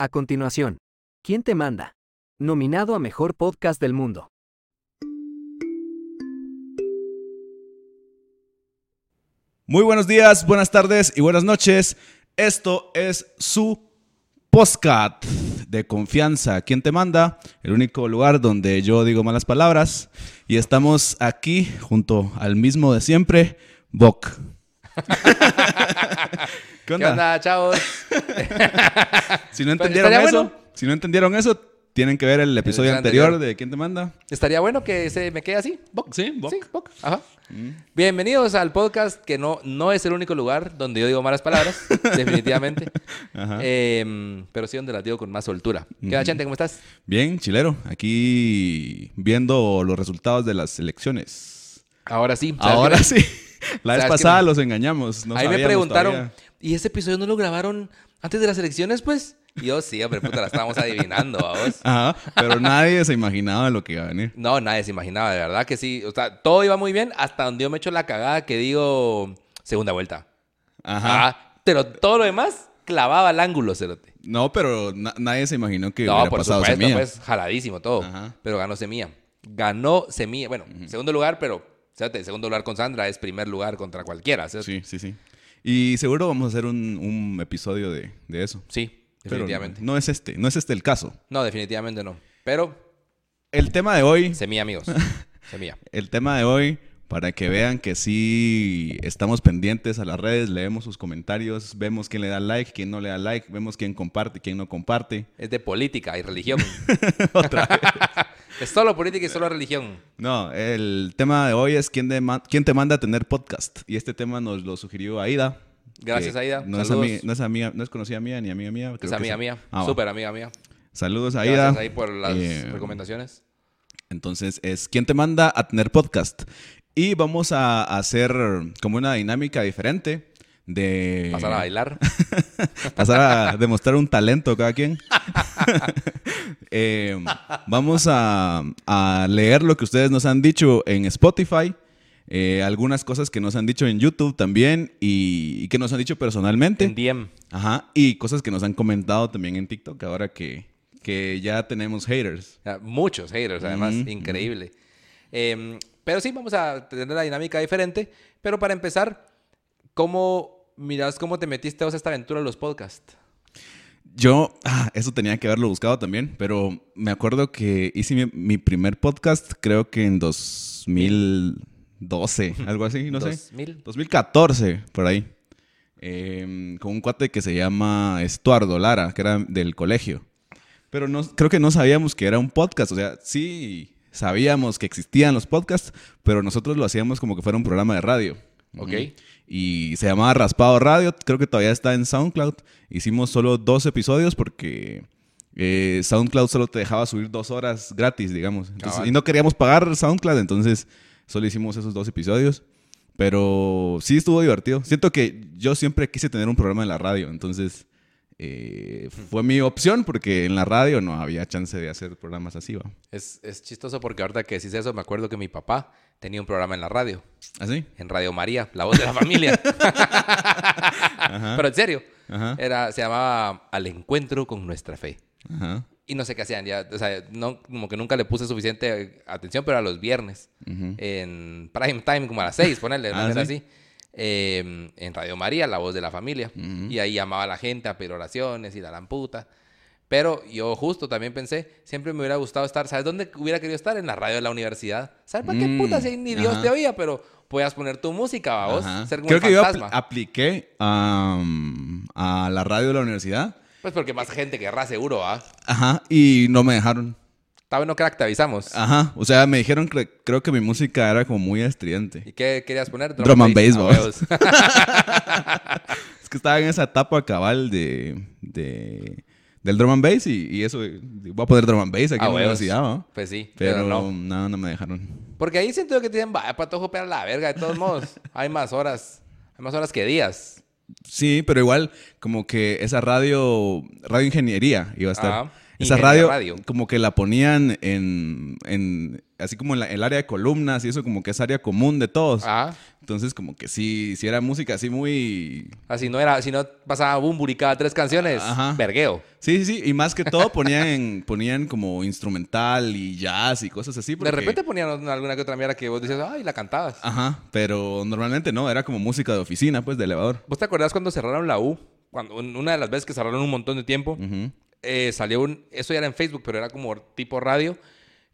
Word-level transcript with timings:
A 0.00 0.08
continuación, 0.08 0.78
¿Quién 1.24 1.42
te 1.42 1.56
manda? 1.56 1.96
Nominado 2.38 2.94
a 2.94 3.00
Mejor 3.00 3.34
Podcast 3.34 3.80
del 3.80 3.94
Mundo. 3.94 4.28
Muy 9.66 9.82
buenos 9.82 10.06
días, 10.06 10.46
buenas 10.46 10.70
tardes 10.70 11.12
y 11.16 11.20
buenas 11.20 11.42
noches. 11.42 11.96
Esto 12.36 12.92
es 12.94 13.26
su 13.38 13.90
podcast 14.50 15.24
de 15.66 15.84
confianza. 15.88 16.62
¿Quién 16.62 16.80
te 16.80 16.92
manda? 16.92 17.40
El 17.64 17.72
único 17.72 18.06
lugar 18.06 18.40
donde 18.40 18.80
yo 18.82 19.02
digo 19.02 19.24
malas 19.24 19.44
palabras. 19.44 20.10
Y 20.46 20.58
estamos 20.58 21.16
aquí 21.18 21.68
junto 21.80 22.30
al 22.36 22.54
mismo 22.54 22.94
de 22.94 23.00
siempre, 23.00 23.58
Bok. 23.90 24.30
¿Qué 26.96 27.04
onda, 27.04 27.38
chavos? 27.40 27.76
si 29.52 29.64
no 29.64 29.76
Pues, 29.76 29.90
entendieron 29.90 30.12
eso, 30.12 30.22
bueno. 30.44 30.52
si 30.74 30.86
no 30.86 30.92
entendieron 30.92 31.34
eso, 31.34 31.60
tienen 31.92 32.16
que 32.16 32.26
ver 32.26 32.40
el 32.40 32.56
episodio 32.56 32.94
anterior. 32.96 33.26
anterior 33.26 33.48
de 33.48 33.56
¿Quién 33.56 33.70
te 33.70 33.76
manda? 33.76 34.12
Estaría 34.30 34.60
bueno 34.60 34.82
que 34.84 35.10
se 35.10 35.30
me 35.30 35.42
quede 35.42 35.56
así. 35.56 35.80
Sí. 36.12 36.38
Sí, 36.50 36.60
Bok. 36.72 36.90
Ajá. 37.02 37.20
Bienvenidos 37.94 38.54
al 38.54 38.72
podcast 38.72 39.22
que 39.24 39.38
no, 39.38 39.58
no 39.64 39.90
es 39.92 40.04
el 40.06 40.12
único 40.12 40.34
lugar 40.34 40.76
donde 40.76 41.00
yo 41.00 41.06
digo 41.06 41.22
malas 41.22 41.42
palabras, 41.42 41.86
definitivamente. 42.16 42.90
Ajá. 43.34 43.58
Em, 43.62 44.46
pero 44.52 44.66
sí 44.66 44.76
donde 44.76 44.92
las 44.92 45.02
digo 45.02 45.16
con 45.18 45.30
más 45.30 45.44
soltura. 45.46 45.86
¿Qué 46.00 46.06
onda, 46.06 46.24
Chente? 46.24 46.44
¿Cómo 46.44 46.54
estás? 46.54 46.80
Bien, 47.06 47.38
chilero. 47.38 47.76
Aquí 47.84 49.12
viendo 49.16 49.82
los 49.84 49.98
resultados 49.98 50.44
de 50.44 50.54
las 50.54 50.78
elecciones. 50.78 51.84
Ahora 52.04 52.36
sí. 52.36 52.54
¿sabes 52.60 52.74
Ahora 52.76 52.98
qué? 52.98 53.04
sí. 53.04 53.16
La 53.82 53.94
vez 53.94 54.02
¿Sabes 54.02 54.04
qué? 54.04 54.08
pasada 54.24 54.42
los 54.42 54.56
engañamos. 54.58 55.26
No 55.26 55.36
Ahí 55.36 55.48
me 55.48 55.58
preguntaron, 55.58 56.12
todavía. 56.12 56.32
¿Y 56.60 56.74
ese 56.74 56.88
episodio 56.88 57.18
no 57.18 57.26
lo 57.26 57.36
grabaron 57.36 57.90
antes 58.22 58.40
de 58.40 58.46
las 58.46 58.58
elecciones, 58.58 59.02
pues? 59.02 59.36
Y 59.56 59.66
yo, 59.66 59.80
sí, 59.82 60.02
hombre, 60.04 60.20
puta, 60.20 60.40
la 60.40 60.46
estábamos 60.46 60.78
adivinando, 60.78 61.44
a 61.44 61.58
vos. 61.58 61.80
Ajá, 61.84 62.16
pero 62.34 62.60
nadie 62.60 63.04
se 63.04 63.12
imaginaba 63.12 63.70
lo 63.70 63.82
que 63.82 63.94
iba 63.94 64.04
a 64.04 64.08
venir. 64.08 64.32
No, 64.36 64.60
nadie 64.60 64.84
se 64.84 64.90
imaginaba, 64.90 65.32
de 65.32 65.38
verdad 65.40 65.66
que 65.66 65.76
sí. 65.76 66.02
O 66.04 66.12
sea, 66.12 66.42
todo 66.42 66.62
iba 66.64 66.76
muy 66.76 66.92
bien 66.92 67.12
hasta 67.16 67.44
donde 67.44 67.62
yo 67.62 67.70
me 67.70 67.78
echo 67.78 67.90
la 67.90 68.06
cagada 68.06 68.44
que 68.46 68.56
digo 68.56 69.34
segunda 69.64 69.92
vuelta. 69.92 70.26
Ajá. 70.84 71.28
Ah, 71.28 71.54
pero 71.64 71.86
todo 71.86 72.18
lo 72.18 72.24
demás 72.24 72.68
clavaba 72.84 73.28
al 73.30 73.40
ángulo, 73.40 73.74
cerote. 73.74 74.14
No, 74.22 74.52
pero 74.52 74.92
na- 74.94 75.14
nadie 75.18 75.46
se 75.46 75.56
imaginó 75.56 75.92
que 75.92 76.04
No, 76.04 76.14
hubiera 76.14 76.30
por 76.30 76.40
pasado 76.40 76.60
supuesto, 76.60 76.80
Semilla. 76.80 76.96
pues 76.98 77.20
jaladísimo 77.20 77.80
todo. 77.80 78.02
Ajá. 78.04 78.34
Pero 78.42 78.58
ganó 78.58 78.76
Semilla. 78.76 79.08
Ganó 79.42 80.06
Semilla. 80.08 80.48
Bueno, 80.48 80.64
segundo 80.86 81.12
lugar, 81.12 81.38
pero, 81.38 81.66
cerote, 81.96 82.22
segundo 82.24 82.48
lugar 82.48 82.62
con 82.64 82.76
Sandra 82.76 83.08
es 83.08 83.18
primer 83.18 83.48
lugar 83.48 83.76
contra 83.76 84.04
cualquiera, 84.04 84.48
cerote. 84.48 84.82
Sí, 84.82 84.82
sí, 84.84 84.98
sí. 84.98 85.14
Y 85.62 85.96
seguro 85.98 86.28
vamos 86.28 86.46
a 86.46 86.48
hacer 86.48 86.66
un, 86.66 86.98
un 86.98 87.40
episodio 87.40 87.90
de, 87.90 88.10
de 88.28 88.42
eso. 88.42 88.62
Sí, 88.68 89.06
definitivamente. 89.22 89.80
no 89.82 89.96
es 89.96 90.08
este, 90.08 90.36
no 90.38 90.48
es 90.48 90.56
este 90.56 90.72
el 90.72 90.82
caso. 90.82 91.12
No, 91.30 91.42
definitivamente 91.42 92.02
no. 92.04 92.16
Pero, 92.44 92.76
El 93.52 93.72
tema 93.72 93.96
de 93.96 94.02
hoy, 94.02 94.34
Semilla, 94.34 94.62
amigos. 94.62 94.86
Semilla. 95.50 95.76
el 95.92 96.10
tema 96.10 96.36
de 96.38 96.44
hoy, 96.44 96.78
para 97.08 97.32
que 97.32 97.48
vean 97.48 97.78
que 97.78 97.94
sí 97.94 98.98
estamos 99.02 99.40
pendientes 99.40 99.98
a 99.98 100.04
las 100.04 100.20
redes, 100.20 100.50
leemos 100.50 100.84
sus 100.84 100.98
comentarios, 100.98 101.78
vemos 101.78 102.08
quién 102.08 102.22
le 102.22 102.28
da 102.28 102.38
like, 102.40 102.72
quién 102.72 102.90
no 102.90 103.00
le 103.00 103.08
da 103.08 103.18
like, 103.18 103.50
vemos 103.50 103.76
quién 103.76 103.94
comparte, 103.94 104.40
quién 104.40 104.56
no 104.58 104.68
comparte. 104.68 105.26
Es 105.38 105.48
de 105.50 105.58
política 105.58 106.18
y 106.18 106.22
religión. 106.22 106.60
es 108.60 108.68
solo 108.70 108.94
política 108.96 109.26
y 109.26 109.28
solo 109.28 109.48
religión. 109.48 109.98
No, 110.16 110.52
el 110.52 111.14
tema 111.16 111.48
de 111.48 111.54
hoy 111.54 111.74
es 111.74 111.90
quién, 111.90 112.08
de- 112.08 112.22
quién 112.48 112.64
te 112.64 112.74
manda 112.74 112.96
a 112.96 113.00
tener 113.00 113.26
podcast. 113.26 113.80
Y 113.86 113.96
este 113.96 114.14
tema 114.14 114.40
nos 114.40 114.64
lo 114.64 114.76
sugirió 114.76 115.20
Aida. 115.20 115.58
Gracias, 116.00 116.34
que 116.34 116.38
Aida. 116.40 116.62
No 116.66 116.80
es, 116.80 116.88
Saludos. 116.88 117.06
ami- 117.08 117.20
no, 117.22 117.32
es 117.32 117.40
amiga- 117.40 117.72
no 117.74 117.82
es 117.82 117.90
conocida 117.90 118.20
mía 118.20 118.40
ni 118.40 118.50
amiga 118.50 118.70
mía. 118.70 118.86
creo 118.88 118.94
Es 119.02 119.10
que 119.10 119.16
amiga 119.16 119.34
sí. 119.34 119.40
mía. 119.40 119.58
Ah. 119.70 119.84
Súper 119.84 120.08
amiga 120.08 120.32
mía. 120.32 120.50
Saludos 120.92 121.34
Aida. 121.36 121.54
Gracias 121.54 121.76
ahí 121.78 121.90
por 121.90 122.10
las 122.10 122.36
Eh, 122.36 122.68
recomendaciones. 122.72 123.42
Entonces 124.10 124.60
es 124.62 124.88
quién 124.88 125.04
te 125.06 125.14
manda 125.14 125.52
a 125.54 125.68
tener 125.68 125.90
podcast. 125.90 126.42
Y 126.94 127.14
vamos 127.14 127.52
a 127.52 127.84
hacer 127.84 128.32
como 128.82 128.96
una 128.96 129.14
dinámica 129.14 129.62
diferente 129.62 130.32
de... 130.68 131.30
Pasar 131.32 131.52
a 131.52 131.56
bailar. 131.56 131.98
pasar 132.94 133.20
a 133.20 133.56
demostrar 133.56 133.96
un 133.96 134.06
talento 134.06 134.56
cada 134.56 134.72
quien. 134.72 134.98
Eh, 136.70 137.18
vamos 137.66 138.06
a, 138.06 138.62
a 138.86 139.26
leer 139.28 139.62
lo 139.62 139.74
que 139.76 139.84
ustedes 139.84 140.10
nos 140.10 140.26
han 140.26 140.42
dicho 140.42 140.82
en 140.86 141.06
Spotify, 141.06 141.74
eh, 142.26 142.62
algunas 142.62 143.04
cosas 143.04 143.30
que 143.30 143.40
nos 143.40 143.56
han 143.56 143.64
dicho 143.64 143.86
en 143.86 143.98
YouTube 143.98 144.36
también 144.36 144.92
y, 145.00 145.60
y 145.62 145.68
que 145.68 145.78
nos 145.78 145.92
han 145.94 145.98
dicho 145.98 146.16
personalmente. 146.16 146.84
En 146.84 146.94
DM. 146.94 147.28
Ajá, 147.50 147.90
y 147.94 148.16
cosas 148.16 148.42
que 148.42 148.50
nos 148.50 148.62
han 148.62 148.74
comentado 148.74 149.30
también 149.30 149.56
en 149.56 149.66
TikTok 149.66 150.02
ahora 150.04 150.28
que, 150.28 150.66
que 151.02 151.40
ya 151.40 151.66
tenemos 151.66 152.04
haters. 152.04 152.60
Muchos 152.82 153.32
haters, 153.32 153.64
además. 153.64 153.94
Increíble. 153.94 154.72
Eh, 155.32 155.78
pero 156.04 156.20
sí, 156.20 156.32
vamos 156.32 156.52
a 156.52 156.88
tener 156.88 157.08
la 157.08 157.22
dinámica 157.22 157.60
diferente. 157.60 158.10
Pero 158.42 158.58
para 158.58 158.74
empezar, 158.74 159.26
¿cómo 159.94 160.57
miras 160.78 161.18
cómo 161.18 161.38
te 161.38 161.46
metiste 161.46 161.84
vos 161.84 161.94
a 161.94 161.96
esta 161.96 162.10
aventura 162.10 162.40
de 162.40 162.44
los 162.44 162.56
podcasts? 162.56 163.16
Yo, 164.14 164.52
ah, 164.64 164.90
eso 164.94 165.12
tenía 165.12 165.36
que 165.38 165.48
haberlo 165.48 165.68
buscado 165.68 165.98
también, 165.98 166.34
pero 166.38 166.80
me 166.94 167.10
acuerdo 167.10 167.50
que 167.52 167.92
hice 167.94 168.14
mi, 168.14 168.26
mi 168.32 168.56
primer 168.58 168.98
podcast 168.98 169.52
creo 169.60 169.90
que 169.90 170.06
en 170.06 170.18
2012, 170.18 172.54
algo 172.66 172.84
así, 172.84 173.10
no 173.10 173.20
sé. 173.20 173.30
2000. 173.30 173.82
2014, 173.84 174.82
por 174.92 175.06
ahí. 175.06 175.26
Eh, 176.00 176.76
con 176.80 176.92
un 176.92 177.00
cuate 177.00 177.30
que 177.30 177.42
se 177.42 177.54
llama 177.54 178.20
Estuardo 178.22 178.78
Lara, 178.78 179.12
que 179.12 179.22
era 179.22 179.38
del 179.38 179.74
colegio. 179.74 180.24
Pero 180.90 181.08
no, 181.08 181.22
creo 181.22 181.50
que 181.50 181.60
no 181.60 181.70
sabíamos 181.70 182.14
que 182.14 182.26
era 182.26 182.38
un 182.38 182.50
podcast. 182.50 182.92
O 182.92 182.94
sea, 182.94 183.18
sí 183.22 183.96
sabíamos 184.10 184.78
que 184.78 184.86
existían 184.86 185.34
los 185.34 185.46
podcasts, 185.46 185.92
pero 186.22 186.42
nosotros 186.42 186.76
lo 186.76 186.84
hacíamos 186.84 187.20
como 187.20 187.36
que 187.36 187.42
fuera 187.42 187.56
un 187.56 187.64
programa 187.64 187.94
de 187.94 188.00
radio. 188.00 188.36
Ok. 188.76 188.92
Y 189.48 189.94
se 189.96 190.06
llamaba 190.06 190.34
Raspado 190.34 190.78
Radio. 190.78 191.14
Creo 191.24 191.38
que 191.38 191.46
todavía 191.46 191.70
está 191.70 191.94
en 191.94 192.04
SoundCloud. 192.04 192.54
Hicimos 192.90 193.30
solo 193.30 193.56
dos 193.56 193.86
episodios 193.86 194.34
porque 194.34 195.04
eh, 195.56 196.00
SoundCloud 196.04 196.48
solo 196.48 196.66
te 196.66 196.78
dejaba 196.78 197.06
subir 197.06 197.30
dos 197.30 197.50
horas 197.50 197.94
gratis, 197.96 198.32
digamos. 198.32 198.70
Entonces, 198.70 199.06
y 199.06 199.10
no 199.10 199.24
queríamos 199.24 199.54
pagar 199.54 199.94
SoundCloud, 199.96 200.38
entonces 200.38 200.86
solo 201.26 201.46
hicimos 201.46 201.76
esos 201.76 201.94
dos 201.94 202.06
episodios. 202.08 202.62
Pero 203.16 203.98
sí 204.00 204.16
estuvo 204.16 204.40
divertido. 204.40 204.84
Siento 204.84 205.10
que 205.10 205.48
yo 205.56 205.74
siempre 205.74 206.08
quise 206.08 206.30
tener 206.30 206.48
un 206.48 206.54
programa 206.54 206.82
en 206.82 206.88
la 206.88 206.98
radio, 206.98 207.28
entonces 207.30 207.86
eh, 208.38 209.08
fue 209.30 209.42
mi 209.42 209.60
opción 209.60 210.04
porque 210.04 210.44
en 210.44 210.54
la 210.54 210.64
radio 210.64 211.00
no 211.00 211.14
había 211.20 211.44
chance 211.46 211.76
de 211.76 211.88
hacer 211.88 212.16
programas 212.16 212.54
así, 212.56 212.74
¿va? 212.76 212.90
Es, 213.10 213.40
es 213.42 213.62
chistoso 213.62 213.98
porque 214.00 214.22
ahorita 214.22 214.44
que 214.44 214.54
decís 214.56 214.74
eso, 214.74 214.92
me 214.94 215.00
acuerdo 215.00 215.28
que 215.28 215.36
mi 215.36 215.48
papá 215.48 215.92
tenía 216.20 216.40
un 216.40 216.46
programa 216.46 216.74
en 216.74 216.80
la 216.80 216.88
radio. 216.88 217.22
¿Así? 217.60 217.84
En 217.96 218.08
Radio 218.08 218.32
María, 218.32 218.68
la 218.74 218.84
voz 218.84 218.98
de 218.98 219.04
la 219.04 219.12
familia. 219.12 219.58
Pero 221.56 221.68
en 221.68 221.74
serio. 221.74 222.02
Ajá. 222.28 222.56
Era, 222.58 222.92
se 222.92 223.00
llamaba 223.02 223.68
Al 223.70 223.86
encuentro 223.86 224.46
con 224.46 224.66
nuestra 224.66 224.96
fe. 224.96 225.18
Ajá. 225.52 225.84
Y 226.06 226.14
no 226.14 226.24
sé 226.24 226.34
qué 226.34 226.42
hacían 226.42 226.64
ya. 226.64 226.88
O 226.90 226.98
sea, 226.98 227.22
no, 227.30 227.62
como 227.62 227.88
que 227.88 227.96
nunca 227.96 228.16
le 228.16 228.24
puse 228.24 228.46
suficiente 228.46 229.22
atención, 229.26 229.64
pero 229.64 229.78
a 229.78 229.82
los 229.82 230.00
viernes. 230.00 230.48
En 230.66 231.70
prime 231.72 232.00
time, 232.02 232.26
como 232.26 232.40
a 232.40 232.44
las 232.44 232.56
seis, 232.56 232.78
ponerle, 232.78 233.10
Ah, 233.12 233.30
¿sí? 233.32 233.38
así. 233.40 233.62
Eh, 234.20 234.90
en 234.96 235.14
Radio 235.14 235.36
María, 235.36 235.66
la 235.68 235.78
voz 235.78 235.94
de 235.94 236.00
la 236.00 236.10
familia. 236.10 236.50
Y 236.54 236.98
ahí 236.98 237.12
llamaba 237.12 237.44
a 237.44 237.46
la 237.46 237.56
gente 237.56 237.88
a 237.88 237.96
pedir 237.96 238.12
oraciones 238.12 238.74
y 238.76 238.80
la 238.80 238.90
lamputa. 238.90 239.46
Pero 240.08 240.42
yo 240.46 240.74
justo 240.74 241.08
también 241.08 241.32
pensé, 241.34 241.70
siempre 241.84 242.12
me 242.14 242.20
hubiera 242.20 242.36
gustado 242.36 242.64
estar, 242.66 242.88
¿sabes 242.88 243.04
dónde 243.04 243.30
hubiera 243.36 243.60
querido 243.60 243.76
estar? 243.76 243.96
En 243.98 244.06
la 244.06 244.16
radio 244.16 244.36
de 244.36 244.40
la 244.40 244.50
universidad. 244.50 245.12
¿Sabes 245.26 245.46
para 245.46 245.58
qué 245.58 245.66
Mm, 245.68 245.78
puta 245.78 246.00
si 246.00 246.16
ni 246.16 246.34
Dios 246.34 246.54
ajá. 246.54 246.62
te 246.62 246.70
oía? 246.70 246.96
Pero 246.96 247.22
podías 247.46 247.74
poner 247.74 247.98
tu 247.98 248.12
música, 248.12 248.64
a 248.64 248.66
vos, 248.68 248.84
ser 249.08 249.20
Creo 249.22 249.38
que 249.40 249.52
yo 249.52 249.60
apl- 249.60 249.64
fantasma. 249.64 249.88
apliqué 249.88 250.74
am, 250.78 252.06
a 252.14 252.48
la 252.50 252.64
radio 252.64 252.88
de 252.88 252.94
la 252.94 253.00
universidad. 253.00 253.54
Pues 253.82 253.92
porque 253.94 254.12
más 254.14 254.30
gente 254.30 254.58
querrá 254.58 254.86
seguro, 254.86 255.24
¿ah? 255.26 255.42
Ajá. 255.66 256.02
Y 256.08 256.46
no 256.50 256.64
me 256.64 256.74
dejaron. 256.74 257.14
Está 257.68 257.76
bueno, 257.76 257.94
crack, 257.94 258.16
te 258.16 258.24
avisamos. 258.24 258.74
Ajá. 258.74 259.12
O 259.14 259.26
sea, 259.26 259.46
me 259.46 259.58
dijeron 259.58 259.86
que 259.88 260.08
creo 260.24 260.42
que 260.42 260.50
mi 260.50 260.58
música 260.60 261.10
era 261.10 261.26
como 261.26 261.38
muy 261.38 261.60
estridente. 261.60 262.22
¿Y 262.24 262.32
qué 262.32 262.64
querías 262.66 262.88
poner? 262.88 263.14
Drum 263.14 263.42
and 263.42 263.54
bass, 263.54 263.76
huevos. 263.76 264.20
Es 266.22 266.28
que 266.30 266.36
estaba 266.36 266.58
en 266.60 266.68
esa 266.68 266.84
etapa 266.84 267.24
cabal 267.24 267.70
de, 267.70 268.22
de- 268.40 269.24
del 269.62 269.76
drum 269.78 269.90
and 269.90 270.02
bass 270.02 270.26
y, 270.26 270.46
y 270.50 270.62
eso, 270.64 270.78
voy 270.78 271.42
a 271.42 271.46
poner 271.46 271.66
drum 271.66 271.80
and 271.80 271.92
bass 271.92 272.12
aquí 272.12 272.20
Ah, 272.24 272.26
en 272.28 272.32
la 272.32 272.36
universidad, 272.38 272.80
¿no? 272.80 273.06
Pues 273.14 273.28
sí, 273.30 273.52
Pero, 273.56 273.74
pero, 273.76 273.86
no. 273.86 274.12
no. 274.12 274.48
no, 274.48 274.56
me 274.56 274.70
dejaron. 274.70 275.08
Porque 275.38 275.58
ahí 275.58 275.72
siento 275.72 276.00
que 276.00 276.08
tienen, 276.10 276.32
vaya, 276.32 276.54
patojo, 276.56 276.90
pero 276.90 277.04
la 277.06 277.24
verga, 277.24 277.52
de 277.52 277.60
todos 277.60 277.76
modos. 277.78 278.18
hay 278.32 278.48
más 278.48 278.72
horas, 278.72 279.22
hay 279.58 279.62
más 279.64 279.74
horas 279.74 279.92
que 279.92 280.04
días. 280.04 280.62
Sí, 281.04 281.42
pero 281.46 281.60
igual 281.60 281.90
como 282.18 282.46
que 282.46 282.78
esa 282.80 283.00
radio, 283.02 283.82
radio 284.02 284.26
ingeniería 284.26 284.94
iba 284.96 285.10
a 285.10 285.12
estar. 285.12 285.32
Ajá. 285.32 285.52
Esa 285.78 285.96
Ingeniero 285.96 286.28
radio, 286.28 286.56
como 286.66 286.86
que 286.88 286.98
la 286.98 287.12
ponían 287.14 287.78
en, 287.82 288.56
en 288.66 289.22
así 289.38 289.56
como 289.56 289.74
en 289.74 289.80
la- 289.80 289.86
el 289.86 290.02
área 290.02 290.16
de 290.16 290.26
columnas 290.26 290.84
y 290.84 290.88
eso 290.88 291.04
como 291.04 291.22
que 291.22 291.30
es 291.30 291.40
área 291.40 291.60
común 291.60 292.00
de 292.00 292.08
todos. 292.08 292.42
Ah, 292.44 292.74
Entonces 293.00 293.32
como 293.32 293.54
que 293.54 293.68
sí, 293.68 294.16
sí 294.16 294.26
era 294.26 294.40
música 294.40 294.74
así 294.74 294.90
muy... 294.90 295.70
así 295.86 296.08
no 296.08 296.18
era, 296.18 296.42
si 296.42 296.50
no 296.50 296.66
pasaba 296.86 297.16
Bumburi 297.18 297.54
cada 297.54 297.76
tres 297.76 297.94
canciones, 297.94 298.42
Ajá. 298.42 298.74
vergueo. 298.76 299.22
Sí, 299.38 299.64
sí, 299.64 299.76
sí, 299.76 299.82
y 299.84 299.94
más 299.94 300.16
que 300.16 300.24
todo 300.24 300.50
ponían, 300.52 301.22
ponían 301.24 301.66
como 301.66 302.02
instrumental 302.02 302.96
y 302.96 303.16
jazz 303.16 303.62
y 303.62 303.70
cosas 303.70 303.96
así. 303.96 304.16
De 304.16 304.30
repente 304.32 304.64
ponían 304.64 305.08
alguna 305.08 305.36
que 305.36 305.42
otra 305.42 305.54
mierda 305.56 305.76
que 305.76 305.88
vos 305.88 306.02
dices, 306.02 306.18
ay, 306.20 306.42
la 306.42 306.52
cantabas. 306.52 306.96
Ajá, 307.02 307.38
pero 307.52 308.02
normalmente 308.04 308.52
no, 308.52 308.68
era 308.68 308.82
como 308.82 308.98
música 308.98 309.32
de 309.32 309.38
oficina, 309.38 309.82
pues, 309.84 309.96
de 309.96 310.04
elevador. 310.04 310.44
¿Vos 310.48 310.58
te 310.58 310.64
acordás 310.64 310.90
cuando 310.90 311.12
cerraron 311.12 311.46
la 311.46 311.60
U? 311.60 311.78
Cuando, 312.10 312.34
una 312.36 312.72
de 312.72 312.78
las 312.78 312.90
veces 312.90 313.06
que 313.06 313.12
cerraron 313.12 313.40
un 313.40 313.50
montón 313.50 313.76
de 313.76 313.84
tiempo, 313.84 314.12
Ujú. 314.20 314.50
Eh, 314.82 315.10
salió 315.12 315.40
un, 315.40 315.64
eso 315.70 315.92
ya 315.92 315.98
era 315.98 316.06
en 316.06 316.14
Facebook, 316.14 316.42
pero 316.44 316.58
era 316.58 316.68
como 316.70 316.96
tipo 317.14 317.40
radio, 317.40 317.76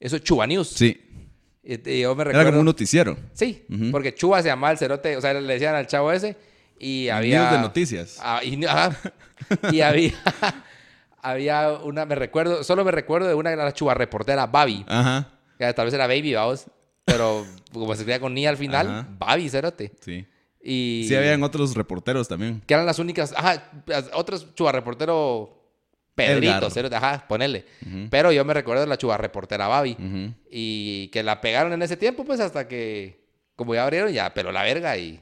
eso 0.00 0.18
Chuba 0.18 0.46
News. 0.46 0.68
Sí, 0.68 1.00
Y, 1.62 1.90
y 1.90 2.00
yo 2.02 2.14
me 2.14 2.22
era 2.22 2.30
recuerdo... 2.32 2.50
como 2.50 2.60
un 2.60 2.66
noticiero. 2.66 3.16
Sí, 3.32 3.64
porque 3.90 4.14
Chuba 4.14 4.42
se 4.42 4.48
llamaba 4.48 4.72
el 4.72 4.78
cerote, 4.78 5.16
o 5.16 5.20
sea, 5.20 5.32
le 5.34 5.52
decían 5.52 5.74
al 5.74 5.86
chavo 5.86 6.12
ese 6.12 6.36
y 6.78 7.08
había... 7.08 7.40
News 7.42 7.52
de 7.52 7.58
noticias. 7.58 8.18
Ah, 8.20 8.40
y, 8.44 8.64
ajá. 8.64 8.96
Y 9.72 9.80
había... 9.80 10.12
había 11.22 11.70
una, 11.72 12.04
me 12.04 12.14
recuerdo, 12.14 12.62
solo 12.64 12.84
me 12.84 12.90
recuerdo 12.90 13.28
de 13.28 13.34
una 13.34 13.50
que 13.50 13.54
era 13.54 13.64
la 13.64 13.72
Chuba 13.72 13.94
reportera, 13.94 14.46
Babi. 14.46 14.84
Ajá, 14.86 15.30
Que 15.58 15.72
tal 15.72 15.86
vez 15.86 15.94
era 15.94 16.06
Baby, 16.06 16.34
vamos. 16.34 16.66
Pero 17.06 17.46
como 17.72 17.86
se 17.94 18.00
escribía 18.02 18.20
con 18.20 18.34
ni 18.34 18.46
al 18.46 18.56
final, 18.56 18.88
Ajá. 18.88 19.08
Babi, 19.18 19.48
cerote. 19.48 19.92
sí. 20.00 20.26
Y... 20.66 21.04
Sí, 21.06 21.14
habían 21.14 21.42
otros 21.42 21.74
reporteros 21.74 22.26
también. 22.26 22.62
Que 22.66 22.72
eran 22.72 22.86
las 22.86 22.98
únicas... 22.98 23.34
Ajá, 23.36 23.70
otros 24.14 24.54
Chuba 24.54 24.72
reportero... 24.72 25.53
Pedrito, 26.14 26.68
ajá, 26.96 27.24
ponele. 27.28 27.64
Ujú. 27.84 28.06
Pero 28.10 28.30
yo 28.32 28.44
me 28.44 28.54
recuerdo 28.54 28.82
de 28.82 28.88
la 28.88 28.96
Chuba 28.96 29.16
reportera 29.16 29.66
Babi. 29.66 29.96
Y 30.50 31.08
que 31.08 31.22
la 31.22 31.40
pegaron 31.40 31.72
en 31.72 31.82
ese 31.82 31.96
tiempo, 31.96 32.24
pues 32.24 32.40
hasta 32.40 32.68
que, 32.68 33.18
como 33.56 33.74
ya 33.74 33.84
abrieron, 33.84 34.12
ya 34.12 34.32
peló 34.32 34.52
la 34.52 34.62
verga 34.62 34.96
y 34.96 35.20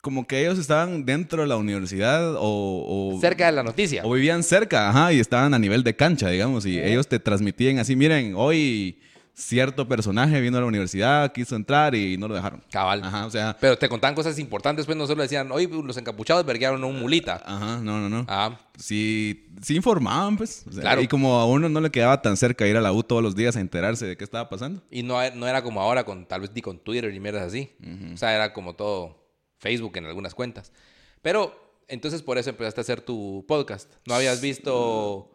Como 0.00 0.26
que 0.28 0.40
ellos 0.40 0.58
estaban 0.58 1.04
dentro 1.04 1.42
de 1.42 1.48
la 1.48 1.56
universidad 1.56 2.36
o... 2.36 3.14
o- 3.16 3.20
cerca 3.20 3.46
de 3.46 3.52
la 3.52 3.62
noticia. 3.64 4.02
O 4.04 4.12
vivían 4.12 4.42
cerca, 4.44 4.88
ajá, 4.90 5.12
y 5.12 5.18
estaban 5.18 5.54
a 5.54 5.58
nivel 5.58 5.82
de 5.82 5.96
cancha, 5.96 6.28
digamos, 6.30 6.64
y 6.66 6.78
ellos 6.78 7.08
te 7.08 7.18
transmitían 7.18 7.78
así, 7.80 7.96
miren, 7.96 8.34
hoy 8.36 9.00
cierto 9.38 9.86
personaje 9.86 10.40
vino 10.40 10.58
a 10.58 10.60
la 10.60 10.66
universidad, 10.66 11.32
quiso 11.32 11.54
entrar 11.54 11.94
y 11.94 12.18
no 12.18 12.26
lo 12.26 12.34
dejaron. 12.34 12.60
Cabal. 12.70 13.02
Ajá, 13.04 13.24
o 13.26 13.30
sea, 13.30 13.56
Pero 13.60 13.78
te 13.78 13.88
contaban 13.88 14.14
cosas 14.14 14.38
importantes, 14.38 14.84
pues 14.84 14.98
no 14.98 15.06
solo 15.06 15.22
decían, 15.22 15.50
hoy 15.52 15.68
los 15.68 15.96
encapuchados 15.96 16.44
verguearon 16.44 16.82
a 16.82 16.86
un 16.86 16.98
mulita. 16.98 17.40
ajá, 17.46 17.78
no, 17.80 18.00
no, 18.00 18.08
no. 18.08 18.26
Ah, 18.28 18.58
Sí, 18.76 19.48
sí 19.62 19.76
informaban, 19.76 20.36
pues. 20.36 20.64
O 20.68 20.72
sea, 20.72 20.82
Claro. 20.82 21.00
Y 21.02 21.08
como 21.08 21.36
a 21.36 21.46
uno 21.46 21.68
no 21.68 21.80
le 21.80 21.90
quedaba 21.90 22.20
tan 22.22 22.36
cerca 22.36 22.66
ir 22.66 22.76
a 22.76 22.80
la 22.80 22.92
U 22.92 23.02
todos 23.02 23.22
los 23.22 23.34
días 23.36 23.56
a 23.56 23.60
enterarse 23.60 24.06
de 24.06 24.16
qué 24.16 24.24
estaba 24.24 24.48
pasando. 24.48 24.82
y 24.90 25.02
no, 25.02 25.18
no 25.34 25.46
era 25.46 25.62
como 25.62 25.80
ahora, 25.80 26.04
con 26.04 26.26
tal 26.26 26.40
vez 26.42 26.50
ni 26.54 26.60
con 26.60 26.78
Twitter 26.78 27.12
y 27.14 27.20
mierdas 27.20 27.44
así. 27.44 27.72
O 28.12 28.16
sea, 28.16 28.34
era 28.34 28.52
como 28.52 28.74
todo 28.74 29.24
Facebook 29.58 29.96
en 29.96 30.06
algunas 30.06 30.34
cuentas. 30.34 30.72
Pero, 31.22 31.76
entonces 31.88 32.22
por 32.22 32.38
eso 32.38 32.50
empezaste 32.50 32.80
a 32.80 32.82
hacer 32.82 33.00
tu 33.00 33.44
podcast. 33.48 33.92
¿No 34.06 34.14
habías 34.14 34.40
visto 34.40 35.30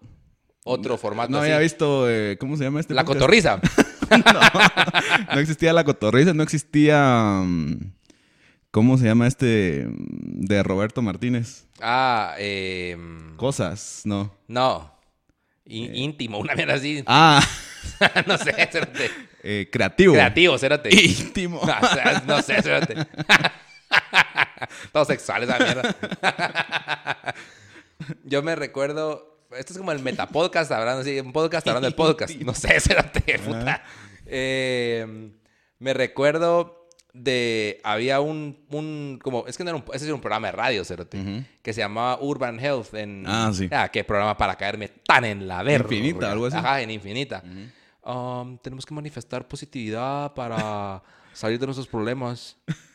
otro 0.63 0.97
formato 0.97 1.31
No 1.31 1.37
así? 1.39 1.47
había 1.47 1.59
visto, 1.59 2.09
eh, 2.09 2.37
¿cómo 2.39 2.55
se 2.57 2.63
llama 2.63 2.79
este? 2.79 2.93
La 2.93 3.03
podcast? 3.03 3.19
cotorriza. 3.21 3.61
No 5.33 5.39
existía 5.39 5.73
la 5.73 5.83
cotorriza, 5.83 6.33
no 6.33 6.43
existía... 6.43 7.41
mm, 7.43 7.93
¿Cómo 8.71 8.97
se 8.97 9.05
llama 9.05 9.27
este 9.27 9.85
mm, 9.87 10.45
de 10.45 10.63
Roberto 10.63 11.01
Martínez? 11.01 11.65
ah, 11.81 12.35
eh, 12.37 12.97
Cosas, 13.37 14.01
no. 14.05 14.33
no. 14.47 14.91
Í- 15.65 15.91
íntimo, 15.93 16.37
una 16.39 16.55
mierda 16.55 16.73
así. 16.75 17.03
Ah, 17.07 17.41
no 18.27 18.37
sé, 18.37 18.53
espérate. 18.57 19.09
eh, 19.43 19.69
creativo. 19.71 20.13
Creativo, 20.13 20.55
espérate. 20.55 20.89
Íntimo. 20.93 21.59
O 21.59 21.65
sea, 21.65 22.23
no 22.27 22.41
sé, 22.41 22.57
espérate. 22.57 22.95
Todos 24.91 25.07
sexuales, 25.07 25.49
esa 25.49 25.59
mierda. 25.63 25.95
Yo 28.23 28.41
me 28.43 28.55
recuerdo. 28.55 29.32
Esto 29.57 29.73
es 29.73 29.77
como 29.79 29.91
el 29.91 29.99
metapodcast 29.99 30.71
hablando 30.71 31.01
así, 31.01 31.19
un 31.19 31.33
podcast 31.33 31.67
hablando 31.67 31.87
del 31.87 31.95
podcast. 31.95 32.35
No 32.37 32.53
sé, 32.53 32.75
espérate, 32.77 33.39
puta. 33.39 33.83
Eh, 34.25 35.31
me 35.79 35.93
recuerdo 35.93 36.87
de. 37.13 37.79
Había 37.83 38.19
un. 38.19 38.65
un 38.71 39.19
como, 39.21 39.45
es 39.47 39.57
que 39.57 39.63
no 39.63 39.69
era 39.71 39.77
un, 39.77 39.83
ese 39.93 40.05
era 40.05 40.15
un 40.15 40.21
programa 40.21 40.47
de 40.47 40.51
radio, 40.53 40.81
espérate, 40.81 41.19
Ujú. 41.19 41.43
que 41.61 41.73
se 41.73 41.81
llamaba 41.81 42.17
Urban 42.21 42.59
Health. 42.59 42.93
En, 42.93 43.23
Ah, 43.27 43.51
sí. 43.53 43.69
qué 43.91 44.03
programa 44.03 44.37
para 44.37 44.55
caerme 44.55 44.87
tan 45.05 45.25
en 45.25 45.47
la 45.47 45.61
verga. 45.63 45.83
Infinita, 45.93 46.31
algo 46.31 46.45
así. 46.47 46.57
Ajá, 46.57 46.81
en 46.81 46.91
Infinita. 46.91 47.43
Um, 48.05 48.57
tenemos 48.57 48.85
que 48.85 48.93
manifestar 48.93 49.47
positividad 49.47 50.33
para 50.33 51.01
salir 51.33 51.59
de 51.59 51.65
nuestros 51.67 51.87
problemas. 51.87 52.57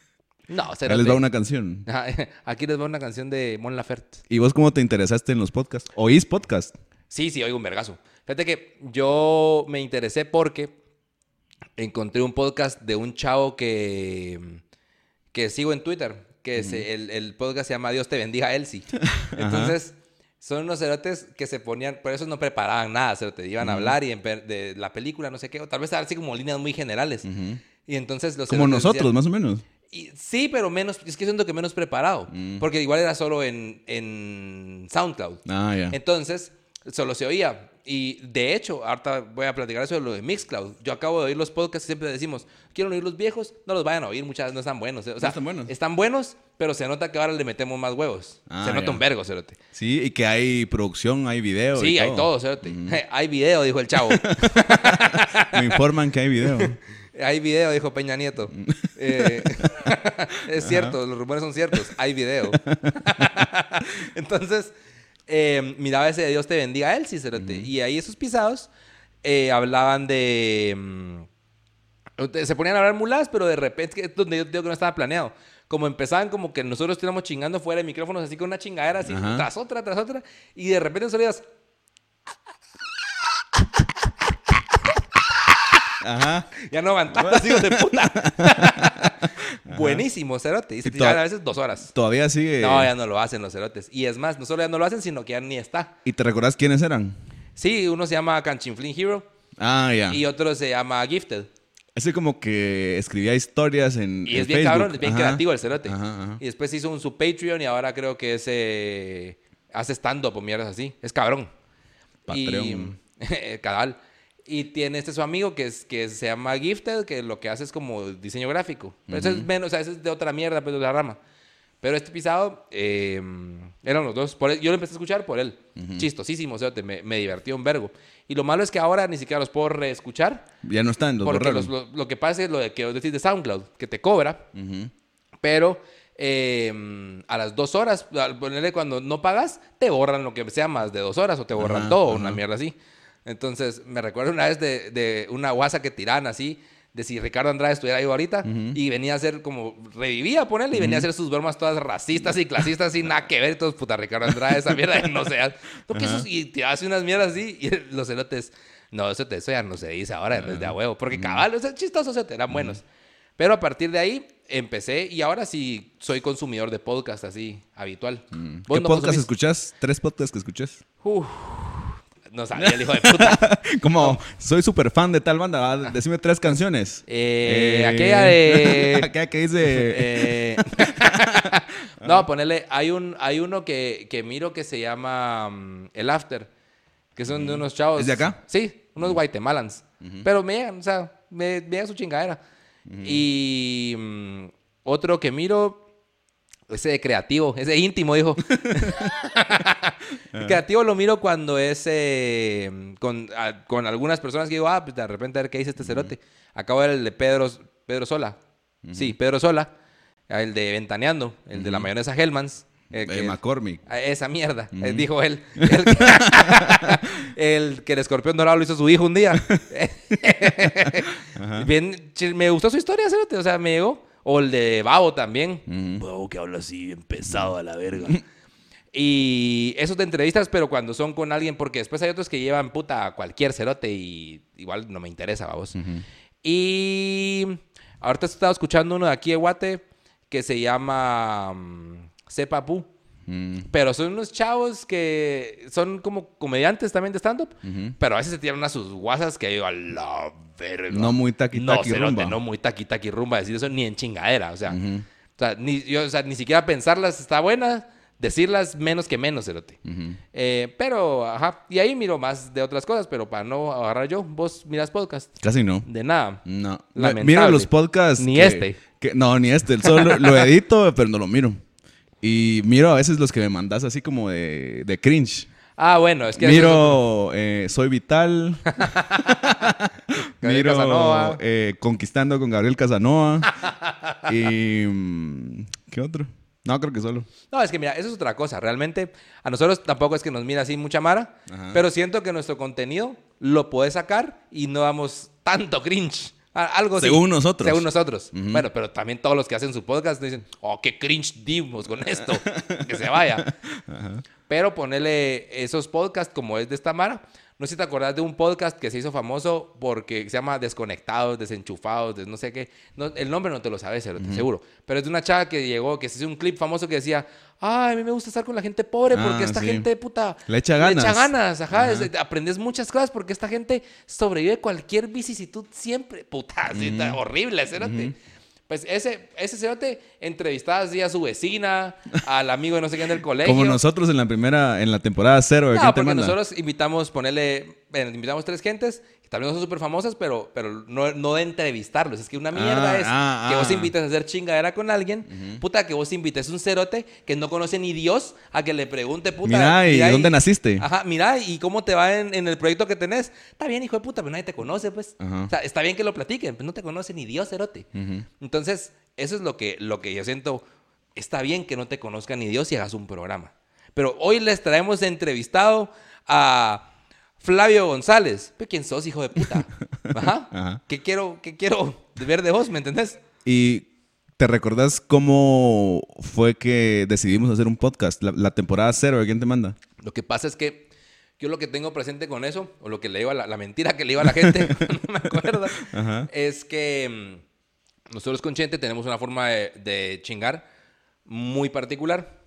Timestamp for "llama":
17.74-17.90, 98.14-98.40, 100.70-101.04, 116.26-116.56, 184.80-185.50, 240.60-241.54, 310.36-310.60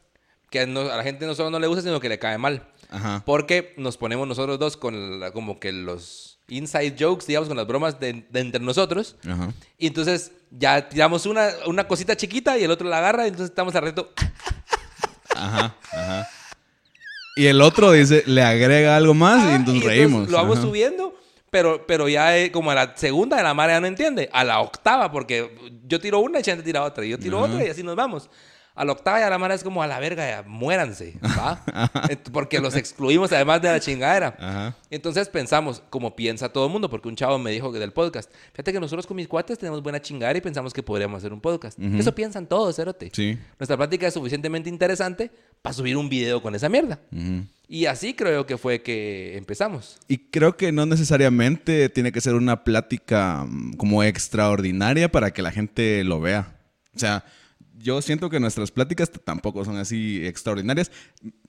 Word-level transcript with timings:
que 0.49 0.67
no- 0.67 0.81
a 0.81 0.97
la 0.97 1.03
gente 1.03 1.25
no 1.25 1.35
solo 1.35 1.49
no 1.49 1.59
le 1.59 1.67
gusta, 1.67 1.81
sino 1.83 1.99
que 2.01 2.09
le 2.09 2.19
cae 2.19 2.37
mal. 2.37 2.67
Ajá. 2.91 3.23
Porque 3.25 3.73
nos 3.77 3.97
ponemos 3.97 4.27
nosotros 4.27 4.59
dos 4.59 4.77
con 4.77 5.19
la- 5.19 5.31
como 5.31 5.59
que 5.59 5.71
los 5.71 6.37
inside 6.49 6.95
jokes, 6.99 7.25
digamos, 7.25 7.47
con 7.47 7.55
las 7.57 7.65
bromas 7.65 7.99
de, 7.99 8.25
de 8.29 8.39
entre 8.41 8.61
nosotros. 8.61 9.15
Ajá. 9.27 9.53
Y 9.77 9.87
entonces 9.87 10.31
ya 10.51 10.87
tiramos 10.89 11.25
una, 11.25 11.49
una 11.65 11.87
cosita 11.87 12.15
chiquita 12.17 12.57
y 12.57 12.63
el 12.65 12.71
otro 12.71 12.87
la 12.89 12.97
agarra 12.97 13.23
y 13.25 13.29
entonces 13.29 13.49
estamos 13.49 13.73
al 13.75 13.83
reto. 13.83 14.11
Ajá. 15.35 15.75
Ajá. 15.91 16.27
Y 17.37 17.45
el 17.47 17.61
otro 17.61 17.91
dice, 17.93 18.23
le 18.27 18.43
agrega 18.43 18.97
algo 18.97 19.13
más 19.13 19.49
y 19.49 19.55
entonces 19.55 19.83
y 19.83 19.87
reímos. 19.87 20.29
Lo 20.29 20.37
vamos 20.37 20.57
Ajá. 20.57 20.67
subiendo, 20.67 21.15
pero, 21.49 21.85
pero 21.87 22.09
ya 22.09 22.37
eh, 22.37 22.51
como 22.51 22.71
a 22.71 22.75
la 22.75 22.97
segunda 22.97 23.37
de 23.37 23.43
la 23.43 23.53
mara 23.53 23.73
ya 23.73 23.79
no 23.79 23.87
entiende. 23.87 24.29
A 24.33 24.43
la 24.43 24.59
octava, 24.59 25.09
porque 25.09 25.55
yo 25.87 25.99
tiro 26.01 26.19
una 26.19 26.39
y 26.39 26.43
Chente 26.43 26.63
tira 26.63 26.83
otra. 26.83 27.05
Y 27.05 27.09
yo 27.09 27.17
tiro 27.17 27.41
Ajá. 27.43 27.53
otra 27.53 27.65
y 27.65 27.69
así 27.69 27.81
nos 27.83 27.95
vamos. 27.95 28.29
A 28.73 28.85
la 28.85 28.93
octava 28.93 29.19
ya 29.19 29.29
la 29.29 29.37
mara 29.37 29.53
es 29.53 29.63
como 29.63 29.83
a 29.83 29.87
la 29.87 29.99
verga, 29.99 30.27
ya 30.27 30.43
muéranse, 30.47 31.15
porque 32.31 32.59
los 32.59 32.75
excluimos 32.75 33.31
además 33.33 33.61
de 33.61 33.69
la 33.69 33.79
chingadera. 33.79 34.35
Ajá. 34.39 34.75
Entonces 34.89 35.27
pensamos, 35.27 35.83
como 35.89 36.15
piensa 36.15 36.49
todo 36.49 36.67
el 36.67 36.71
mundo, 36.71 36.89
porque 36.89 37.09
un 37.09 37.15
chavo 37.15 37.37
me 37.37 37.51
dijo 37.51 37.71
que 37.71 37.79
del 37.79 37.91
podcast. 37.91 38.31
Fíjate 38.53 38.71
que 38.71 38.79
nosotros 38.79 39.05
con 39.05 39.17
mis 39.17 39.27
cuates 39.27 39.57
tenemos 39.57 39.83
buena 39.83 40.01
chingadera 40.01 40.37
y 40.37 40.41
pensamos 40.41 40.73
que 40.73 40.83
podríamos 40.83 41.17
hacer 41.17 41.33
un 41.33 41.41
podcast. 41.41 41.77
Eso 41.79 42.15
piensan 42.15 42.47
todos, 42.47 42.75
cerote. 42.75 43.11
Sí. 43.13 43.37
Nuestra 43.59 43.75
plática 43.75 44.07
es 44.07 44.13
suficientemente 44.13 44.69
interesante 44.69 45.31
para 45.61 45.73
subir 45.73 45.97
un 45.97 46.09
video 46.09 46.41
con 46.41 46.55
esa 46.55 46.69
mierda. 46.69 46.99
Y 47.67 47.85
así 47.85 48.13
creo 48.13 48.45
que 48.45 48.57
fue 48.57 48.81
que 48.81 49.37
empezamos. 49.37 49.97
Y 50.09 50.17
creo 50.17 50.57
que 50.57 50.73
no 50.73 50.85
necesariamente 50.85 51.87
tiene 51.87 52.11
que 52.11 52.19
ser 52.19 52.35
una 52.35 52.65
plática 52.65 53.45
mm, 53.47 53.73
como 53.77 54.03
extraordinaria 54.03 55.09
para 55.09 55.31
que 55.31 55.41
la 55.41 55.51
gente 55.51 56.03
lo 56.03 56.19
vea. 56.19 56.53
O 56.93 56.99
sea, 56.99 57.23
yo 57.81 58.01
siento 58.01 58.29
que 58.29 58.39
nuestras 58.39 58.71
pláticas 58.71 59.11
tampoco 59.11 59.65
son 59.65 59.77
así 59.77 60.25
extraordinarias. 60.25 60.91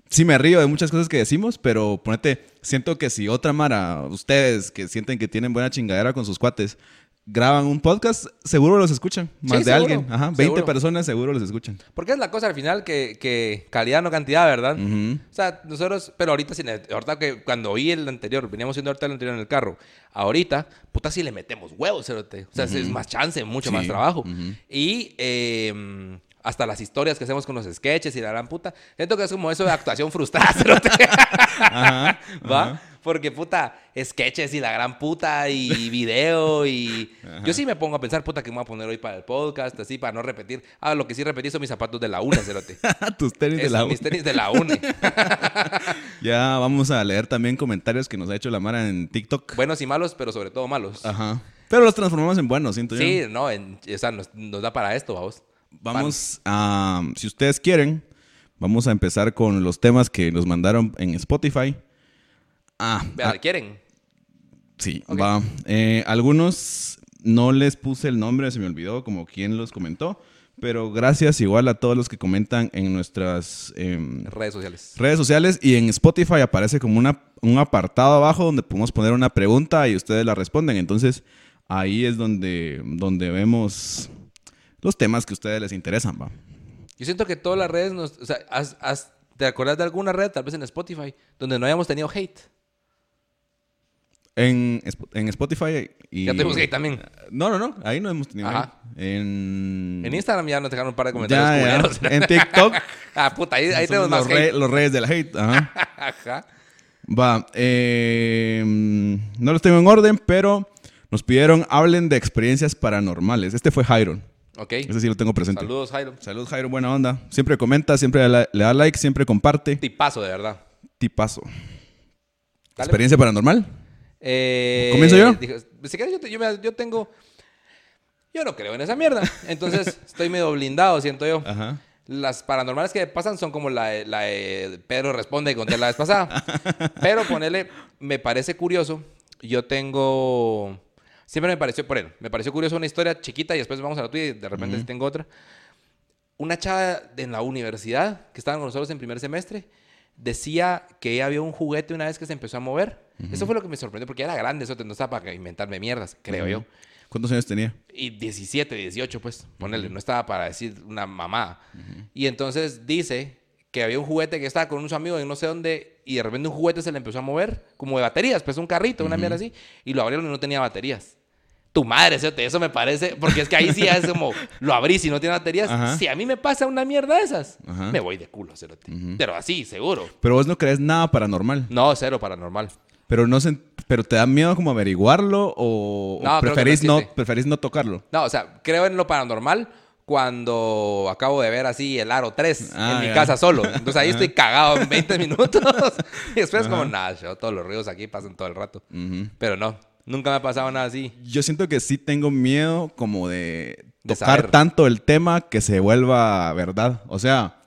Sí 0.08 0.24
me 0.24 0.36
río 0.36 0.60
de 0.60 0.66
muchas 0.66 0.90
cosas 0.90 1.08
que 1.08 1.16
decimos, 1.16 1.58
pero 1.58 2.02
ponete, 2.04 2.44
siento 2.60 2.98
que 2.98 3.08
si 3.08 3.28
otra 3.28 3.52
Mara, 3.52 4.02
ustedes 4.10 4.70
que 4.70 4.88
sienten 4.88 5.18
que 5.18 5.28
tienen 5.28 5.52
buena 5.52 5.70
chingadera 5.70 6.12
con 6.12 6.26
sus 6.26 6.38
cuates, 6.38 6.76
graban 7.24 7.66
un 7.66 7.80
podcast, 7.80 8.26
seguro 8.44 8.78
los 8.78 8.90
escuchan. 8.90 9.30
Más 9.40 9.58
de 9.60 9.64
seguro, 9.72 9.82
alguien. 9.94 10.06
Ajá, 10.12 10.26
20 10.26 10.42
seguro. 10.42 10.64
personas 10.64 11.06
seguro 11.06 11.32
los 11.32 11.42
escuchan. 11.42 11.78
Porque 11.94 12.12
es 12.12 12.18
la 12.18 12.30
cosa 12.30 12.48
al 12.48 12.54
final 12.54 12.82
que, 12.84 13.16
que 13.20 13.66
calidad 13.70 14.02
no 14.02 14.10
cantidad, 14.10 14.44
¿verdad? 14.46 14.76
O 14.78 15.18
sea, 15.34 15.60
nosotros, 15.64 16.12
pero 16.16 16.32
ahorita, 16.32 16.54
le- 16.62 16.82
ahorita 16.92 17.18
que 17.18 17.42
cuando 17.44 17.70
oí 17.70 17.90
el 17.92 18.08
anterior, 18.08 18.50
veníamos 18.50 18.74
viendo 18.76 18.90
ahorita 18.90 19.06
el 19.06 19.12
anterior 19.12 19.34
en 19.34 19.40
el 19.40 19.48
carro, 19.48 19.78
ahorita, 20.12 20.66
puta, 20.90 21.10
sí 21.10 21.22
le 21.22 21.30
metemos 21.32 21.72
huevos, 21.76 22.06
cerote. 22.06 22.46
O 22.50 22.54
sea, 22.54 22.64
es 22.64 22.88
más 22.88 23.06
chance, 23.06 23.42
mucho 23.44 23.70
Sí, 23.70 23.76
más 23.76 23.86
trabajo. 23.86 24.24
Y 24.68 25.14
eh, 25.18 26.18
hasta 26.42 26.66
las 26.66 26.80
historias 26.80 27.18
que 27.18 27.25
hacemos 27.25 27.46
con 27.46 27.54
los 27.54 27.66
sketches 27.66 28.14
y 28.16 28.20
la 28.20 28.30
gran 28.30 28.49
puta, 28.49 28.75
siento 28.96 29.16
que 29.16 29.25
es 29.25 29.30
como 29.32 29.50
eso 29.50 29.64
de 29.64 29.70
actuación 29.70 30.11
frustrada, 30.11 30.52
cerote. 30.56 30.90
Ajá, 31.61 32.18
¿Va? 32.50 32.62
ajá. 32.62 32.82
Porque, 33.02 33.32
puta, 33.32 33.76
sketches 34.00 34.54
y 34.54 34.61
la 34.61 34.70
gran 34.70 34.96
puta 35.00 35.49
y 35.49 35.90
video 35.90 36.64
y... 36.66 37.12
Yo 37.44 37.52
sí 37.52 37.66
me 37.66 37.75
pongo 37.75 37.96
a 37.96 38.00
pensar, 38.00 38.22
puta, 38.22 38.44
que 38.44 38.50
me 38.52 38.58
voy 38.58 38.62
a 38.62 38.64
poner 38.64 38.88
hoy 38.88 38.96
para 38.96 39.16
el 39.16 39.25
podcast, 39.25 39.78
así, 39.80 39.99
para 39.99 40.12
no 40.12 40.22
repetir. 40.22 40.62
Ah, 40.80 40.94
lo 40.94 41.04
que 41.08 41.14
sí 41.16 41.25
repetí 41.25 41.50
son 41.50 41.61
mis 41.61 41.68
zapatos 41.68 42.00
de 42.00 42.06
la 42.06 42.20
UNE, 42.20 42.37
cerote. 42.37 42.78
Tus 43.18 43.32
tenis 43.32 43.61
de 43.61 43.70
la 43.70 43.84
mis 43.87 43.99
tenis 43.99 44.22
de 44.22 44.32
la 44.34 44.50
UNE. 44.52 44.80
Ya 46.22 46.58
vamos 46.58 46.92
a 46.92 47.02
leer 47.02 47.26
también 47.26 47.56
comentarios 47.56 48.08
que 48.08 48.16
nos 48.16 48.30
ha 48.30 48.37
hecho 48.37 48.50
la 48.50 48.61
Mara 48.61 48.88
en 48.88 49.08
TikTok. 49.08 49.56
Buenos 49.56 49.80
y 49.80 49.87
malos, 49.87 50.14
pero 50.14 50.30
sobre 50.30 50.50
todo 50.50 50.68
malos. 50.68 51.04
Ajá. 51.04 51.40
Pero 51.68 51.82
los 51.84 51.94
transformamos 51.94 52.38
en 52.38 52.46
buenos, 52.46 52.76
siento 52.76 52.94
yo. 52.94 53.00
Sí, 53.02 53.22
no, 53.28 53.50
en- 53.50 53.80
o 53.92 53.99
sea, 53.99 54.12
nos, 54.12 54.32
nos 54.34 54.62
da 54.62 54.72
para 54.72 54.94
esto, 54.94 55.14
vamos. 55.14 55.42
Vamos 55.80 56.40
a, 56.44 57.02
si 57.16 57.26
ustedes 57.26 57.58
quieren, 57.58 58.02
vamos 58.58 58.86
a 58.86 58.92
empezar 58.92 59.34
con 59.34 59.64
los 59.64 59.80
temas 59.80 60.08
que 60.10 60.30
nos 60.30 60.46
mandaron 60.46 60.94
en 60.98 61.14
Spotify. 61.14 61.74
Ah, 62.78 63.04
Vean, 63.16 63.32
ah, 63.34 63.38
¿quieren? 63.38 63.78
sí, 64.78 65.02
va. 65.08 65.42
Eh, 65.66 66.02
algunos 66.06 66.98
no 67.22 67.52
les 67.52 67.76
puse 67.76 68.08
el 68.08 68.18
nombre, 68.18 68.50
se 68.50 68.58
me 68.58 68.66
olvidó 68.66 69.04
como 69.04 69.26
quién 69.26 69.56
los 69.56 69.70
comentó, 69.70 70.20
pero 70.60 70.92
gracias 70.92 71.40
igual 71.40 71.68
a 71.68 71.74
todos 71.74 71.96
los 71.96 72.08
que 72.08 72.18
comentan 72.18 72.70
en 72.72 72.92
nuestras 72.92 73.72
em, 73.76 74.24
Redes 74.24 74.54
sociales. 74.54 74.94
redes 74.96 75.18
sociales 75.18 75.58
y 75.62 75.76
en 75.76 75.88
Spotify 75.88 76.40
aparece 76.40 76.78
como 76.78 76.98
una, 76.98 77.22
un 77.40 77.58
apartado 77.58 78.14
abajo 78.16 78.44
donde 78.44 78.62
podemos 78.62 78.92
poner 78.92 79.12
una 79.12 79.30
pregunta 79.30 79.88
y 79.88 79.96
ustedes 79.96 80.26
la 80.26 80.34
responden. 80.34 80.76
Entonces 80.76 81.22
ahí 81.68 82.04
es 82.04 82.16
donde, 82.16 82.82
donde 82.84 83.30
vemos 83.30 84.10
los 84.82 84.96
temas 84.96 85.24
que 85.24 85.32
a 85.32 85.36
ustedes 85.36 85.60
les 85.60 85.72
interesan, 85.72 86.18
va. 86.20 86.30
Yo 86.98 87.04
siento 87.06 87.24
que 87.24 87.36
todas 87.36 87.58
las 87.58 87.70
redes 87.70 87.92
nos... 87.92 88.18
O 88.18 88.26
sea, 88.26 88.36
has- 88.50 88.76
has- 88.80 89.12
¿te 89.36 89.46
acuerdas 89.46 89.78
de 89.78 89.84
alguna 89.84 90.12
red, 90.12 90.30
tal 90.30 90.44
vez 90.44 90.52
en 90.54 90.62
Spotify, 90.62 91.14
donde 91.38 91.58
no 91.58 91.64
hayamos 91.66 91.86
tenido 91.86 92.08
hate? 92.12 92.38
En, 94.34 94.82
en 95.12 95.28
Spotify 95.28 95.90
y... 96.10 96.24
Ya 96.24 96.32
tuvimos 96.32 96.56
hate 96.56 96.70
también. 96.70 97.00
No, 97.30 97.50
no, 97.50 97.58
no. 97.58 97.76
Ahí 97.84 98.00
no 98.00 98.08
hemos 98.08 98.28
tenido 98.28 98.48
Ajá. 98.48 98.80
hate. 98.94 98.98
En... 99.02 100.02
En 100.06 100.14
Instagram 100.14 100.46
ya 100.48 100.60
nos 100.60 100.70
dejaron 100.70 100.88
un 100.90 100.94
par 100.94 101.06
de 101.08 101.12
comentarios 101.12 102.00
Ya, 102.00 102.08
ya. 102.10 102.16
En 102.16 102.26
TikTok. 102.26 102.74
ah, 103.14 103.34
puta, 103.34 103.56
ahí, 103.56 103.70
tenemos 103.86 104.08
más 104.08 104.20
los, 104.20 104.28
re- 104.28 104.44
hate. 104.48 104.54
los 104.54 104.70
reyes 104.70 104.92
del 104.92 105.04
hate. 105.04 105.36
Ajá. 105.36 105.72
Ajá. 105.96 106.46
Va. 107.06 107.46
eh, 107.52 108.62
no 108.64 109.52
los 109.52 109.60
tengo 109.60 109.78
en 109.78 109.86
orden, 109.86 110.18
pero 110.24 110.68
nos 111.10 111.22
pidieron 111.22 111.66
hablen 111.68 112.08
de 112.08 112.16
experiencias 112.16 112.74
paranormales. 112.74 113.52
Este 113.54 113.70
fue 113.70 113.84
Jairo. 113.84 114.18
Ok. 114.59 114.73
Ese 114.73 115.00
sí 115.00 115.06
lo 115.09 115.14
tengo 115.16 115.32
presente. 115.32 115.61
Saludos, 115.61 115.90
Jairo. 115.90 116.14
Salud, 116.21 116.47
Jairo, 116.47 116.68
buena 116.68 116.92
onda. 116.94 117.18
Siempre 117.30 117.56
comenta, 117.56 117.97
siempre 117.97 118.28
le, 118.28 118.47
da 118.52 118.75
like, 118.75 118.99
siempre 118.99 119.25
comparte. 119.25 119.76
Tipazo, 119.76 120.21
de 120.23 120.28
verdad. 120.28 120.61
Tipazo. 120.99 121.42
Dale. 122.76 122.87
¿Experiencia 122.87 123.16
paranormal? 123.18 123.66
Eh, 124.20 124.90
¿Comienzo 124.92 125.16
yo? 125.16 125.33
dije, 125.35 125.59
si 125.85 125.96
quieres, 125.96 126.12
yo, 126.12 126.20
te- 126.20 126.61
yo 126.62 126.72
tengo... 126.72 127.11
Yo 128.35 128.44
no 128.44 128.57
creo 128.57 128.74
en 128.74 128.81
esa 128.81 128.96
mierda. 128.96 129.22
Entonces, 129.48 129.98
estoy 130.07 130.29
medio 130.29 130.53
blindado, 130.53 131.00
siento 131.00 131.26
yo. 131.26 131.42
Ajá. 131.46 131.79
Las 132.07 132.42
paranormales 132.42 132.92
que 132.92 133.07
pasan 133.07 133.37
son 133.38 133.53
como 133.53 133.68
la, 133.70 133.87
de- 133.88 134.07
la 134.07 134.22
Pedro 134.87 135.12
responde 135.12 135.53
que 135.53 135.57
conté 135.57 135.76
la 135.79 135.88
vez 135.88 135.96
pasada. 135.96 136.42
Pero 137.00 137.24
ponerle, 137.24 137.68
me 138.00 138.18
parece 138.18 138.55
curioso. 138.57 139.03
Yo 139.42 139.64
tengo. 139.64 140.79
Siempre 141.26 141.52
me 141.52 141.56
pareció, 141.56 141.87
por 141.87 141.98
él, 141.98 142.12
me 142.20 142.30
pareció 142.30 142.52
curioso 142.52 142.76
una 142.76 142.87
historia 142.87 143.20
chiquita 143.20 143.54
y 143.54 143.58
después 143.58 143.80
vamos 143.80 143.98
a 143.98 144.02
la 144.02 144.11
tuya 144.11 144.24
y 144.24 144.32
de 144.32 144.48
repente 144.48 144.76
sí 144.78 144.85
tengo 144.85 145.06
otra. 145.06 145.26
Una 146.37 146.58
chava 146.58 147.02
en 147.16 147.32
la 147.32 147.42
universidad 147.42 148.32
que 148.32 148.40
estaba 148.40 148.58
con 148.58 148.66
nosotros 148.66 148.90
en 148.90 148.98
primer 148.98 149.20
semestre 149.20 149.68
decía 150.16 150.87
que 151.00 151.14
ella 151.14 151.28
vio 151.28 151.42
un 151.42 151.52
juguete 151.52 151.94
una 151.94 152.06
vez 152.06 152.18
que 152.18 152.26
se 152.26 152.32
empezó 152.32 152.56
a 152.56 152.61
mover. 152.61 152.98
Eso 153.30 153.46
fue 153.46 153.54
lo 153.54 153.62
que 153.62 153.68
me 153.68 153.76
sorprendió 153.76 154.06
porque 154.06 154.24
era 154.24 154.35
grande, 154.35 154.64
eso 154.64 154.74
no 154.85 154.92
estaba 154.92 155.20
para 155.20 155.32
inventarme 155.32 155.78
mierdas, 155.78 156.16
creo 156.22 156.48
yo. 156.48 156.64
¿Cuántos 157.08 157.30
años 157.30 157.46
tenía? 157.46 157.74
Y 157.92 158.11
17, 158.11 158.74
18, 158.74 159.20
pues, 159.20 159.46
ponele, 159.58 159.90
no 159.90 159.98
estaba 159.98 160.24
para 160.24 160.46
decir 160.46 160.82
una 160.87 161.06
mamá. 161.06 161.61
Y 162.14 162.26
entonces 162.26 162.87
dice 162.87 163.41
que 163.72 163.82
había 163.82 163.98
un 163.98 164.04
juguete 164.04 164.38
que 164.38 164.46
estaba 164.46 164.68
con 164.68 164.85
un 164.85 164.94
amigo 164.94 165.18
en 165.18 165.26
no 165.26 165.35
sé 165.35 165.46
dónde 165.48 166.00
y 166.04 166.14
de 166.16 166.22
repente 166.22 166.48
un 166.48 166.54
juguete 166.54 166.82
se 166.82 166.92
le 166.92 166.98
empezó 166.98 167.18
a 167.18 167.22
mover, 167.22 167.64
como 167.76 167.96
de 167.96 168.02
baterías, 168.02 168.42
pues 168.42 168.56
un 168.58 168.66
carrito, 168.68 169.04
una 169.04 169.16
mierda 169.16 169.35
así, 169.37 169.52
y 169.85 169.94
lo 169.94 170.02
abrieron 170.02 170.26
y 170.26 170.28
no 170.28 170.38
tenía 170.38 170.61
baterías. 170.61 171.16
Tu 171.72 171.82
madre, 171.85 172.16
eso 172.37 172.61
me 172.61 172.68
parece, 172.68 173.16
porque 173.18 173.40
es 173.40 173.48
que 173.48 173.56
ahí 173.56 173.72
sí 173.72 173.85
es 173.87 174.06
como, 174.06 174.32
lo 174.61 174.74
abrís 174.74 175.02
y 175.06 175.11
no 175.11 175.18
tiene 175.18 175.35
baterías. 175.35 175.70
Ajá. 175.70 175.96
Si 175.96 176.06
a 176.06 176.14
mí 176.14 176.26
me 176.26 176.37
pasa 176.37 176.66
una 176.66 176.85
mierda 176.85 177.16
de 177.16 177.22
esas, 177.22 177.56
Ajá. 177.66 177.90
me 177.90 177.98
voy 177.98 178.18
de 178.18 178.28
culo, 178.28 178.54
cerote. 178.54 178.92
Pero 179.16 179.35
así, 179.35 179.64
seguro. 179.64 180.06
Pero 180.20 180.35
vos 180.35 180.46
no 180.46 180.58
crees 180.58 180.78
nada 180.78 181.11
paranormal. 181.11 181.66
No, 181.70 181.96
cero 181.96 182.20
paranormal. 182.20 182.68
Pero 183.06 183.26
no 183.26 183.40
se- 183.40 183.56
pero 183.87 184.04
te 184.04 184.16
da 184.16 184.26
miedo 184.26 184.54
como 184.54 184.70
averiguarlo 184.70 185.54
o, 185.56 186.18
o 186.18 186.22
No, 186.22 186.40
preferís, 186.40 186.82
no, 186.85 187.00
preferís 187.14 187.46
no 187.46 187.56
tocarlo. 187.58 188.02
No, 188.12 188.24
o 188.24 188.28
sea, 188.28 188.61
creo 188.62 188.85
en 188.85 188.96
lo 188.98 189.06
paranormal 189.06 189.68
cuando 190.12 191.09
acabo 191.11 191.40
de 191.40 191.48
ver 191.48 191.64
así 191.64 191.98
el 191.98 192.12
Aro 192.12 192.33
3 192.35 192.72
Ah, 192.75 193.01
en 193.01 193.09
mi 193.09 193.14
casa 193.14 193.38
solo. 193.38 193.62
Entonces 193.64 193.96
ahí 193.96 194.11
estoy 194.11 194.29
cagado 194.35 194.77
en 194.77 194.87
20 194.87 195.18
minutos. 195.18 195.62
y 196.37 196.40
después 196.40 196.68
como, 196.68 196.85
nada, 196.85 197.14
yo, 197.18 197.35
todos 197.37 197.55
los 197.55 197.64
ríos 197.66 197.88
aquí 197.88 198.09
pasan 198.09 198.35
todo 198.37 198.46
el 198.46 198.55
rato. 198.55 198.83
Ujú. 198.92 199.29
Pero 199.38 199.57
no, 199.57 199.75
nunca 200.05 200.29
me 200.29 200.37
ha 200.37 200.42
pasado 200.42 200.70
nada 200.70 200.85
así. 200.85 201.14
Yo 201.25 201.42
siento 201.42 201.66
que 201.66 201.81
sí 201.81 201.96
tengo 201.96 202.31
miedo 202.31 202.92
como 202.94 203.27
de 203.27 203.87
De 204.03 204.14
tocar 204.14 204.37
saber. 204.40 204.51
tanto 204.51 204.87
el 204.87 205.01
tema 205.01 205.40
que 205.40 205.62
se 205.62 205.81
vuelva 205.81 206.53
verdad. 206.53 207.01
O 207.09 207.18
sea, 207.18 207.62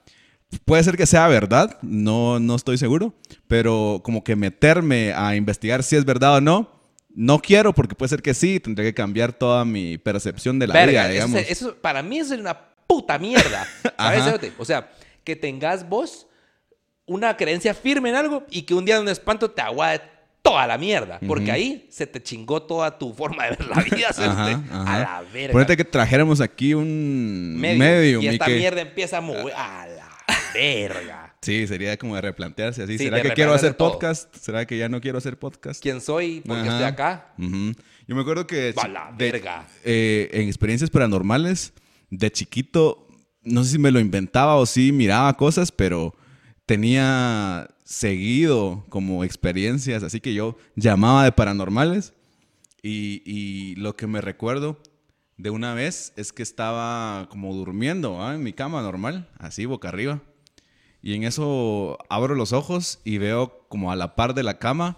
puede 0.66 0.84
ser 0.84 0.98
que 0.98 1.08
sea 1.08 1.28
verdad, 1.28 1.80
no, 1.82 2.40
no 2.40 2.54
estoy 2.56 2.78
seguro, 2.78 3.16
pero 3.48 4.02
como 4.04 4.24
que 4.24 4.36
meterme 4.36 5.14
a 5.14 5.36
investigar 5.36 5.82
si 5.82 5.96
es 5.96 6.06
verdad 6.06 6.36
o 6.36 6.42
no, 6.42 6.75
no 7.16 7.40
quiero 7.40 7.74
porque 7.74 7.96
puede 7.96 8.10
ser 8.10 8.22
que 8.22 8.34
sí, 8.34 8.60
tendré 8.60 8.84
que 8.86 8.94
cambiar 8.94 9.32
toda 9.34 9.64
mi 9.66 9.98
percepción 9.98 10.60
de 10.60 10.68
la 10.68 10.74
Verga, 10.74 11.04
vida, 11.04 11.08
digamos. 11.10 11.40
es- 11.40 11.50
eso- 11.52 11.76
para 11.78 12.04
mí 12.04 12.20
es 12.20 12.30
una 12.32 12.58
puta 12.88 13.18
mierda. 13.18 13.66
O 14.60 14.66
sea, 14.66 14.92
que 15.24 15.36
tengas 15.36 15.88
vos 15.88 16.28
una 17.06 17.36
creencia 17.38 17.74
firme 17.74 18.10
en 18.10 18.16
algo 18.16 18.44
y 18.50 18.64
que 18.64 18.74
un 18.74 18.84
día 18.86 18.96
de 18.96 19.02
un 19.02 19.10
espanto 19.10 19.50
te 19.52 19.62
aguade 19.62 20.02
toda 20.42 20.68
la 20.68 20.78
mierda. 20.78 21.20
Porque 21.28 21.52
ahí 21.52 21.88
se 21.90 22.06
te 22.06 22.22
chingó 22.22 22.62
toda 22.64 22.98
tu 23.00 23.14
forma 23.14 23.46
de 23.46 23.50
ver 23.52 23.66
la 23.68 23.82
vida. 23.82 24.10
Ajá, 24.10 24.64
ajá. 24.72 24.96
A 24.96 25.00
la 25.00 25.24
verga. 25.34 25.54
Ponete 25.54 25.78
que 25.78 25.84
trajéramos 25.86 26.42
aquí 26.42 26.74
un 26.74 27.56
medium. 27.58 28.22
y 28.22 28.26
y 28.26 28.30
esta 28.30 28.46
que- 28.46 28.58
mierda 28.58 28.82
empieza 28.82 29.18
a 29.18 29.22
mover. 29.22 29.54
A 29.56 29.88
la 29.88 30.10
verga. 30.54 31.25
Sí, 31.46 31.68
sería 31.68 31.96
como 31.98 32.16
de 32.16 32.22
replantearse 32.22 32.82
así. 32.84 32.98
Sí, 32.98 33.04
¿Será 33.06 33.22
que 33.22 33.30
quiero 33.34 33.54
hacer 33.54 33.76
todo. 33.76 33.92
podcast? 33.92 34.36
¿Será 34.36 34.66
que 34.66 34.78
ya 34.78 34.90
no 34.90 35.00
quiero 35.00 35.20
hacer 35.20 35.38
podcast? 35.38 35.82
¿Quién 35.82 36.02
soy? 36.02 36.42
Porque 36.46 36.62
Ajá. 36.62 36.72
estoy 36.72 36.86
acá. 36.86 37.34
Ujú. 37.38 37.74
Yo 38.08 38.16
me 38.16 38.22
acuerdo 38.22 38.48
que 38.48 38.74
la 38.76 39.14
de- 39.18 39.32
verga. 39.32 39.68
eh, 39.84 40.30
en 40.34 40.48
experiencias 40.48 40.90
paranormales, 40.90 41.74
de 42.10 42.32
chiquito, 42.32 43.08
no 43.44 43.64
sé 43.64 43.72
si 43.74 43.78
me 43.80 43.92
lo 43.92 44.00
inventaba 44.00 44.56
o 44.56 44.66
si 44.66 44.92
miraba 44.92 45.36
cosas, 45.38 45.72
pero 45.72 46.16
tenía 46.66 47.68
seguido 47.84 48.84
como 48.90 49.24
experiencias, 49.24 50.02
así 50.04 50.20
que 50.20 50.34
yo 50.34 50.58
llamaba 50.76 51.24
de 51.24 51.32
paranormales 51.32 52.14
y, 52.82 53.22
y 53.26 53.76
lo 53.76 53.96
que 53.96 54.08
me 54.08 54.22
recuerdo 54.22 54.80
de 55.38 55.50
una 55.52 55.74
vez 55.74 56.14
es 56.16 56.34
que 56.34 56.42
estaba 56.44 57.28
como 57.30 57.54
durmiendo 57.54 58.24
¿ah? 58.24 58.34
en 58.34 58.42
mi 58.44 58.54
cama 58.54 58.82
normal, 58.82 59.30
así 59.38 59.66
boca 59.66 59.90
arriba. 59.90 60.22
Y 61.06 61.14
en 61.14 61.24
eso 61.24 62.00
abro 62.10 62.34
los 62.34 62.52
ojos 62.52 63.00
y 63.04 63.20
veo 63.20 63.64
como 63.70 63.92
a 63.92 63.96
la 63.96 64.16
par 64.16 64.34
de 64.34 64.42
la 64.42 64.58
cama 64.58 64.98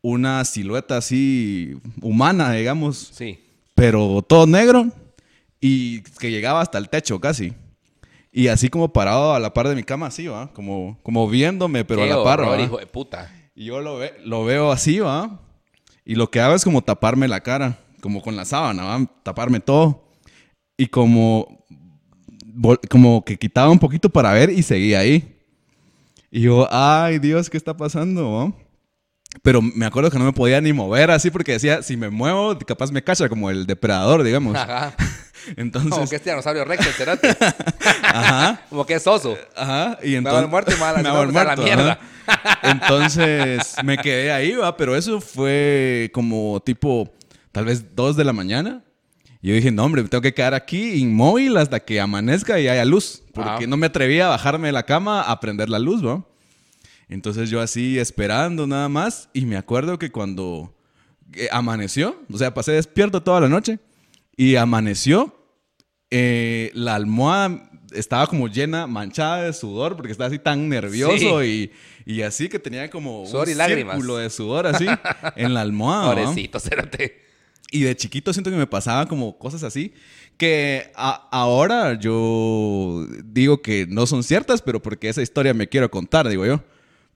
una 0.00 0.42
silueta 0.46 0.96
así 0.96 1.76
humana, 2.00 2.50
digamos, 2.52 3.10
Sí. 3.12 3.38
pero 3.74 4.22
todo 4.26 4.46
negro 4.46 4.86
y 5.60 6.00
que 6.18 6.30
llegaba 6.30 6.62
hasta 6.62 6.78
el 6.78 6.88
techo 6.88 7.20
casi. 7.20 7.52
Y 8.32 8.48
así 8.48 8.70
como 8.70 8.90
parado 8.94 9.34
a 9.34 9.38
la 9.38 9.52
par 9.52 9.68
de 9.68 9.74
mi 9.74 9.82
cama, 9.82 10.06
así, 10.06 10.26
¿va? 10.28 10.50
Como, 10.54 10.98
como 11.02 11.28
viéndome, 11.28 11.84
pero 11.84 12.00
Qué 12.06 12.10
a 12.10 12.16
la 12.16 12.24
par, 12.24 12.40
horror, 12.40 12.58
¿va? 12.58 12.62
hijo 12.62 12.78
de 12.78 12.86
puta. 12.86 13.30
Y 13.54 13.66
yo 13.66 13.82
lo, 13.82 13.98
ve- 13.98 14.14
lo 14.24 14.46
veo 14.46 14.72
así, 14.72 14.98
¿va? 15.00 15.42
Y 16.06 16.14
lo 16.14 16.30
que 16.30 16.40
hago 16.40 16.54
es 16.54 16.64
como 16.64 16.80
taparme 16.80 17.28
la 17.28 17.42
cara, 17.42 17.78
como 18.00 18.22
con 18.22 18.34
la 18.34 18.46
sábana, 18.46 18.84
¿va? 18.84 19.06
Taparme 19.22 19.60
todo. 19.60 20.08
Y 20.78 20.86
como, 20.86 21.66
como 22.90 23.24
que 23.26 23.36
quitaba 23.36 23.68
un 23.70 23.78
poquito 23.78 24.08
para 24.08 24.32
ver 24.32 24.48
y 24.48 24.62
seguía 24.62 25.00
ahí. 25.00 25.33
Y 26.34 26.40
yo, 26.40 26.66
ay 26.68 27.20
Dios, 27.20 27.48
¿qué 27.48 27.56
está 27.56 27.76
pasando? 27.76 28.52
Pero 29.44 29.62
me 29.62 29.86
acuerdo 29.86 30.10
que 30.10 30.18
no 30.18 30.24
me 30.24 30.32
podía 30.32 30.60
ni 30.60 30.72
mover 30.72 31.12
así 31.12 31.30
porque 31.30 31.52
decía, 31.52 31.80
si 31.80 31.96
me 31.96 32.10
muevo, 32.10 32.58
capaz 32.58 32.90
me 32.90 33.04
cacha 33.04 33.28
como 33.28 33.50
el 33.50 33.66
depredador, 33.66 34.24
digamos. 34.24 34.56
Ajá. 34.56 34.96
Entonces, 35.56 35.92
Como 35.92 36.08
que 36.08 36.16
es 36.16 36.22
tiranosaurio 36.22 36.64
rex, 36.64 36.84
el 36.88 36.92
cerote. 36.92 37.36
ajá. 38.02 38.62
Como 38.68 38.84
que 38.84 38.94
es 38.94 39.06
oso. 39.06 39.38
Ajá, 39.54 39.96
y 40.02 40.16
entonces... 40.16 40.50
muerto 40.50 40.72
me 40.72 40.78
va 40.78 40.90
a 40.90 40.92
la- 41.02 41.24
me 41.26 41.38
a 41.38 41.44
la 41.44 41.56
mierda. 41.56 42.00
Entonces 42.62 43.76
me 43.84 43.96
quedé 43.98 44.32
ahí, 44.32 44.54
va, 44.56 44.76
pero 44.76 44.96
eso 44.96 45.20
fue 45.20 46.10
como 46.12 46.60
tipo, 46.66 47.12
tal 47.52 47.66
vez 47.66 47.94
dos 47.94 48.16
de 48.16 48.24
la 48.24 48.32
mañana. 48.32 48.82
Y 49.44 49.48
yo 49.48 49.54
dije, 49.56 49.70
no, 49.70 49.84
hombre, 49.84 50.02
me 50.02 50.08
tengo 50.08 50.22
que 50.22 50.32
quedar 50.32 50.54
aquí 50.54 50.94
inmóvil 50.94 51.58
hasta 51.58 51.78
que 51.78 52.00
amanezca 52.00 52.58
y 52.58 52.66
haya 52.66 52.82
luz. 52.86 53.22
Porque 53.34 53.64
Ah. 53.64 53.66
no 53.68 53.76
me 53.76 53.84
atrevía 53.88 54.24
a 54.24 54.30
bajarme 54.30 54.68
de 54.68 54.72
la 54.72 54.84
cama 54.84 55.20
a 55.20 55.38
prender 55.38 55.68
la 55.68 55.78
luz, 55.78 56.02
¿va? 56.02 56.24
Entonces 57.10 57.50
yo 57.50 57.60
así 57.60 57.98
esperando 57.98 58.66
nada 58.66 58.88
más. 58.88 59.28
Y 59.34 59.44
me 59.44 59.58
acuerdo 59.58 59.98
que 59.98 60.10
cuando 60.10 60.74
eh, 61.34 61.48
amaneció, 61.52 62.16
o 62.32 62.38
sea, 62.38 62.54
pasé 62.54 62.72
despierto 62.72 63.22
toda 63.22 63.42
la 63.42 63.50
noche. 63.50 63.80
Y 64.34 64.56
amaneció, 64.56 65.36
eh, 66.10 66.70
la 66.72 66.94
almohada 66.94 67.70
estaba 67.92 68.26
como 68.26 68.48
llena, 68.48 68.86
manchada 68.86 69.42
de 69.42 69.52
sudor, 69.52 69.94
porque 69.94 70.10
estaba 70.12 70.28
así 70.28 70.38
tan 70.38 70.70
nervioso 70.70 71.44
y, 71.44 71.70
y 72.06 72.22
así 72.22 72.48
que 72.48 72.58
tenía 72.58 72.88
como 72.88 73.26
Sudor 73.26 73.46
un 73.48 73.52
y 73.52 73.56
lágrimas. 73.56 73.94
círculo 73.96 74.16
de 74.16 74.30
sudor 74.30 74.66
así 74.68 74.86
en 75.36 75.52
la 75.52 75.60
almohada. 75.60 76.14
Pobrecito, 76.14 76.58
cerote. 76.58 77.23
Y 77.74 77.82
de 77.82 77.96
chiquito 77.96 78.32
siento 78.32 78.50
que 78.50 78.56
me 78.56 78.66
pasaban 78.68 79.08
como 79.08 79.36
cosas 79.36 79.64
así 79.64 79.92
que 80.36 80.92
a- 80.94 81.28
ahora 81.32 81.98
yo 81.98 83.06
digo 83.24 83.62
que 83.62 83.86
no 83.88 84.06
son 84.06 84.22
ciertas, 84.22 84.62
pero 84.62 84.80
porque 84.80 85.08
esa 85.08 85.22
historia 85.22 85.54
me 85.54 85.68
quiero 85.68 85.90
contar, 85.90 86.28
digo 86.28 86.46
yo. 86.46 86.62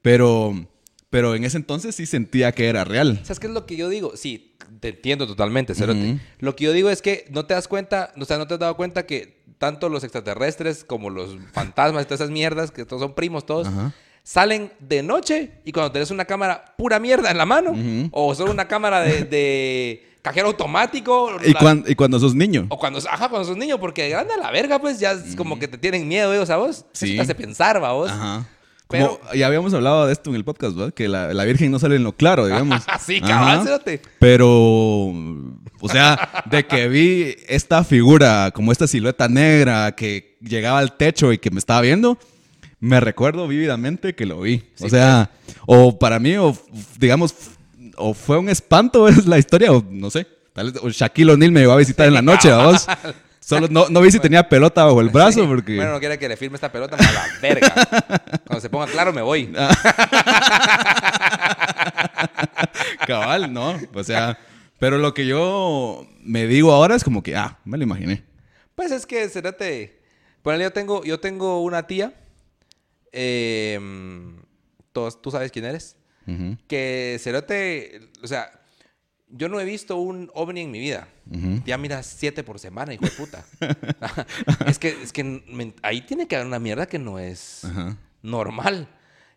Pero, 0.02 0.66
pero 1.10 1.34
en 1.34 1.44
ese 1.44 1.56
entonces 1.56 1.94
sí 1.94 2.06
sentía 2.06 2.52
que 2.52 2.66
era 2.68 2.84
real. 2.84 3.20
¿Sabes 3.22 3.40
qué 3.40 3.46
es 3.46 3.52
lo 3.52 3.66
que 3.66 3.76
yo 3.76 3.88
digo? 3.88 4.12
Sí, 4.16 4.56
te 4.80 4.88
entiendo 4.88 5.26
totalmente, 5.26 5.74
Cerote. 5.74 6.10
Ujú. 6.12 6.20
Lo 6.40 6.56
que 6.56 6.64
yo 6.64 6.72
digo 6.72 6.90
es 6.90 7.02
que 7.02 7.24
no 7.30 7.46
te 7.46 7.54
das 7.54 7.68
cuenta, 7.68 8.12
o 8.20 8.24
sea, 8.24 8.38
no 8.38 8.46
te 8.46 8.54
has 8.54 8.60
dado 8.60 8.76
cuenta 8.76 9.06
que 9.06 9.42
tanto 9.58 9.88
los 9.88 10.04
extraterrestres 10.04 10.84
como 10.84 11.10
los 11.10 11.36
fantasmas 11.52 12.02
y 12.02 12.06
todas 12.06 12.20
esas 12.20 12.30
mierdas, 12.30 12.70
que 12.70 12.84
todos 12.84 13.02
son 13.02 13.14
primos 13.14 13.44
todos, 13.46 13.66
Ajá. 13.68 13.92
salen 14.22 14.72
de 14.80 15.02
noche 15.02 15.52
y 15.64 15.72
cuando 15.72 15.90
tenés 15.92 16.10
una 16.12 16.24
cámara 16.24 16.74
pura 16.78 17.00
mierda 17.00 17.30
en 17.30 17.38
la 17.38 17.46
mano, 17.46 17.72
Ujú. 17.72 18.08
o 18.12 18.34
solo 18.34 18.52
una 18.52 18.68
cámara 18.68 19.00
de, 19.00 19.24
de 19.24 20.07
cajero 20.22 20.48
automático, 20.48 21.30
Y, 21.44 21.52
la- 21.52 21.58
cuan- 21.60 21.84
y 21.86 21.94
cuando 21.94 22.18
sos 22.18 22.34
niño. 22.34 22.66
o 22.68 22.78
cuando, 22.78 22.98
ajá, 22.98 23.28
cuando 23.28 23.46
sos 23.48 23.56
niño, 23.56 23.78
porque 23.78 24.02
de 24.04 24.10
grande 24.10 24.34
a 24.34 24.36
la 24.38 24.50
verga, 24.50 24.78
pues 24.78 24.98
ya 25.00 25.12
es 25.12 25.36
como 25.36 25.58
que 25.58 25.68
te 25.68 25.78
tienen 25.78 26.06
miedo 26.08 26.32
ellos 26.34 26.50
a 26.50 26.56
vos. 26.56 26.78
Eso 26.78 26.86
Sí. 26.92 27.16
te 27.16 27.22
hace 27.22 27.34
pensar, 27.34 27.82
va 27.82 27.92
vos. 27.92 28.10
Ajá. 28.10 28.46
Pero- 28.90 29.18
Como- 29.20 29.34
ya 29.34 29.46
habíamos 29.46 29.74
hablado 29.74 30.06
de 30.06 30.12
esto 30.14 30.30
en 30.30 30.36
el 30.36 30.44
podcast, 30.44 30.74
¿verdad? 30.74 30.94
Que 30.94 31.08
la, 31.08 31.34
la 31.34 31.44
Virgen 31.44 31.70
no 31.70 31.78
sale 31.78 31.96
en 31.96 32.04
lo 32.04 32.12
claro, 32.12 32.46
digamos. 32.46 32.82
Ajá. 32.88 33.62
cerote. 33.62 34.00
Pero, 34.18 34.48
o 35.80 35.88
sea, 35.90 36.42
de 36.46 36.66
que 36.66 36.88
vi 36.88 37.34
esta 37.48 37.84
figura, 37.84 38.50
como 38.54 38.72
esta 38.72 38.86
silueta 38.86 39.28
negra 39.28 39.92
que 39.92 40.36
llegaba 40.40 40.78
al 40.78 40.96
techo 40.96 41.32
y 41.32 41.38
que 41.38 41.50
me 41.50 41.58
estaba 41.58 41.80
viendo, 41.82 42.18
me 42.80 43.00
recuerdo 43.00 43.46
vívidamente 43.48 44.14
que 44.14 44.24
lo 44.26 44.40
vi. 44.40 44.64
o 44.80 44.84
Sí, 44.84 44.90
sea, 44.90 45.30
o 45.66 45.98
para 45.98 46.18
mí, 46.18 46.36
o 46.36 46.56
digamos, 46.98 47.34
o 47.98 48.14
fue 48.14 48.38
un 48.38 48.48
espanto, 48.48 49.08
es 49.08 49.26
la 49.26 49.38
historia, 49.38 49.72
o 49.72 49.84
no 49.90 50.10
sé. 50.10 50.26
Tal 50.52 50.72
vez, 50.72 50.82
o 50.82 50.88
Shaquille 50.88 51.32
O'Neal 51.32 51.52
me 51.52 51.60
llegó 51.60 51.72
a 51.72 51.76
visitar 51.76 52.06
en 52.08 52.14
la 52.14 52.22
noche, 52.22 52.50
vamos. 52.50 52.86
Solo 53.40 53.66
no, 53.70 53.88
no 53.88 54.00
vi 54.02 54.10
si 54.10 54.18
tenía 54.20 54.46
pelota 54.46 54.84
bajo 54.84 55.00
el 55.00 55.08
brazo, 55.08 55.40
Sí. 55.40 55.46
porque. 55.46 55.76
Bueno, 55.76 55.92
no 55.92 56.00
quiere 56.00 56.18
que 56.18 56.28
le 56.28 56.36
firme 56.36 56.56
esta 56.56 56.70
pelota 56.70 56.96
para 56.98 57.12
la 57.12 57.24
verga. 57.40 57.72
Cuando 58.46 58.60
se 58.60 58.68
ponga 58.68 58.86
claro, 58.86 59.12
me 59.12 59.22
voy. 59.22 59.50
Cabal, 63.06 63.52
¿no? 63.52 63.78
O 63.94 64.04
sea, 64.04 64.38
pero 64.78 64.98
lo 64.98 65.14
que 65.14 65.26
yo 65.26 66.06
me 66.22 66.46
digo 66.46 66.72
ahora 66.72 66.94
es 66.94 67.04
como 67.04 67.22
que, 67.22 67.36
ah, 67.36 67.58
me 67.64 67.78
lo 67.78 67.84
imaginé. 67.84 68.22
Pues 68.74 68.90
es 68.92 69.06
que, 69.06 69.28
Cerote. 69.28 69.98
Ponele, 70.42 70.64
yo 70.64 70.72
tengo, 70.72 71.02
yo 71.04 71.18
tengo 71.20 71.62
una 71.62 71.86
tía. 71.86 72.12
eh, 73.12 73.78
tú 74.92 75.30
sabes 75.30 75.50
quién 75.52 75.64
eres. 75.64 75.96
Que 76.66 77.18
Cerote. 77.20 78.10
O 78.22 78.26
sea, 78.26 78.50
yo 79.30 79.48
no 79.48 79.60
he 79.60 79.64
visto 79.64 79.96
un 79.96 80.30
ovni 80.34 80.62
en 80.62 80.70
mi 80.70 80.78
vida. 80.78 81.08
Ya 81.66 81.76
mira 81.78 82.02
siete 82.02 82.42
por 82.42 82.58
semana, 82.58 82.94
hijo 82.94 83.04
de 83.04 83.10
puta. 83.12 83.44
es 84.66 84.78
que, 84.78 84.88
es 85.02 85.12
que 85.12 85.24
me- 85.24 85.74
ahí 85.82 86.00
tiene 86.02 86.26
que 86.26 86.36
haber 86.36 86.46
una 86.46 86.58
mierda 86.58 86.86
que 86.86 86.98
no 86.98 87.18
es 87.18 87.62
normal. 88.22 88.88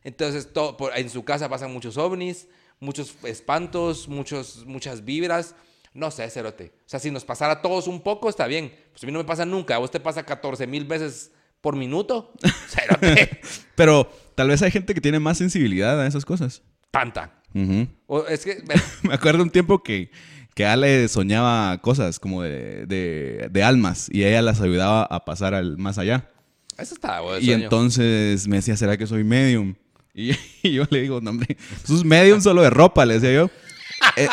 Entonces, 0.04 0.52
todo, 0.54 0.78
por- 0.78 0.98
en 0.98 1.10
su 1.10 1.24
casa 1.24 1.48
pasan 1.50 1.72
muchos 1.74 1.98
ovnis, 1.98 2.48
muchos 2.80 3.16
espantos, 3.24 4.08
muchos, 4.08 4.66
muchas 4.66 5.06
vibras. 5.06 5.56
No 5.94 6.10
sé, 6.10 6.30
Cerote. 6.30 6.72
O 6.86 6.90
sea, 6.90 7.00
si 7.00 7.12
nos 7.12 7.26
pasara 7.26 7.54
a 7.54 7.62
todos 7.62 7.88
un 7.88 8.02
poco, 8.02 8.30
está 8.30 8.48
bien. 8.48 8.74
Pues 8.92 9.04
a 9.04 9.06
mí 9.06 9.12
no 9.12 9.20
me 9.20 9.26
pasa 9.26 9.46
nunca. 9.46 9.76
A 9.76 9.80
vos 9.80 9.92
te 9.92 10.00
pasa 10.00 10.24
14 10.24 10.66
mil 10.68 10.86
veces 10.86 11.32
por 11.60 11.76
minuto. 11.76 12.32
Cerote. 12.70 13.42
Pero 13.76 14.10
tal 14.36 14.48
vez 14.48 14.62
hay 14.62 14.72
gente 14.72 14.94
que 14.94 15.02
tiene 15.02 15.20
más 15.20 15.38
sensibilidad 15.38 16.00
a 16.02 16.08
esas 16.08 16.24
cosas. 16.24 16.62
Tanta. 16.92 17.32
O 18.08 18.26
es 18.28 18.44
que... 18.46 18.64
Me 19.04 19.14
acuerdo 19.14 19.44
un 19.44 19.50
tiempo 19.50 19.82
que, 19.84 20.12
que 20.54 20.66
Ale 20.66 21.08
soñaba 21.08 21.78
cosas 21.80 22.20
como 22.20 22.44
de, 22.44 22.86
de- 22.86 23.50
de 23.52 23.64
almas 23.64 24.08
y 24.12 24.24
ella 24.24 24.42
las 24.42 24.62
ayudaba 24.62 25.04
a 25.04 25.26
pasar 25.26 25.54
al 25.54 25.78
más 25.78 25.98
allá. 25.98 26.30
Eso 26.78 26.94
está 26.96 27.20
bueno. 27.22 27.40
Y 27.40 27.52
entonces 27.52 28.48
me 28.48 28.58
decía, 28.58 28.76
¿será 28.78 28.98
que 28.98 29.08
soy 29.08 29.24
medium? 29.24 29.76
Y, 30.14 30.32
y 30.64 30.74
yo 30.74 30.84
le 30.90 31.02
digo, 31.02 31.22
no, 31.22 31.30
hombre, 31.32 31.58
sos 31.86 32.04
medium 32.06 32.42
solo 32.42 32.62
de 32.62 32.70
ropa, 32.70 33.06
le 33.06 33.16
decía 33.16 33.34
yo. 33.34 33.50
Eh, 34.18 34.28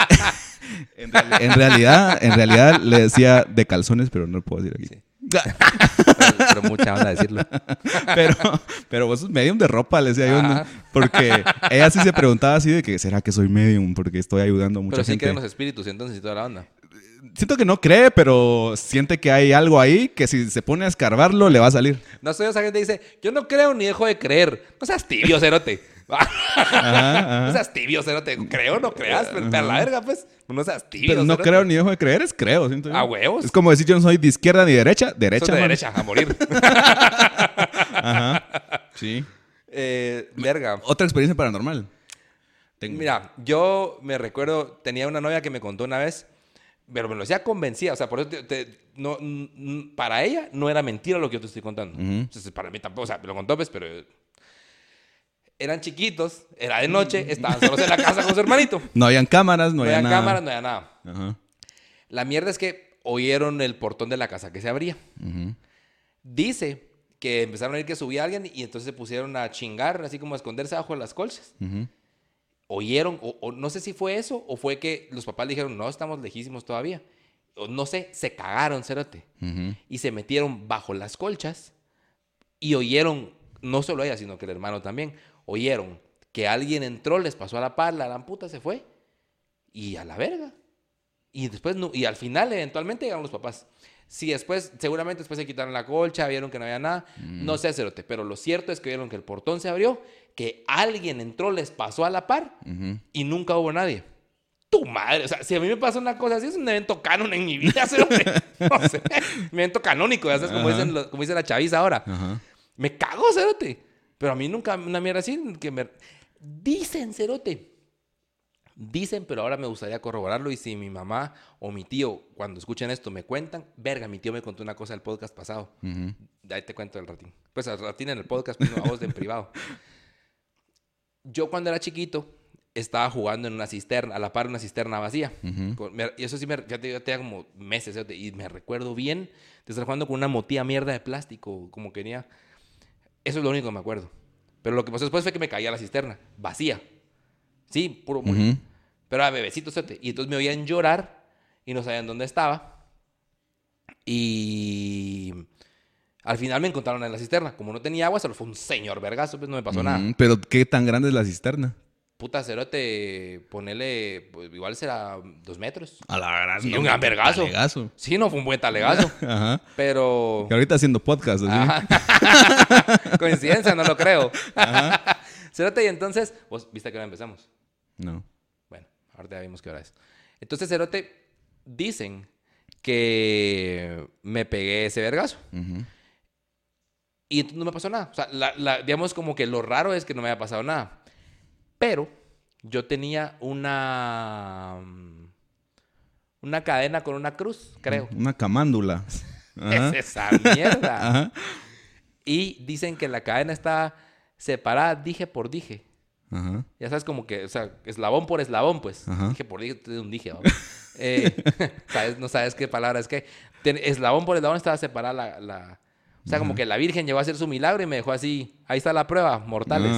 en, 0.97 1.11
en 1.41 1.53
realidad, 1.53 2.19
en 2.23 2.33
realidad 2.33 2.81
le 2.81 3.01
decía 3.03 3.45
de 3.45 3.67
calzones, 3.67 4.11
pero 4.11 4.27
no 4.27 4.39
lo 4.39 4.45
puedo 4.45 4.63
decir 4.63 4.79
aquí. 4.81 5.03
Pero, 5.31 6.37
pero 6.39 6.63
mucha 6.63 6.95
onda 6.95 7.11
decirlo. 7.11 7.43
Pero, 8.15 8.35
pero 8.89 9.07
vos 9.07 9.21
sos 9.21 9.31
medium 9.31 9.59
de 9.59 9.67
ropa, 9.69 10.01
le 10.01 10.11
decía 10.15 10.27
yo. 10.27 10.65
Porque 10.93 11.45
ella 11.71 11.91
sí 11.91 12.01
se 12.01 12.13
preguntaba 12.13 12.57
así 12.57 12.71
de 12.71 12.83
que, 12.83 12.99
¿será 12.99 13.21
que 13.21 13.31
soy 13.33 13.49
medium? 13.49 13.95
Porque 13.95 14.19
estoy 14.19 14.41
ayudando 14.43 14.81
a 14.81 14.83
mucha 14.83 14.97
Pero 14.97 15.05
sí 15.05 15.13
gente. 15.13 15.25
creen 15.27 15.37
los 15.37 15.45
espíritus 15.45 15.87
entonces 15.87 16.17
y 16.19 16.21
toda 16.21 16.35
la 16.35 16.47
onda. 16.47 16.67
Siento 17.35 17.57
que 17.57 17.65
no 17.65 17.81
cree, 17.81 18.11
pero 18.11 18.75
siente 18.77 19.19
que 19.19 19.31
hay 19.31 19.53
algo 19.53 19.81
ahí 19.81 20.09
que 20.09 20.27
si 20.27 20.51
se 20.51 20.63
pone 20.63 20.85
a 20.85 20.89
escarbarlo 20.89 21.49
le 21.51 21.59
va 21.59 21.67
a 21.67 21.71
salir. 21.71 22.01
No 22.23 22.33
soy 22.33 22.47
esa 22.47 22.63
gente 22.63 22.79
que 22.81 22.87
dice, 22.87 23.01
yo 23.23 23.31
no 23.33 23.47
creo 23.47 23.75
ni 23.75 23.85
dejo 23.87 24.07
de 24.07 24.19
creer. 24.19 24.65
No 24.81 24.87
seas 24.87 25.07
tibio, 25.07 25.39
cerote. 25.39 25.83
Ajá. 26.09 27.45
No 27.49 27.53
seas 27.53 27.73
tibio, 27.73 28.03
cerote. 28.03 28.37
Creo 28.49 28.77
o 28.77 28.81
no 28.81 28.93
creas, 28.93 29.29
pero 29.33 29.47
a 29.47 29.63
la 29.63 29.79
verga, 29.79 30.01
pues. 30.03 30.27
No 30.49 30.65
seas 30.65 30.89
tibio. 30.89 31.09
Pero 31.11 31.25
no 31.25 31.37
creo 31.39 31.65
ni 31.65 31.75
dejo 31.75 31.91
de 31.91 31.99
creer, 31.99 32.23
es 32.23 32.33
creo, 32.33 32.69
siento. 32.69 32.93
A 32.95 33.05
huevos. 33.05 33.45
Es 33.45 33.51
como 33.53 33.71
decir 33.71 33.87
yo 33.87 33.95
no 33.95 34.01
soy 34.01 34.17
de 34.17 34.29
izquierda 34.29 34.65
ni 34.65 34.73
derecha, 34.73 35.13
derecha. 35.17 35.47
Sos 35.47 35.55
de 35.55 35.61
derecha, 35.63 35.93
a 35.95 36.03
morir. 36.03 36.35
Ajá. 37.95 38.45
Sí. 38.95 39.25
eh, 39.69 40.31
verga. 40.37 40.81
Otra 40.85 41.07
experiencia 41.07 41.35
paranormal. 41.37 41.87
Tengo. 42.79 42.99
Mira, 42.99 43.33
yo 43.45 43.99
me 44.03 44.19
recuerdo, 44.19 44.81
tenía 44.85 45.09
una 45.09 45.21
novia 45.21 45.43
que 45.43 45.51
me 45.51 45.61
contó 45.61 45.85
una 45.85 45.99
vez, 45.99 46.27
pero 46.93 47.09
me 47.09 47.15
lo 47.15 47.23
decía 47.23 47.43
convencida. 47.43 47.93
O 47.93 47.97
sea, 47.97 48.09
por 48.09 48.21
eso 48.21 48.29
te- 48.29 48.43
te- 48.45 48.79
no, 48.95 49.19
para 49.97 50.23
ella 50.25 50.49
no 50.53 50.71
era 50.71 50.83
mentira 50.83 51.19
lo 51.19 51.29
que 51.29 51.35
yo 51.37 51.41
te 51.41 51.47
estoy 51.47 51.63
contando. 51.63 51.99
Entonces, 52.01 52.51
para 52.53 52.71
mí 52.71 52.79
tampoco, 52.81 53.03
o 53.03 53.07
sea, 53.07 53.19
me 53.19 53.27
lo 53.27 53.35
contó, 53.35 53.57
pues, 53.57 53.69
pero 53.71 53.87
eran 55.59 55.81
chiquitos, 55.81 56.43
era 56.59 56.81
de 56.81 56.89
noche, 56.89 57.27
estaban 57.31 57.59
solos 57.61 57.81
en 57.81 57.89
la 57.91 57.97
casa 57.97 58.23
con 58.23 58.35
su 58.35 58.41
hermanito. 58.41 58.81
No 58.95 59.07
habían 59.07 59.27
cámaras, 59.27 59.73
no, 59.75 59.79
No 59.85 59.91
había 59.91 60.03
nada. 60.03 60.17
cámaras, 60.17 60.43
no 60.43 60.49
había 60.51 60.61
nada. 60.63 61.01
Ajá. 61.05 61.37
La 62.09 62.25
mierda 62.25 62.51
es 62.51 62.59
que 62.59 62.99
oyeron 63.03 63.61
el 63.61 63.75
portón 63.77 64.09
de 64.09 64.17
la 64.17 64.29
casa 64.29 64.53
que 64.53 64.61
se 64.61 64.69
abría. 64.69 64.97
Dice 66.23 66.89
que 67.19 67.43
empezaron 67.43 67.75
a 67.75 67.79
oír 67.79 67.87
que 67.87 67.97
subía 67.97 68.25
alguien 68.25 68.51
y 68.53 68.63
entonces 68.63 68.85
se 68.87 68.93
pusieron 68.93 69.37
a 69.37 69.51
chingar, 69.51 70.01
así 70.03 70.19
como 70.19 70.35
a 70.35 70.37
esconderse 70.37 70.75
bajo 70.75 70.95
las 70.97 71.15
colchas. 71.15 71.55
Oyeron, 72.67 73.19
o, 73.23 73.37
o 73.41 73.51
no 73.53 73.71
sé 73.71 73.81
si 73.81 73.93
fue 73.95 74.17
eso, 74.17 74.45
o 74.47 74.57
fue 74.57 74.79
que 74.79 75.09
los 75.11 75.25
papás 75.25 75.49
dijeron, 75.49 75.77
no, 75.79 75.89
estamos 75.89 76.21
lejísimos 76.21 76.65
todavía. 76.67 77.03
O 77.57 77.67
no 77.67 77.87
sé, 77.87 78.11
se 78.13 78.35
cagaron, 78.35 78.85
cerote. 78.85 79.25
Ujú. 79.41 79.75
Y 79.89 79.99
se 79.99 80.13
metieron 80.13 80.69
bajo 80.69 80.93
las 80.95 81.17
colchas 81.17 81.73
y 82.61 82.75
oyeron, 82.75 83.33
no 83.63 83.83
solo 83.83 84.05
ella, 84.05 84.17
sino 84.19 84.37
que 84.39 84.45
el 84.45 84.51
hermano 84.51 84.83
también, 84.83 85.15
oyeron 85.51 85.99
que 86.33 86.47
alguien 86.47 86.83
entró, 86.83 87.19
les 87.19 87.35
pasó 87.35 87.57
a 87.57 87.61
la 87.61 87.75
par, 87.75 87.95
la 87.95 88.07
gran 88.07 88.27
puta 88.27 88.49
se 88.49 88.61
fue 88.61 88.85
y 89.73 89.97
a 89.97 90.05
la 90.05 90.17
verga. 90.17 90.53
Y 91.33 91.49
después, 91.49 91.77
y 91.95 92.05
al 92.05 92.17
final, 92.17 92.53
eventualmente 92.53 93.07
llegaron 93.07 93.23
los 93.23 93.31
papás. 93.31 93.67
Si 94.07 94.31
después, 94.31 94.73
seguramente 94.79 95.21
después 95.23 95.39
se 95.39 95.47
quitaron 95.47 95.73
la 95.73 95.85
colcha, 95.85 96.27
vieron 96.29 96.51
que 96.51 96.59
no 96.59 96.65
había 96.65 96.79
nada. 96.79 97.05
No 97.19 97.59
sé, 97.59 97.73
Cerote, 97.73 98.03
pero 98.05 98.25
lo 98.25 98.37
cierto 98.37 98.73
es 98.73 98.81
que 98.81 98.91
vieron 98.91 99.09
que 99.09 99.17
el 99.17 99.23
portón 99.25 99.61
se 99.61 99.69
abrió, 99.69 100.01
que 100.35 100.65
alguien 100.67 101.21
entró, 101.21 101.51
les 101.51 101.71
pasó 101.71 102.05
a 102.05 102.11
la 102.11 102.27
par 102.27 102.57
y 103.13 103.25
nunca 103.25 103.57
hubo 103.57 103.73
nadie. 103.73 104.05
Tu 104.71 104.85
madre, 104.85 105.25
o 105.25 105.29
sea, 105.29 105.43
si 105.43 105.55
a 105.55 105.61
mí 105.61 105.67
me 105.67 105.79
pasa 105.79 105.99
una 105.99 106.19
cosa 106.19 106.37
así, 106.37 106.47
es 106.47 106.57
un 106.57 106.69
evento 106.69 107.01
canon 107.01 107.33
en 107.33 107.47
mi 107.47 107.57
vida, 107.59 107.87
Cerote. 107.87 108.25
No 108.61 108.89
sé, 108.89 109.01
un 109.53 109.59
evento 109.59 109.81
canónico, 109.81 110.29
ya 110.29 110.35
sabes, 110.39 110.53
como, 110.53 110.69
Ajá. 110.69 110.77
dicen 110.79 110.93
los- 110.95 111.07
como 111.07 111.23
dice 111.23 111.33
la 111.35 111.43
chaviza 111.45 111.79
ahora. 111.79 112.05
Me 112.77 112.97
cago, 112.99 113.25
Cerote. 113.33 113.79
Pero 114.19 114.33
a 114.33 114.35
mí 114.35 114.49
nunca 114.49 114.75
una 114.77 115.01
mierda 115.01 115.21
así 115.21 115.55
que 115.61 115.71
me... 115.71 115.89
Dicen, 116.41 117.15
Cerote. 117.15 117.75
Dicen, 118.75 119.25
pero 119.25 119.43
ahora 119.43 119.57
me 119.57 119.67
gustaría 119.67 120.01
corroborarlo 120.01 120.53
y 120.53 120.57
si 120.57 120.77
mi 120.77 120.89
mamá 120.89 121.35
o 121.59 121.73
mi 121.73 121.83
tío, 121.85 122.23
cuando 122.37 122.59
escuchen 122.61 122.91
esto, 122.91 123.11
me 123.11 123.25
cuentan, 123.25 123.65
verga, 123.77 124.07
mi 124.07 124.21
tío 124.21 124.33
me 124.33 124.41
contó 124.43 124.63
una 124.63 124.77
cosa 124.77 124.93
del 124.93 125.03
podcast 125.03 125.35
pasado. 125.35 125.73
Ahí 126.51 126.63
te 126.63 126.75
cuento 126.75 126.99
el 127.01 127.07
ratín. 127.09 127.33
Pues 127.53 127.67
al 127.67 127.79
ratín 127.81 128.09
en 128.11 128.19
el 128.19 128.25
podcast, 128.25 128.57
pues, 128.59 128.71
no, 128.71 128.85
a 128.85 128.89
vos 128.89 129.01
de 129.01 129.07
en 129.07 129.13
privado. 129.13 129.51
Yo 131.25 131.51
cuando 131.51 131.71
era 131.71 131.81
chiquito 131.81 132.35
estaba 132.75 133.11
jugando 133.11 133.49
en 133.49 133.55
una 133.55 133.67
cisterna, 133.67 134.15
a 134.15 134.19
la 134.21 134.33
par 134.33 134.47
de 134.47 134.51
una 134.51 134.59
cisterna 134.61 135.01
vacía. 135.01 135.33
Me- 135.93 136.13
y 136.17 136.23
eso 136.25 136.39
sí, 136.39 136.47
me, 136.47 136.57
ya 136.69 136.81
te, 136.81 136.93
ya 136.93 137.01
tenía 137.01 137.19
como 137.19 137.47
meses, 137.57 137.99
y 138.11 138.33
me 138.33 138.49
recuerdo 138.49 138.95
bien 138.95 139.25
de 139.67 139.73
estar 139.73 139.85
jugando 139.85 140.07
con 140.07 140.15
una 140.15 140.29
motilla 140.29 140.63
mierda 140.65 140.93
de 140.93 141.01
plástico, 141.01 141.69
como 141.73 141.93
quería. 141.93 142.29
Eso 143.29 143.41
es 143.41 143.45
lo 143.45 143.51
único 143.51 143.69
que 143.69 143.73
me 143.73 143.81
acuerdo. 143.81 144.11
Pero 144.63 144.75
lo 144.75 144.87
que 144.87 144.91
pasó 144.91 145.05
después 145.05 145.23
fue 145.23 145.33
que 145.35 145.39
me 145.39 145.51
caía 145.51 145.71
la 145.71 145.77
cisterna, 145.77 146.19
vacía. 146.39 146.81
Sí, 147.69 148.03
puro. 148.07 148.21
Ujú. 148.21 148.57
Pero 149.09 149.23
era 149.23 149.31
bebecito, 149.31 149.71
¿sí? 149.71 149.81
Y 150.01 150.11
entonces 150.11 150.31
me 150.31 150.37
oían 150.37 150.65
llorar 150.67 151.27
y 151.67 151.75
no 151.75 151.83
sabían 151.83 152.07
dónde 152.07 152.25
estaba. 152.25 152.87
Y 154.07 155.35
al 156.23 156.39
final 156.39 156.63
me 156.63 156.69
encontraron 156.69 157.05
en 157.05 157.13
la 157.13 157.19
cisterna. 157.19 157.55
Como 157.55 157.71
no 157.75 157.83
tenía 157.83 158.07
agua, 158.07 158.19
solo 158.19 158.33
fue 158.33 158.47
un 158.47 158.55
señor 158.55 158.99
vergazo, 158.99 159.37
pues 159.39 159.51
no 159.51 159.57
me 159.57 159.63
pasó 159.63 159.83
nada. 159.83 160.01
Pero 160.17 160.41
¿qué 160.41 160.65
tan 160.65 160.87
grande 160.87 161.09
es 161.09 161.15
la 161.15 161.25
cisterna? 161.25 161.77
Puta 162.19 162.43
cerote, 162.43 163.47
ponele, 163.49 164.29
pues, 164.33 164.53
igual 164.53 164.75
será 164.75 165.19
dos 165.45 165.57
metros. 165.57 165.99
A 166.09 166.19
la 166.19 166.41
gran. 166.41 166.61
Sí, 166.61 166.75
un 166.75 166.83
gran 166.83 166.99
vergazo. 166.99 167.45
Vergazo. 167.45 167.93
Sí, 167.95 168.19
no 168.19 168.29
fue 168.29 168.41
un 168.41 168.45
buen 168.45 168.61
talegazo, 168.61 169.09
Ajá. 169.23 169.61
pero... 169.77 170.49
Y 170.51 170.53
ahorita 170.53 170.75
haciendo 170.75 170.99
podcast. 170.99 171.45
Ajá. 171.49 171.87
Coincidencia, 173.21 173.73
no 173.77 173.85
lo 173.85 173.97
creo. 173.97 174.33
Cerote, 175.53 175.85
y 175.85 175.87
entonces, 175.87 176.35
vos 176.51 176.69
viste 176.73 176.91
que 176.91 176.99
ahora 176.99 177.05
empezamos. 177.05 177.49
No. 177.99 178.25
Bueno, 178.69 178.87
ahorita 179.15 179.37
ya 179.37 179.43
vimos 179.43 179.63
qué 179.63 179.71
hora 179.71 179.79
es. 179.81 179.95
Entonces, 180.41 180.69
Cerote, 180.69 181.15
dicen 181.65 182.27
que 182.83 184.09
me 184.23 184.45
pegué 184.45 184.87
ese 184.87 185.03
vergazo. 185.03 185.37
Ujú. 185.53 185.85
Y 187.29 187.41
entonces 187.41 187.59
no 187.59 187.65
me 187.67 187.73
pasó 187.73 187.91
nada. 187.91 188.09
O 188.11 188.15
sea, 188.15 188.27
la- 188.33 188.55
la- 188.57 188.83
digamos 188.83 189.13
como 189.15 189.35
que 189.35 189.47
lo 189.47 189.61
raro 189.63 189.93
es 189.95 190.05
que 190.05 190.15
no 190.15 190.23
me 190.23 190.29
haya 190.31 190.39
pasado 190.39 190.63
nada. 190.63 190.98
Pero 191.79 192.09
yo 192.63 192.85
tenía 192.87 193.37
una... 193.41 194.77
mm, 194.83 195.27
Una 196.43 196.63
cadena 196.65 197.03
con 197.03 197.15
una 197.15 197.37
cruz, 197.37 197.77
creo. 197.81 198.09
Una 198.15 198.33
camándula. 198.33 199.05
Ajá. 199.61 199.89
Es 199.89 200.07
esa 200.07 200.31
mierda. 200.55 201.09
Ajá. 201.09 201.33
Y 202.25 202.63
dicen 202.65 202.97
que 202.97 203.09
la 203.09 203.23
cadena 203.23 203.53
está 203.53 203.95
separada 204.37 204.95
dije 204.95 205.27
por 205.27 205.51
dije. 205.51 205.85
Ajá. 206.31 206.65
Ya 206.79 206.89
sabes, 206.91 207.05
como 207.05 207.27
que, 207.27 207.45
o 207.45 207.49
sea, 207.49 207.71
eslabón 207.85 208.27
por 208.27 208.41
eslabón, 208.41 208.81
pues. 208.81 209.09
Ajá. 209.09 209.31
Dije 209.31 209.45
por 209.45 209.61
dije, 209.61 209.81
un 209.99 210.11
dije, 210.11 210.31
¿no? 210.31 210.41
Eh, 211.01 211.33
¿sabes? 211.87 212.19
No 212.19 212.27
sabes 212.29 212.57
qué 212.57 212.67
palabra 212.67 212.99
es 212.99 213.07
que. 213.07 213.25
Ten- 213.63 213.79
eslabón 213.81 214.25
por 214.25 214.37
eslabón 214.37 214.57
estaba 214.57 214.77
separada 214.77 215.15
la. 215.15 215.41
la- 215.41 215.81
o 216.25 216.29
sea, 216.29 216.41
como 216.41 216.55
que 216.57 216.67
la 216.67 216.77
Virgen 216.77 217.07
llegó 217.07 217.19
a 217.21 217.23
hacer 217.23 217.37
su 217.37 217.47
milagro 217.47 217.83
y 217.83 217.87
me 217.87 217.97
dejó 217.97 218.11
así. 218.13 218.61
Ahí 218.67 218.79
está 218.79 218.93
la 218.93 219.07
prueba, 219.07 219.39
mortales. 219.39 219.93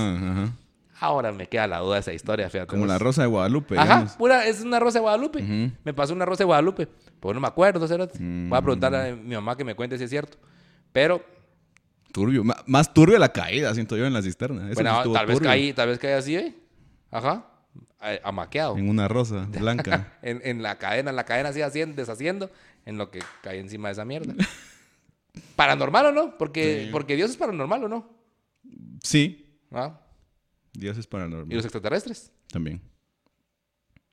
Ah. 1.01 1.07
Ahora 1.07 1.33
me 1.33 1.49
queda 1.49 1.67
la 1.67 1.79
duda 1.79 1.95
de 1.95 2.01
esa 2.01 2.13
historia, 2.13 2.49
fíjate. 2.51 2.69
Como 2.69 2.87
la 2.87 2.99
rosa 2.99 3.23
de 3.23 3.29
Guadalupe. 3.29 3.75
Ajá, 3.77 3.85
digamos. 3.85 4.13
pura, 4.17 4.47
es 4.47 4.61
una 4.61 4.79
rosa 4.79 4.99
de 4.99 5.03
Guadalupe. 5.03 5.43
Me 5.85 5.95
pasó 5.95 6.13
una 6.13 6.25
rosa 6.27 6.39
de 6.39 6.47
Guadalupe. 6.47 6.89
Pues 7.21 7.35
no 7.35 7.41
me 7.41 7.49
acuerdo, 7.49 7.87
cerote. 7.89 8.19
Voy 8.21 8.57
a 8.59 8.63
preguntar 8.63 8.93
Mm. 8.93 8.95
a 8.95 9.17
mi 9.17 9.35
mamá 9.35 9.57
que 9.57 9.65
me 9.65 9.75
cuente 9.75 9.97
si 9.99 10.05
es 10.05 10.11
cierto. 10.11 10.37
Pero, 10.93 11.25
Turbio. 12.13 12.43
Más 12.67 12.93
turbio 12.93 13.19
la 13.19 13.31
caída, 13.33 13.73
siento 13.73 13.97
yo, 13.97 14.05
en 14.05 14.13
la 14.13 14.21
cisterna. 14.23 14.67
Eso 14.71 14.75
bueno, 14.83 15.13
tal 15.13 15.27
vez 15.27 15.39
caí, 15.41 15.73
tal 15.73 15.89
vez 15.89 15.99
caí 15.99 16.13
así, 16.13 16.37
¿eh? 16.37 16.55
Ajá. 17.11 17.47
Amaqueado. 18.25 18.77
En 18.77 18.89
una 18.89 19.07
rosa 19.09 19.47
blanca. 19.61 20.15
En, 20.23 20.41
en 20.45 20.63
la 20.63 20.77
cadena, 20.79 21.11
en 21.11 21.17
la 21.17 21.25
cadena 21.25 21.51
así 21.51 21.63
haciendo, 21.63 21.97
deshaciendo, 21.97 22.51
en 22.85 22.99
lo 22.99 23.11
que 23.11 23.21
caí 23.43 23.59
encima 23.59 23.89
de 23.89 23.93
esa 23.93 24.05
mierda. 24.05 24.35
¿Paranormal 25.57 26.07
o 26.07 26.13
no? 26.13 26.37
Porque, 26.39 26.85
Sí. 26.87 26.89
porque 26.93 27.15
Dios 27.17 27.31
es 27.31 27.37
paranormal 27.37 27.85
o 27.85 27.89
no. 27.89 28.11
sí. 29.03 29.47
¿Ah? 29.73 30.01
Dios 30.81 30.97
es 30.99 31.07
¿Y 31.13 31.55
los 31.55 31.65
extraterrestres? 31.65 32.33
También. 32.51 32.81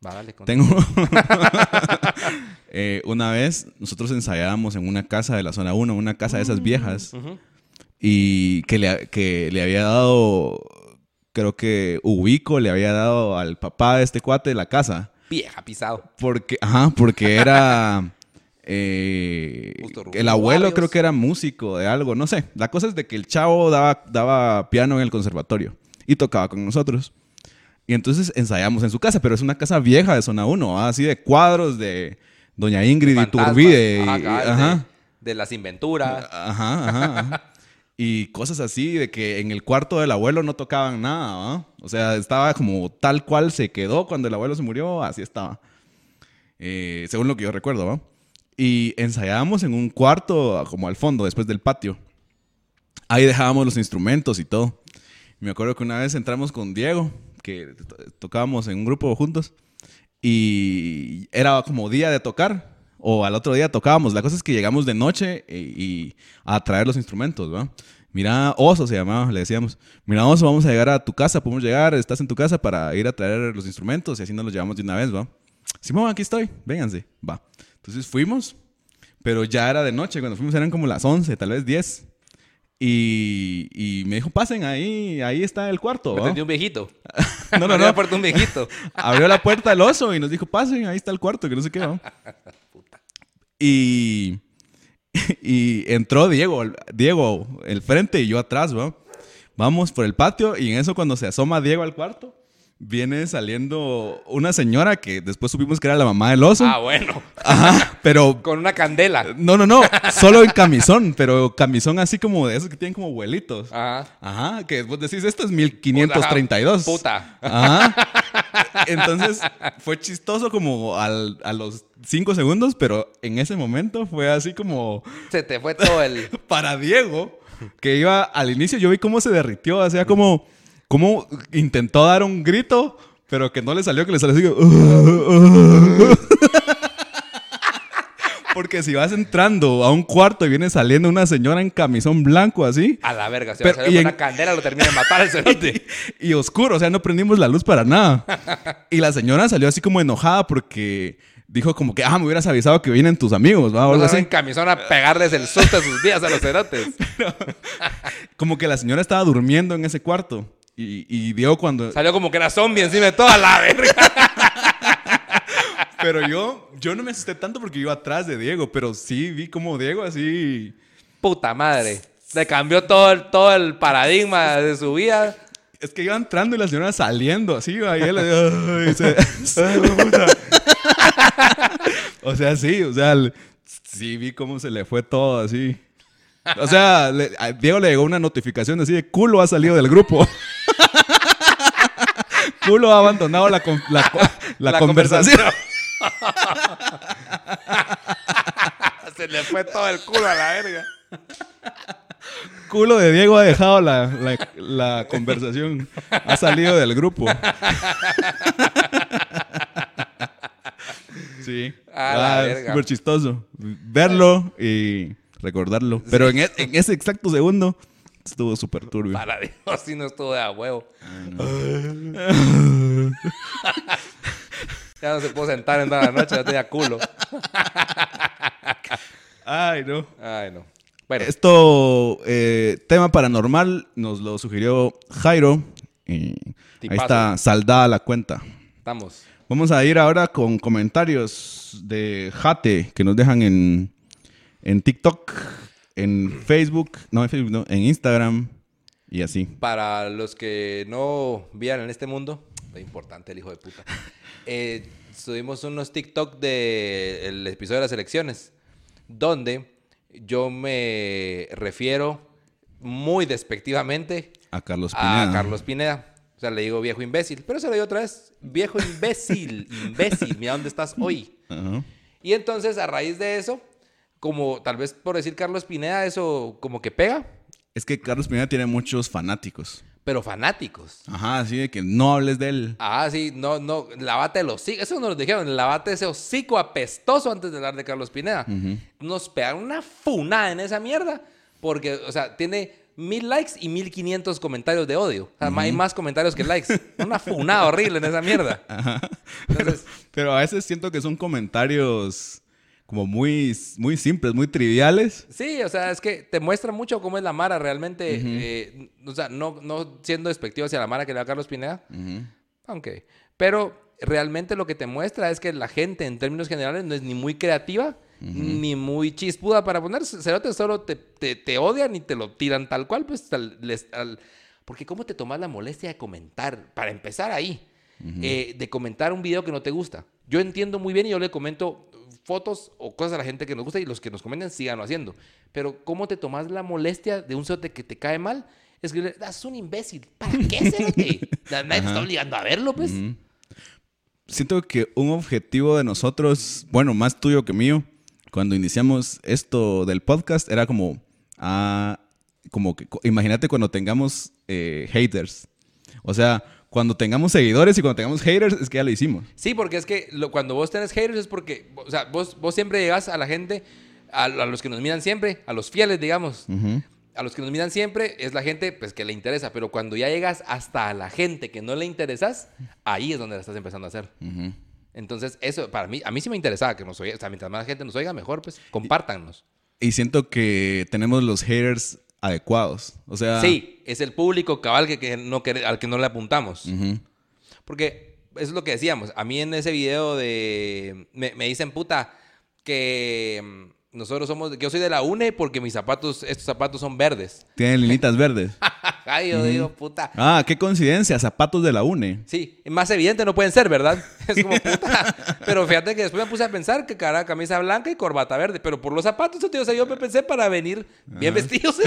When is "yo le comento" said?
331.11-331.86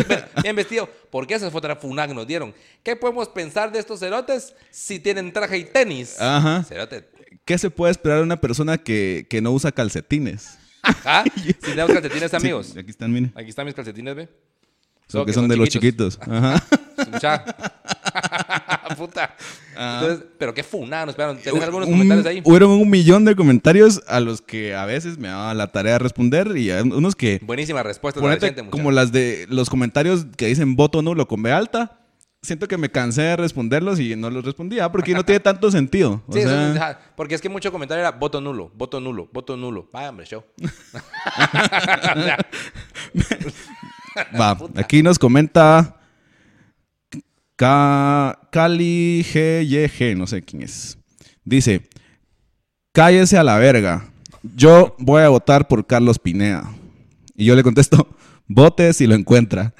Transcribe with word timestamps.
bien 0.43 0.57
vestido. 0.57 0.89
Porque 1.11 1.35
esa 1.35 1.51
fue 1.51 1.59
otra 1.59 1.77
funada 1.77 2.09
que 2.09 2.15
nos 2.15 2.27
dieron. 2.27 2.55
¿Qué 2.83 2.97
podemos 2.97 3.29
pensar 3.29 3.71
de 3.71 3.79
estos 3.79 4.01
cerotes 4.01 4.55
si 4.71 4.99
tienen 4.99 5.31
traje 5.33 5.59
y 5.59 5.65
tenis? 5.65 6.19
Ajá. 6.19 6.65
Cerote. 6.65 7.07
¿Qué 7.45 7.59
se 7.59 7.69
puede 7.69 7.91
esperar 7.91 8.19
de 8.19 8.25
una 8.25 8.41
persona 8.41 8.79
que, 8.79 9.27
que 9.29 9.43
no 9.43 9.53
usa 9.53 9.73
calcetines? 9.73 10.57
Ajá. 10.83 11.25
Si 11.37 11.53
tenemos 11.55 11.93
calcetines, 11.93 12.33
amigos. 12.35 12.69
Sí, 12.73 12.79
aquí 12.79 12.91
están, 12.91 13.13
miren. 13.13 13.33
Aquí 13.35 13.49
están 13.51 13.67
mis 13.67 13.75
calcetines, 13.75 14.15
ve. 14.15 14.27
Son 14.27 14.35
Solo 15.09 15.27
que 15.27 15.33
son 15.33 15.49
de 15.49 15.57
los 15.57 15.69
chiquitos. 15.69 16.19
Ajá. 16.23 16.63
Puta. 18.97 19.35
Ah. 19.77 20.01
Entonces, 20.03 20.27
pero 20.39 20.53
qué 20.53 20.63
funada, 20.63 21.07
nos 21.07 21.13
esperaron. 21.13 21.39
¿Tenés 21.39 21.55
Un- 21.55 21.63
algunos 21.63 21.89
un- 21.89 21.95
comentarios 21.95 22.27
ahí? 22.27 22.43
Hubieron 22.45 22.71
un 22.71 22.91
millón 22.91 23.25
de 23.25 23.35
comentarios 23.37 24.03
a 24.09 24.21
los 24.21 24.43
que 24.43 24.75
a 24.75 24.85
veces 24.85 25.17
me 25.19 25.29
daba 25.29 25.55
la 25.55 25.69
tarea 25.73 25.95
de 25.95 25.99
responder 26.01 26.57
y 26.57 26.71
unos 26.71 27.15
que, 27.15 27.41
Buenísima 27.43 27.83
respuesta. 27.83 28.21
de 28.21 28.27
la 28.27 28.35
ponete, 28.37 28.51
muchacho. 28.63 28.71
como 28.71 28.91
las 28.91 29.13
de 29.13 29.47
los 29.49 29.71
comentarios 29.71 30.27
que 30.37 30.47
dicen 30.47 30.77
voto 30.77 31.03
nulo 31.03 31.27
con 31.29 31.43
B 31.43 31.53
alta, 31.53 32.00
siento 32.43 32.67
que 32.69 32.79
me 32.79 32.91
cansé 32.91 33.23
de 33.23 33.37
responderlos 33.37 34.01
y 34.01 34.17
no 34.17 34.31
los 34.31 34.45
respondía 34.45 34.91
porque 34.91 35.13
no 35.15 35.25
tiene 35.25 35.41
tanto 35.41 35.71
sentido. 35.71 36.23
O 36.27 36.33
Sí, 36.33 36.41
eso 36.41 36.75
es- 36.75 36.97
porque 37.17 37.35
es 37.35 37.41
que 37.41 37.49
mucho 37.49 37.71
comentario 37.71 38.01
era 38.01 38.11
voto 38.13 38.41
nulo, 38.41 38.71
voto 38.75 39.01
nulo, 39.01 39.29
voto 39.33 39.57
nulo. 39.57 39.89
Vaya, 39.93 40.11
hombre, 40.11 40.27
show. 40.27 40.45
Va, 44.41 44.59
aquí 44.77 45.03
nos 45.03 45.19
comenta 45.19 45.97
Cali 47.57 49.25
GYG, 49.25 50.17
no 50.17 50.27
sé 50.27 50.43
quién 50.43 50.63
es. 50.63 50.99
Dice, 51.45 51.89
cállese 52.93 53.37
a 53.39 53.45
la 53.45 53.59
verga. 53.59 54.07
Yo 54.43 54.97
voy 54.99 55.23
a 55.23 55.29
votar 55.29 55.69
por 55.69 55.87
Carlos 55.87 56.19
Pineda. 56.19 56.71
Y 57.37 57.45
yo 57.45 57.55
le 57.55 57.63
contesto, 57.63 58.09
vote 58.49 58.93
si 58.95 59.07
lo 59.07 59.15
encuentra. 59.15 59.75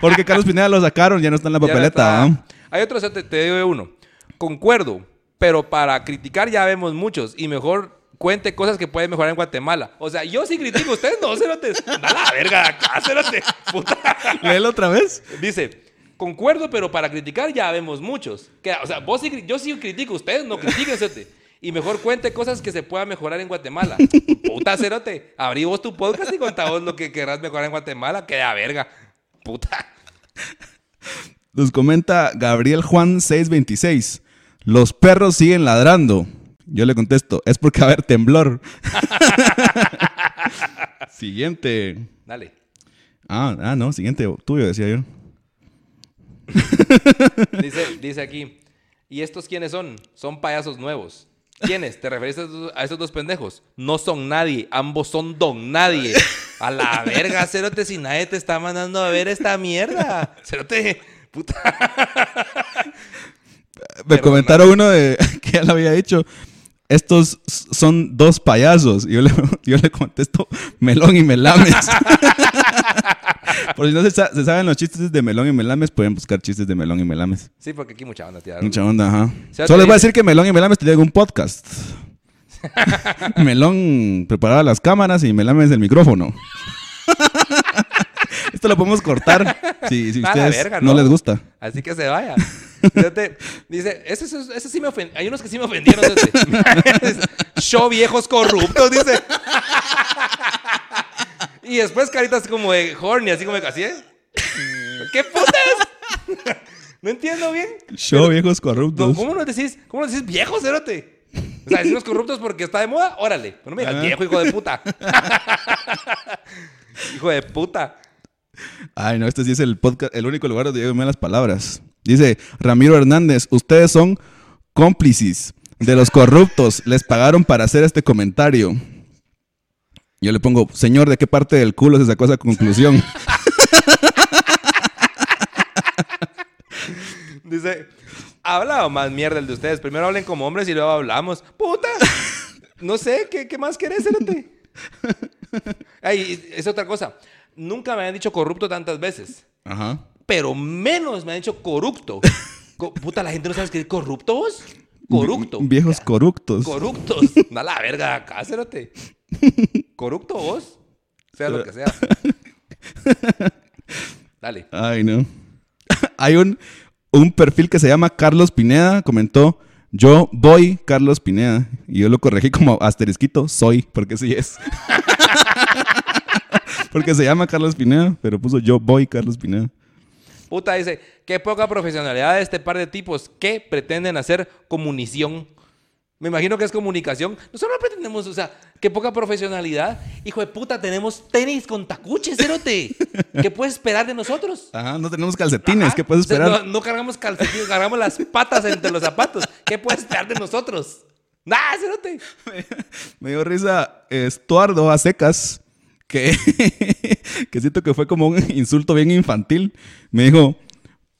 Porque 0.00 0.24
Carlos 0.24 0.44
Pineda 0.44 0.68
lo 0.68 0.80
sacaron, 0.80 1.20
ya 1.20 1.30
no 1.30 1.36
está 1.36 1.48
en 1.48 1.54
la 1.54 1.60
papeleta. 1.60 2.28
Hay 2.70 2.82
otro, 2.82 3.00
te, 3.12 3.22
te 3.22 3.44
digo 3.44 3.66
uno. 3.66 3.90
Concuerdo, 4.38 5.06
pero 5.38 5.68
para 5.68 6.02
criticar 6.04 6.50
ya 6.50 6.64
vemos 6.64 6.94
muchos 6.94 7.34
y 7.36 7.48
mejor 7.48 8.00
cuente 8.18 8.54
cosas 8.54 8.78
que 8.78 8.88
pueden 8.88 9.10
mejorar 9.10 9.30
en 9.30 9.36
Guatemala. 9.36 9.92
O 9.98 10.08
sea, 10.10 10.24
yo 10.24 10.46
sí 10.46 10.58
critico, 10.58 10.92
ustedes 10.92 11.18
no, 11.20 11.36
cerotes. 11.36 11.84
Da 11.84 11.98
la 11.98 12.32
verga 12.32 12.62
de 12.62 12.68
acá. 12.68 13.02
Puta. 13.70 13.98
Léelo 14.42 14.70
otra 14.70 14.88
vez. 14.88 15.22
Dice, 15.40 15.82
concuerdo, 16.16 16.70
pero 16.70 16.90
para 16.90 17.10
criticar 17.10 17.52
ya 17.52 17.70
vemos 17.70 18.00
muchos. 18.00 18.50
Que, 18.62 18.72
o 18.82 18.86
sea, 18.86 19.00
vos 19.00 19.20
sí, 19.20 19.44
yo 19.46 19.58
sí 19.58 19.76
critico, 19.76 20.14
ustedes 20.14 20.44
no 20.44 20.58
critiquen, 20.58 20.96
cerote. 20.96 21.26
Y 21.60 21.72
mejor 21.72 22.00
cuente 22.00 22.32
cosas 22.32 22.60
que 22.60 22.72
se 22.72 22.82
puedan 22.82 23.08
mejorar 23.08 23.40
en 23.40 23.48
Guatemala. 23.48 23.96
Puta, 24.44 24.76
cerote. 24.76 25.34
Abrí 25.38 25.64
vos 25.64 25.80
tu 25.80 25.96
podcast 25.96 26.30
y 26.32 26.36
contá 26.36 26.68
vos 26.68 26.82
lo 26.82 26.94
que 26.94 27.10
querrás 27.10 27.40
mejorar 27.40 27.64
en 27.64 27.70
Guatemala. 27.70 28.26
Que 28.26 28.36
da 28.36 28.52
verga. 28.52 28.86
Puta. 29.44 29.86
Nos 31.52 31.70
comenta 31.70 32.32
Gabriel 32.34 32.82
Juan 32.82 33.20
626. 33.20 34.22
Los 34.64 34.92
perros 34.92 35.36
siguen 35.36 35.64
ladrando. 35.64 36.26
Yo 36.66 36.86
le 36.86 36.94
contesto, 36.94 37.42
es 37.44 37.58
porque 37.58 37.80
va 37.80 37.88
a 37.88 37.92
haber 37.92 38.02
temblor. 38.02 38.62
siguiente. 41.10 42.08
Dale. 42.24 42.52
Ah, 43.28 43.54
ah, 43.60 43.76
no, 43.76 43.92
siguiente 43.92 44.26
tuyo, 44.46 44.66
decía 44.66 44.88
yo. 44.88 45.04
Dice, 47.60 47.98
dice 48.00 48.22
aquí, 48.22 48.60
¿y 49.10 49.20
estos 49.20 49.46
quiénes 49.46 49.72
son? 49.72 49.96
Son 50.14 50.40
payasos 50.40 50.78
nuevos. 50.78 51.28
¿Quiénes? 51.60 52.00
¿Te 52.00 52.10
refieres 52.10 52.38
a 52.74 52.84
esos, 52.84 52.98
dos 52.98 53.12
pendejos? 53.12 53.62
No 53.76 53.98
son 53.98 54.28
nadie, 54.28 54.68
ambos 54.70 55.08
son 55.08 55.38
don 55.38 55.72
nadie. 55.72 56.14
A 56.60 56.70
la 56.70 57.02
verga, 57.06 57.46
Cerote, 57.46 57.84
si 57.84 57.98
nadie 57.98 58.26
te 58.26 58.36
está 58.36 58.58
mandando 58.58 59.02
a 59.02 59.10
ver 59.10 59.28
esta 59.28 59.56
mierda. 59.58 60.34
Cerote, 60.44 61.00
puta. 61.30 61.54
Me 64.06 64.18
Perdona. 64.18 64.20
comentaron 64.22 64.68
uno 64.70 64.88
de 64.88 65.16
que 65.42 65.52
ya 65.52 65.62
lo 65.62 65.72
había 65.72 65.92
dicho. 65.92 66.24
Estos 66.88 67.40
son 67.46 68.16
dos 68.16 68.38
payasos. 68.40 69.06
Y 69.06 69.12
yo 69.12 69.22
le, 69.22 69.32
yo 69.64 69.76
le 69.78 69.90
contesto 69.90 70.48
melón 70.80 71.16
y 71.16 71.22
melames. 71.22 71.74
Por 73.76 73.88
si 73.88 73.94
no 73.94 74.02
se, 74.02 74.10
sa- 74.10 74.30
se 74.32 74.44
saben 74.44 74.66
los 74.66 74.76
chistes 74.76 75.10
de 75.10 75.22
melón 75.22 75.48
y 75.48 75.52
melames, 75.52 75.90
pueden 75.90 76.14
buscar 76.14 76.40
chistes 76.40 76.66
de 76.66 76.74
melón 76.74 77.00
y 77.00 77.04
melames. 77.04 77.50
Sí, 77.58 77.72
porque 77.72 77.94
aquí 77.94 78.04
mucha 78.04 78.26
onda, 78.28 78.40
tía. 78.40 78.56
Mucha 78.60 78.84
onda, 78.84 79.08
ajá. 79.08 79.32
sea, 79.52 79.66
Solo 79.66 79.78
te 79.78 79.82
les 79.82 79.86
voy 79.86 79.92
a 79.92 79.94
decir 79.94 80.12
que 80.12 80.22
Melón 80.22 80.46
y 80.46 80.52
Melames 80.52 80.78
tienen 80.78 81.00
un 81.00 81.10
podcast. 81.10 81.66
Melón 83.36 84.26
preparaba 84.28 84.62
las 84.62 84.80
cámaras 84.80 85.22
y 85.24 85.32
Melames 85.32 85.70
el 85.70 85.78
micrófono. 85.80 86.34
Lo 88.68 88.76
podemos 88.76 89.02
cortar 89.02 89.76
si, 89.88 90.12
si 90.12 90.18
A 90.20 90.22
la 90.22 90.28
ustedes 90.28 90.56
verga, 90.56 90.80
no 90.80 90.92
¿no? 90.92 91.00
les 91.00 91.08
gusta. 91.08 91.40
Así 91.60 91.82
que 91.82 91.94
se 91.94 92.06
vaya. 92.08 92.34
Fíjate, 92.94 93.36
dice, 93.68 94.02
ese, 94.06 94.24
ese, 94.24 94.38
ese 94.54 94.68
sí 94.68 94.80
me 94.80 94.88
ofendió. 94.88 95.18
Hay 95.18 95.26
unos 95.28 95.40
que 95.40 95.48
sí 95.48 95.58
me 95.58 95.64
ofendieron. 95.64 96.04
Ese. 96.04 97.20
Show 97.60 97.88
viejos 97.88 98.28
corruptos, 98.28 98.90
dice. 98.90 99.22
y 101.62 101.76
después 101.78 102.10
caritas 102.10 102.46
como 102.46 102.72
de 102.72 102.96
horny, 103.00 103.30
así 103.30 103.44
como 103.44 103.58
de 103.58 103.66
así, 103.66 103.84
¿eh? 103.84 103.94
¿Qué 105.12 105.24
putas? 105.24 105.54
no 107.00 107.10
entiendo 107.10 107.52
bien. 107.52 107.68
Show 107.94 108.28
viejos 108.28 108.60
corruptos. 108.60 109.16
¿Cómo 109.16 109.34
nos 109.34 109.46
decís? 109.46 109.78
¿Cómo 109.88 110.02
nos 110.02 110.12
decís 110.12 110.26
viejos, 110.26 110.62
cerote? 110.62 111.22
O 111.66 111.70
sea, 111.70 111.78
decimos 111.78 112.04
corruptos 112.04 112.38
porque 112.38 112.64
está 112.64 112.80
de 112.80 112.86
moda, 112.86 113.16
órale. 113.18 113.56
No 113.64 113.74
me 113.74 113.82
digas 113.82 114.02
viejo, 114.02 114.24
hijo 114.24 114.38
de 114.40 114.52
puta. 114.52 114.82
hijo 117.14 117.30
de 117.30 117.42
puta. 117.42 117.96
Ay, 118.94 119.18
no, 119.18 119.26
este 119.26 119.44
sí 119.44 119.52
es 119.52 119.60
el 119.60 119.78
podcast, 119.78 120.14
el 120.14 120.26
único 120.26 120.48
lugar 120.48 120.66
donde 120.66 120.80
digo 120.80 120.94
las 121.04 121.16
palabras. 121.16 121.82
Dice 122.04 122.38
Ramiro 122.58 122.96
Hernández, 122.96 123.46
ustedes 123.50 123.90
son 123.90 124.18
cómplices 124.72 125.54
de 125.78 125.96
los 125.96 126.10
corruptos. 126.10 126.82
Les 126.86 127.02
pagaron 127.04 127.44
para 127.44 127.64
hacer 127.64 127.84
este 127.84 128.02
comentario. 128.02 128.76
Yo 130.20 130.32
le 130.32 130.40
pongo, 130.40 130.68
señor, 130.72 131.08
¿de 131.08 131.16
qué 131.16 131.26
parte 131.26 131.56
del 131.56 131.74
culo 131.74 131.98
se 131.98 132.06
sacó 132.06 132.24
esa 132.24 132.36
conclusión? 132.36 133.02
Dice, 137.44 137.86
hablado 138.42 138.88
más 138.90 139.10
mierda 139.10 139.38
el 139.38 139.46
de 139.46 139.52
ustedes. 139.54 139.80
Primero 139.80 140.06
hablen 140.06 140.24
como 140.24 140.46
hombres 140.46 140.68
y 140.68 140.74
luego 140.74 140.90
hablamos. 140.90 141.44
¡Puta! 141.56 141.88
No 142.80 142.98
sé, 142.98 143.28
¿qué, 143.30 143.46
qué 143.48 143.58
más 143.58 143.78
querés? 143.78 144.08
Ay, 146.02 146.50
es 146.54 146.66
otra 146.66 146.86
cosa. 146.86 147.14
Nunca 147.56 147.96
me 147.96 148.06
han 148.06 148.14
dicho 148.14 148.32
corrupto 148.32 148.68
tantas 148.68 148.98
veces. 149.00 149.46
Ajá. 149.64 150.06
Pero 150.26 150.54
menos 150.54 151.24
me 151.24 151.32
han 151.32 151.38
dicho 151.38 151.62
corrupto. 151.62 152.20
Co- 152.76 152.92
puta, 152.94 153.22
la 153.22 153.30
gente 153.30 153.48
no 153.48 153.54
sabe 153.54 153.66
escribir 153.66 153.88
corrupto 153.88 154.34
vos. 154.34 154.64
Corrupto. 155.08 155.60
Vi- 155.60 155.68
Viejos 155.68 156.00
corruptos. 156.00 156.64
Corruptos. 156.64 157.30
Da 157.50 157.62
la 157.62 157.78
verga 157.80 158.24
Cerote. 158.44 158.92
Corrupto 159.96 160.34
vos. 160.34 160.78
Sea 161.34 161.48
lo 161.50 161.62
que 161.64 161.72
sea. 161.72 161.86
Dale. 164.40 164.66
Ay, 164.72 165.04
no. 165.04 165.24
Hay 166.18 166.36
un, 166.36 166.58
un 167.10 167.32
perfil 167.32 167.68
que 167.68 167.78
se 167.78 167.88
llama 167.88 168.10
Carlos 168.10 168.50
Pineda, 168.50 169.02
comentó, 169.02 169.58
yo 169.90 170.28
voy 170.32 170.78
Carlos 170.86 171.20
Pineda. 171.20 171.68
Y 171.88 172.00
yo 172.00 172.08
lo 172.08 172.18
corregí 172.18 172.50
como 172.50 172.78
asterisquito, 172.80 173.48
soy, 173.48 173.82
porque 173.92 174.16
sí 174.16 174.32
es. 174.32 174.56
Porque 176.94 177.12
se 177.12 177.24
llama 177.24 177.44
Carlos 177.44 177.74
Pineda, 177.74 178.16
pero 178.22 178.38
puso 178.38 178.60
yo 178.60 178.78
voy 178.78 179.04
Carlos 179.04 179.36
Pineda. 179.36 179.68
Puta, 180.48 180.74
dice, 180.74 181.00
qué 181.24 181.40
poca 181.40 181.66
profesionalidad 181.66 182.36
de 182.36 182.42
este 182.42 182.60
par 182.60 182.78
de 182.78 182.86
tipos 182.86 183.28
que 183.40 183.58
pretenden 183.60 184.16
hacer 184.16 184.48
comunición. 184.68 185.48
Me 186.20 186.28
imagino 186.28 186.56
que 186.56 186.64
es 186.64 186.70
comunicación. 186.70 187.36
Nosotros 187.52 187.72
no 187.74 187.80
pretendemos, 187.80 188.28
o 188.28 188.32
sea, 188.32 188.56
qué 188.78 188.88
poca 188.88 189.12
profesionalidad. 189.12 190.00
Hijo 190.24 190.38
de 190.38 190.46
puta, 190.46 190.80
tenemos 190.80 191.26
tenis 191.26 191.66
con 191.66 191.84
tacuches, 191.84 192.36
cerote. 192.36 192.94
¿Qué 193.42 193.50
puedes 193.50 193.74
esperar 193.74 194.06
de 194.06 194.14
nosotros? 194.14 194.70
Ajá, 194.72 194.96
no 194.96 195.10
tenemos 195.10 195.34
calcetines, 195.36 195.88
Ajá. 195.88 195.96
¿qué 195.96 196.04
puedes 196.04 196.26
O 196.26 196.28
sea, 196.28 196.36
esperar? 196.36 196.64
No, 196.64 196.72
no 196.74 196.80
cargamos 196.80 197.18
calcetines, 197.18 197.66
cargamos 197.66 197.98
las 197.98 198.16
patas 198.30 198.64
entre 198.66 198.92
los 198.92 199.02
zapatos. 199.02 199.42
¿Qué 199.64 199.76
puedes 199.78 200.02
esperar 200.02 200.28
de 200.28 200.36
nosotros? 200.36 201.00
Nada, 201.44 201.76
cerote. 201.80 202.20
Me 203.18 203.30
dio 203.30 203.42
risa 203.42 204.04
eh, 204.08 204.26
Estuardo 204.26 204.92
a 204.92 204.96
secas, 204.96 205.60
que, 206.06 206.36
que 207.50 207.60
siento 207.60 207.82
que 207.82 207.94
fue 207.94 208.06
como 208.06 208.28
un 208.28 208.50
insulto 208.50 208.94
bien 208.94 209.10
infantil. 209.10 209.72
Me 210.10 210.24
dijo, 210.24 210.56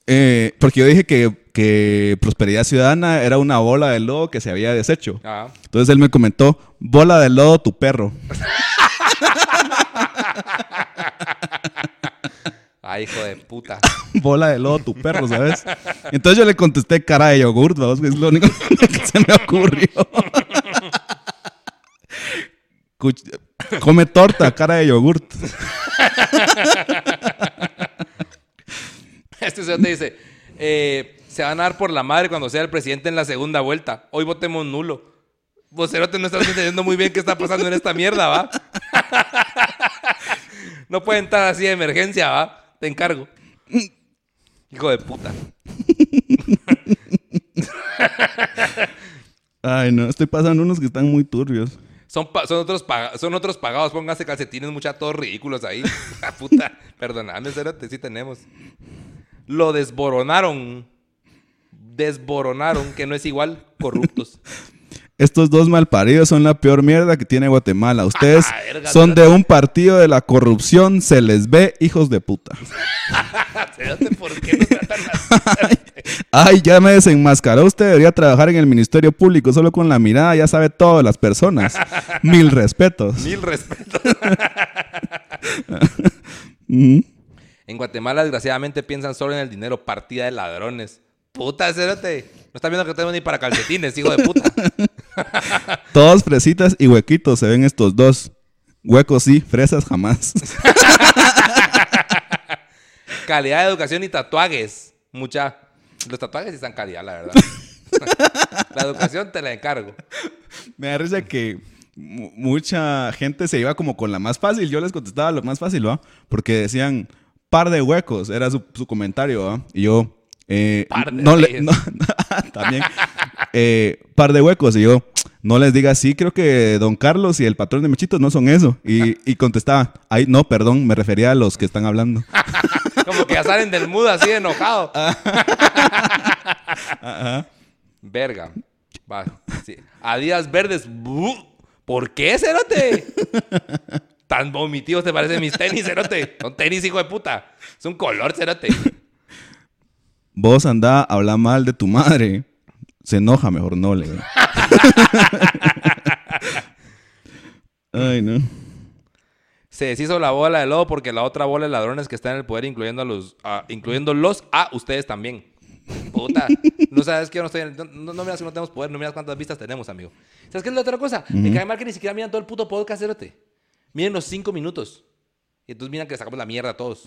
eh, 0.07 0.55
porque 0.59 0.81
yo 0.81 0.87
dije 0.87 1.05
que, 1.05 1.35
que 1.53 2.19
Prosperidad 2.21 2.65
Ciudadana 2.65 3.23
era 3.23 3.39
una 3.39 3.59
bola 3.59 3.91
de 3.91 4.01
lodo 4.01 4.31
que 4.31 4.41
se 4.41 4.51
había 4.51 4.75
deshecho. 4.75 5.21
Ah. 5.25 5.49
Entonces 5.65 5.89
él 5.91 5.99
me 5.99 6.11
comentó, 6.11 6.59
bola 6.79 7.19
de 7.21 7.31
lodo 7.31 7.59
tu 7.61 7.73
perro. 7.79 8.13
Ay, 12.83 13.05
hijo 13.05 13.25
de 13.25 13.37
puta. 13.37 13.79
bola 14.15 14.49
de 14.49 14.59
lodo 14.59 14.79
tu 14.79 14.95
perro, 14.95 15.27
¿sabes? 15.27 15.65
Entonces 16.13 16.39
yo 16.39 16.45
le 16.45 16.55
contesté 16.55 17.03
cara 17.03 17.29
de 17.29 17.39
yogurt, 17.41 17.79
vamos, 17.79 18.01
que 18.01 18.09
es 18.09 18.15
lo 18.15 18.29
único 18.29 18.47
que 18.79 19.07
se 19.07 19.21
me 19.21 19.35
ocurrió. 19.35 19.89
Come 23.81 24.07
torta, 24.07 24.55
cara 24.55 24.77
de 24.77 24.87
yogurt. 24.87 25.25
Este 29.41 29.63
señor 29.63 29.81
te 29.83 29.89
dice, 29.89 30.17
eh, 30.59 31.17
se 31.29 31.43
van 31.43 31.61
a 31.61 31.65
dar 31.65 31.77
por 31.77 31.91
la 31.91 32.03
madre 32.03 32.29
cuando 32.29 32.49
sea 32.49 32.63
el 32.63 32.71
presidente 32.71 33.09
en 33.09 33.17
la 33.17 33.25
segunda 33.25 33.61
vuelta. 33.61 34.09
Hoy 34.11 34.25
votemos 34.25 34.65
nulo. 34.65 35.13
Vocerote 35.71 36.19
no 36.19 36.27
estás 36.27 36.47
entendiendo 36.47 36.83
muy 36.83 36.97
bien 36.97 37.13
qué 37.13 37.21
está 37.21 37.37
pasando 37.37 37.67
en 37.67 37.75
esta 37.75 37.93
mierda, 37.93 38.29
¿va? 38.29 38.51
no 40.89 41.03
pueden 41.03 41.25
estar 41.25 41.49
así 41.49 41.65
de 41.65 41.73
emergencia, 41.73 42.31
¿va? 42.31 42.77
Te 42.81 42.87
encargo. 42.87 43.29
Hijo 44.71 44.91
de 44.91 44.99
puta. 44.99 45.33
Ay, 49.63 49.93
no, 49.93 50.09
estoy 50.09 50.27
pasando 50.27 50.63
unos 50.63 50.79
que 50.79 50.87
están 50.87 51.11
muy 51.11 51.25
turbios. 51.25 51.79
Son, 52.15 52.29
son, 52.47 52.59
otros 52.59 52.85
son 53.17 53.35
otros 53.35 53.59
pagados. 53.59 53.91
Pónganse 53.91 54.25
calcetines, 54.25 54.71
mucha 54.71 54.93
todos 54.93 55.17
ridículos 55.17 55.65
ahí. 55.65 55.83
Ah, 56.23 56.31
Puta, 56.31 56.79
perdóname, 56.97 57.51
Cerote, 57.51 57.89
sí 57.89 57.99
tenemos. 57.99 58.39
Lo 59.49 59.73
desboronaron. 59.73 60.87
Desboronaron, 61.73 62.93
que 62.93 63.09
no 63.09 63.17
es 63.17 63.27
igual, 63.27 63.65
corruptos. 63.81 64.39
Estos 65.19 65.51
dos 65.51 65.69
malparidos 65.69 66.29
son 66.29 66.45
la 66.45 66.55
peor 66.55 66.85
mierda 66.85 67.17
que 67.17 67.25
tiene 67.25 67.49
Guatemala. 67.49 68.07
Ustedes 68.07 68.47
Ah, 68.49 68.61
verga, 68.65 68.93
son 68.93 69.17
de 69.17 69.27
un 69.27 69.43
partido 69.43 69.99
de 69.99 70.07
la 70.07 70.21
corrupción, 70.21 71.03
se 71.03 71.21
les 71.21 71.51
ve 71.51 71.75
hijos 71.81 72.11
de 72.11 72.21
puta. 72.21 72.57
¿por 74.21 74.41
qué 74.41 74.57
nos 74.57 74.69
tratan 74.69 75.01
así? 75.13 75.75
Ay, 76.31 76.61
ya 76.63 76.81
me 76.81 76.93
desenmascaró. 76.93 77.65
Usted 77.65 77.87
debería 77.87 78.13
trabajar 78.13 78.49
en 78.49 78.57
el 78.57 78.67
Ministerio 78.67 79.13
Público. 79.13 79.53
Solo 79.53 79.73
con 79.73 79.89
la 79.89 79.99
mirada 79.99 80.35
ya 80.35 80.47
sabe 80.47 80.71
todo 80.71 80.99
de 80.99 81.03
las 81.03 81.19
personas. 81.19 81.77
Mil 82.23 82.51
respetos. 82.51 83.21
Mil 83.21 83.41
respetos. 83.43 84.01
Ujú. 86.69 87.05
En 87.67 87.77
Guatemala, 87.79 88.23
desgraciadamente, 88.23 88.83
piensan 88.83 89.15
solo 89.15 89.33
en 89.33 89.41
el 89.41 89.51
dinero, 89.51 89.85
partida 89.85 90.27
de 90.27 90.33
ladrones. 90.33 91.01
Puta, 91.33 91.73
Cerote. 91.73 92.31
No 92.53 92.59
está 92.59 92.69
viendo 92.69 92.85
que 92.85 92.91
no 92.91 92.95
tenemos 92.95 93.13
ni 93.13 93.21
para 93.21 93.39
calcetines, 93.39 93.99
hijo 93.99 94.11
de 94.11 94.23
puta. 94.23 94.53
Todos 95.93 96.23
fresitas 96.23 96.77
y 96.79 96.87
huequitos 96.87 97.41
se 97.41 97.47
ven 97.47 97.65
estos 97.65 97.97
dos. 97.97 98.31
Huecos 98.85 99.25
sí, 99.25 99.41
fresas 99.41 99.85
jamás. 99.85 100.35
Calidad 103.27 103.63
de 103.63 103.69
educación 103.69 104.05
y 104.05 104.09
tatuajes. 104.09 104.95
Mucha. 105.11 105.57
Los 106.09 106.19
tatuajes 106.19 106.51
sí 106.51 106.55
están 106.57 106.73
calidad, 106.73 107.05
la 107.05 107.13
verdad. 107.15 107.33
la 108.75 108.83
educación 108.83 109.31
te 109.33 109.41
la 109.43 109.53
encargo. 109.53 109.95
Me 110.77 110.89
da 110.89 110.99
risa 110.99 111.23
que 111.25 111.61
mu- 111.97 112.31
mucha 112.37 113.13
gente 113.13 113.47
se 113.49 113.59
iba 113.59 113.75
como 113.75 113.97
con 113.97 114.11
la 114.13 114.19
más 114.19 114.39
fácil. 114.39 114.69
Yo 114.69 114.81
les 114.81 114.93
contestaba 114.93 115.33
lo 115.33 115.43
más 115.43 115.59
fácil, 115.59 115.87
¿va? 115.87 116.01
Porque 116.29 116.55
decían 116.55 117.09
par 117.51 117.71
de 117.71 117.83
huecos, 117.83 118.31
era 118.31 118.51
su, 118.51 118.63
su 118.75 118.87
comentario, 118.87 119.45
¿va? 119.45 119.63
Y 119.73 119.83
yo, 119.83 120.17
eh, 120.49 120.87
Par 120.91 121.13
de 121.13 121.23
no 121.23 121.37
le, 121.37 121.61
no, 121.63 121.73
también, 122.53 122.83
eh, 123.53 124.03
par 124.15 124.33
de 124.33 124.43
huecos. 124.43 124.75
Y 124.77 124.83
yo, 124.83 125.05
no 125.43 125.59
les 125.59 125.73
diga 125.73 125.93
así, 125.93 126.15
creo 126.15 126.33
que 126.33 126.79
Don 126.81 126.97
Carlos 126.97 127.39
y 127.41 127.47
el 127.47 127.55
patrón 127.57 127.83
de 127.83 127.89
Mechitos 127.89 128.21
no 128.21 128.31
son 128.31 128.49
eso. 128.49 128.77
Y, 128.85 129.19
y 129.31 129.37
contestaba, 129.37 129.95
ay, 130.09 130.25
no, 130.29 130.45
perdón, 130.45 130.87
me 130.87 130.95
refería 130.95 131.31
a 131.31 131.35
los 131.35 131.57
que 131.57 131.65
están 131.65 131.87
hablando. 131.87 132.25
Como 133.05 133.27
que 133.27 133.35
ya 133.35 133.45
salen 133.45 133.71
del 133.71 133.89
mood 133.89 134.07
así 134.07 134.29
de 134.29 134.37
enojado. 134.37 134.93
Verga. 138.03 138.51
Va. 139.11 139.25
Sí. 139.65 139.77
Adidas 140.03 140.51
verdes. 140.51 140.89
¿Por 141.85 142.11
qué, 142.11 142.39
Cerote? 142.39 143.07
Tan 144.27 144.53
vomitivos 144.53 145.05
te 145.05 145.13
parecen 145.13 145.41
mis 145.41 145.53
tenis, 145.53 145.85
Cerote. 145.85 146.37
Son 146.41 146.57
tenis, 146.57 146.85
hijo 146.85 146.99
de 146.99 147.05
puta. 147.05 147.47
Es 147.79 147.85
un 147.85 147.95
color, 147.95 148.35
Cerote. 148.35 148.69
Vos 150.33 150.67
anda, 150.67 151.03
habla 151.03 151.37
mal 151.37 151.65
de 151.65 151.73
tu 151.73 151.87
madre. 151.87 152.45
Se 153.05 153.19
enoja, 153.19 153.51
mejor 153.51 153.77
no 153.77 153.95
le. 153.95 154.07
Ay, 157.93 158.23
no. 158.23 158.41
Se 159.75 159.87
deshizo 159.87 160.21
la 160.21 160.31
bola 160.31 160.61
de 160.61 160.67
lodo 160.67 160.87
porque 160.87 161.13
la 161.13 161.25
otra 161.25 161.47
bola 161.47 161.65
de 161.67 161.71
ladrones 161.73 162.07
que 162.07 162.15
está 162.15 162.31
en 162.31 162.37
el 162.37 162.47
poder, 162.47 162.65
incluyendo 162.65 163.03
a 163.03 163.05
los, 163.05 163.37
a- 163.43 163.65
incluyéndolos 163.69 164.45
a 164.53 164.69
ustedes 164.73 165.05
también. 165.05 165.45
Puta. 166.13 166.47
No 166.91 167.03
sabes 167.03 167.29
que 167.29 167.39
yo 167.39 167.43
no 167.43 167.47
estoy 167.47 167.63
en- 167.63 167.77
no, 167.77 167.85
no, 167.85 168.13
no 168.13 168.23
miras 168.25 168.39
que 168.39 168.45
no 168.45 168.53
tenemos 168.53 168.71
poder, 168.71 168.91
no 168.93 168.99
miras 168.99 169.13
cuántas 169.13 169.37
vistas 169.37 169.59
tenemos, 169.59 169.89
amigo. 169.89 170.13
¿Sabes 170.49 170.63
qué 170.63 170.69
es 170.69 170.75
la 170.77 170.81
otra 170.81 170.97
cosa? 170.97 171.25
Me 171.29 171.53
cae 171.53 171.65
mal 171.65 171.77
que 171.77 171.85
ni 171.85 171.93
siquiera 171.93 172.15
miran 172.15 172.31
todo 172.31 172.39
el 172.41 172.47
puto 172.47 172.69
podcast, 172.69 173.03
cerote. 173.03 173.37
Miren 173.93 174.13
los 174.13 174.25
cinco 174.25 174.53
minutos. 174.53 175.05
Y 175.67 175.73
entonces 175.73 175.91
miran 175.91 176.07
que 176.07 176.15
le 176.15 176.19
sacamos 176.19 176.39
la 176.39 176.47
mierda 176.47 176.71
a 176.71 176.77
todos. 176.77 177.03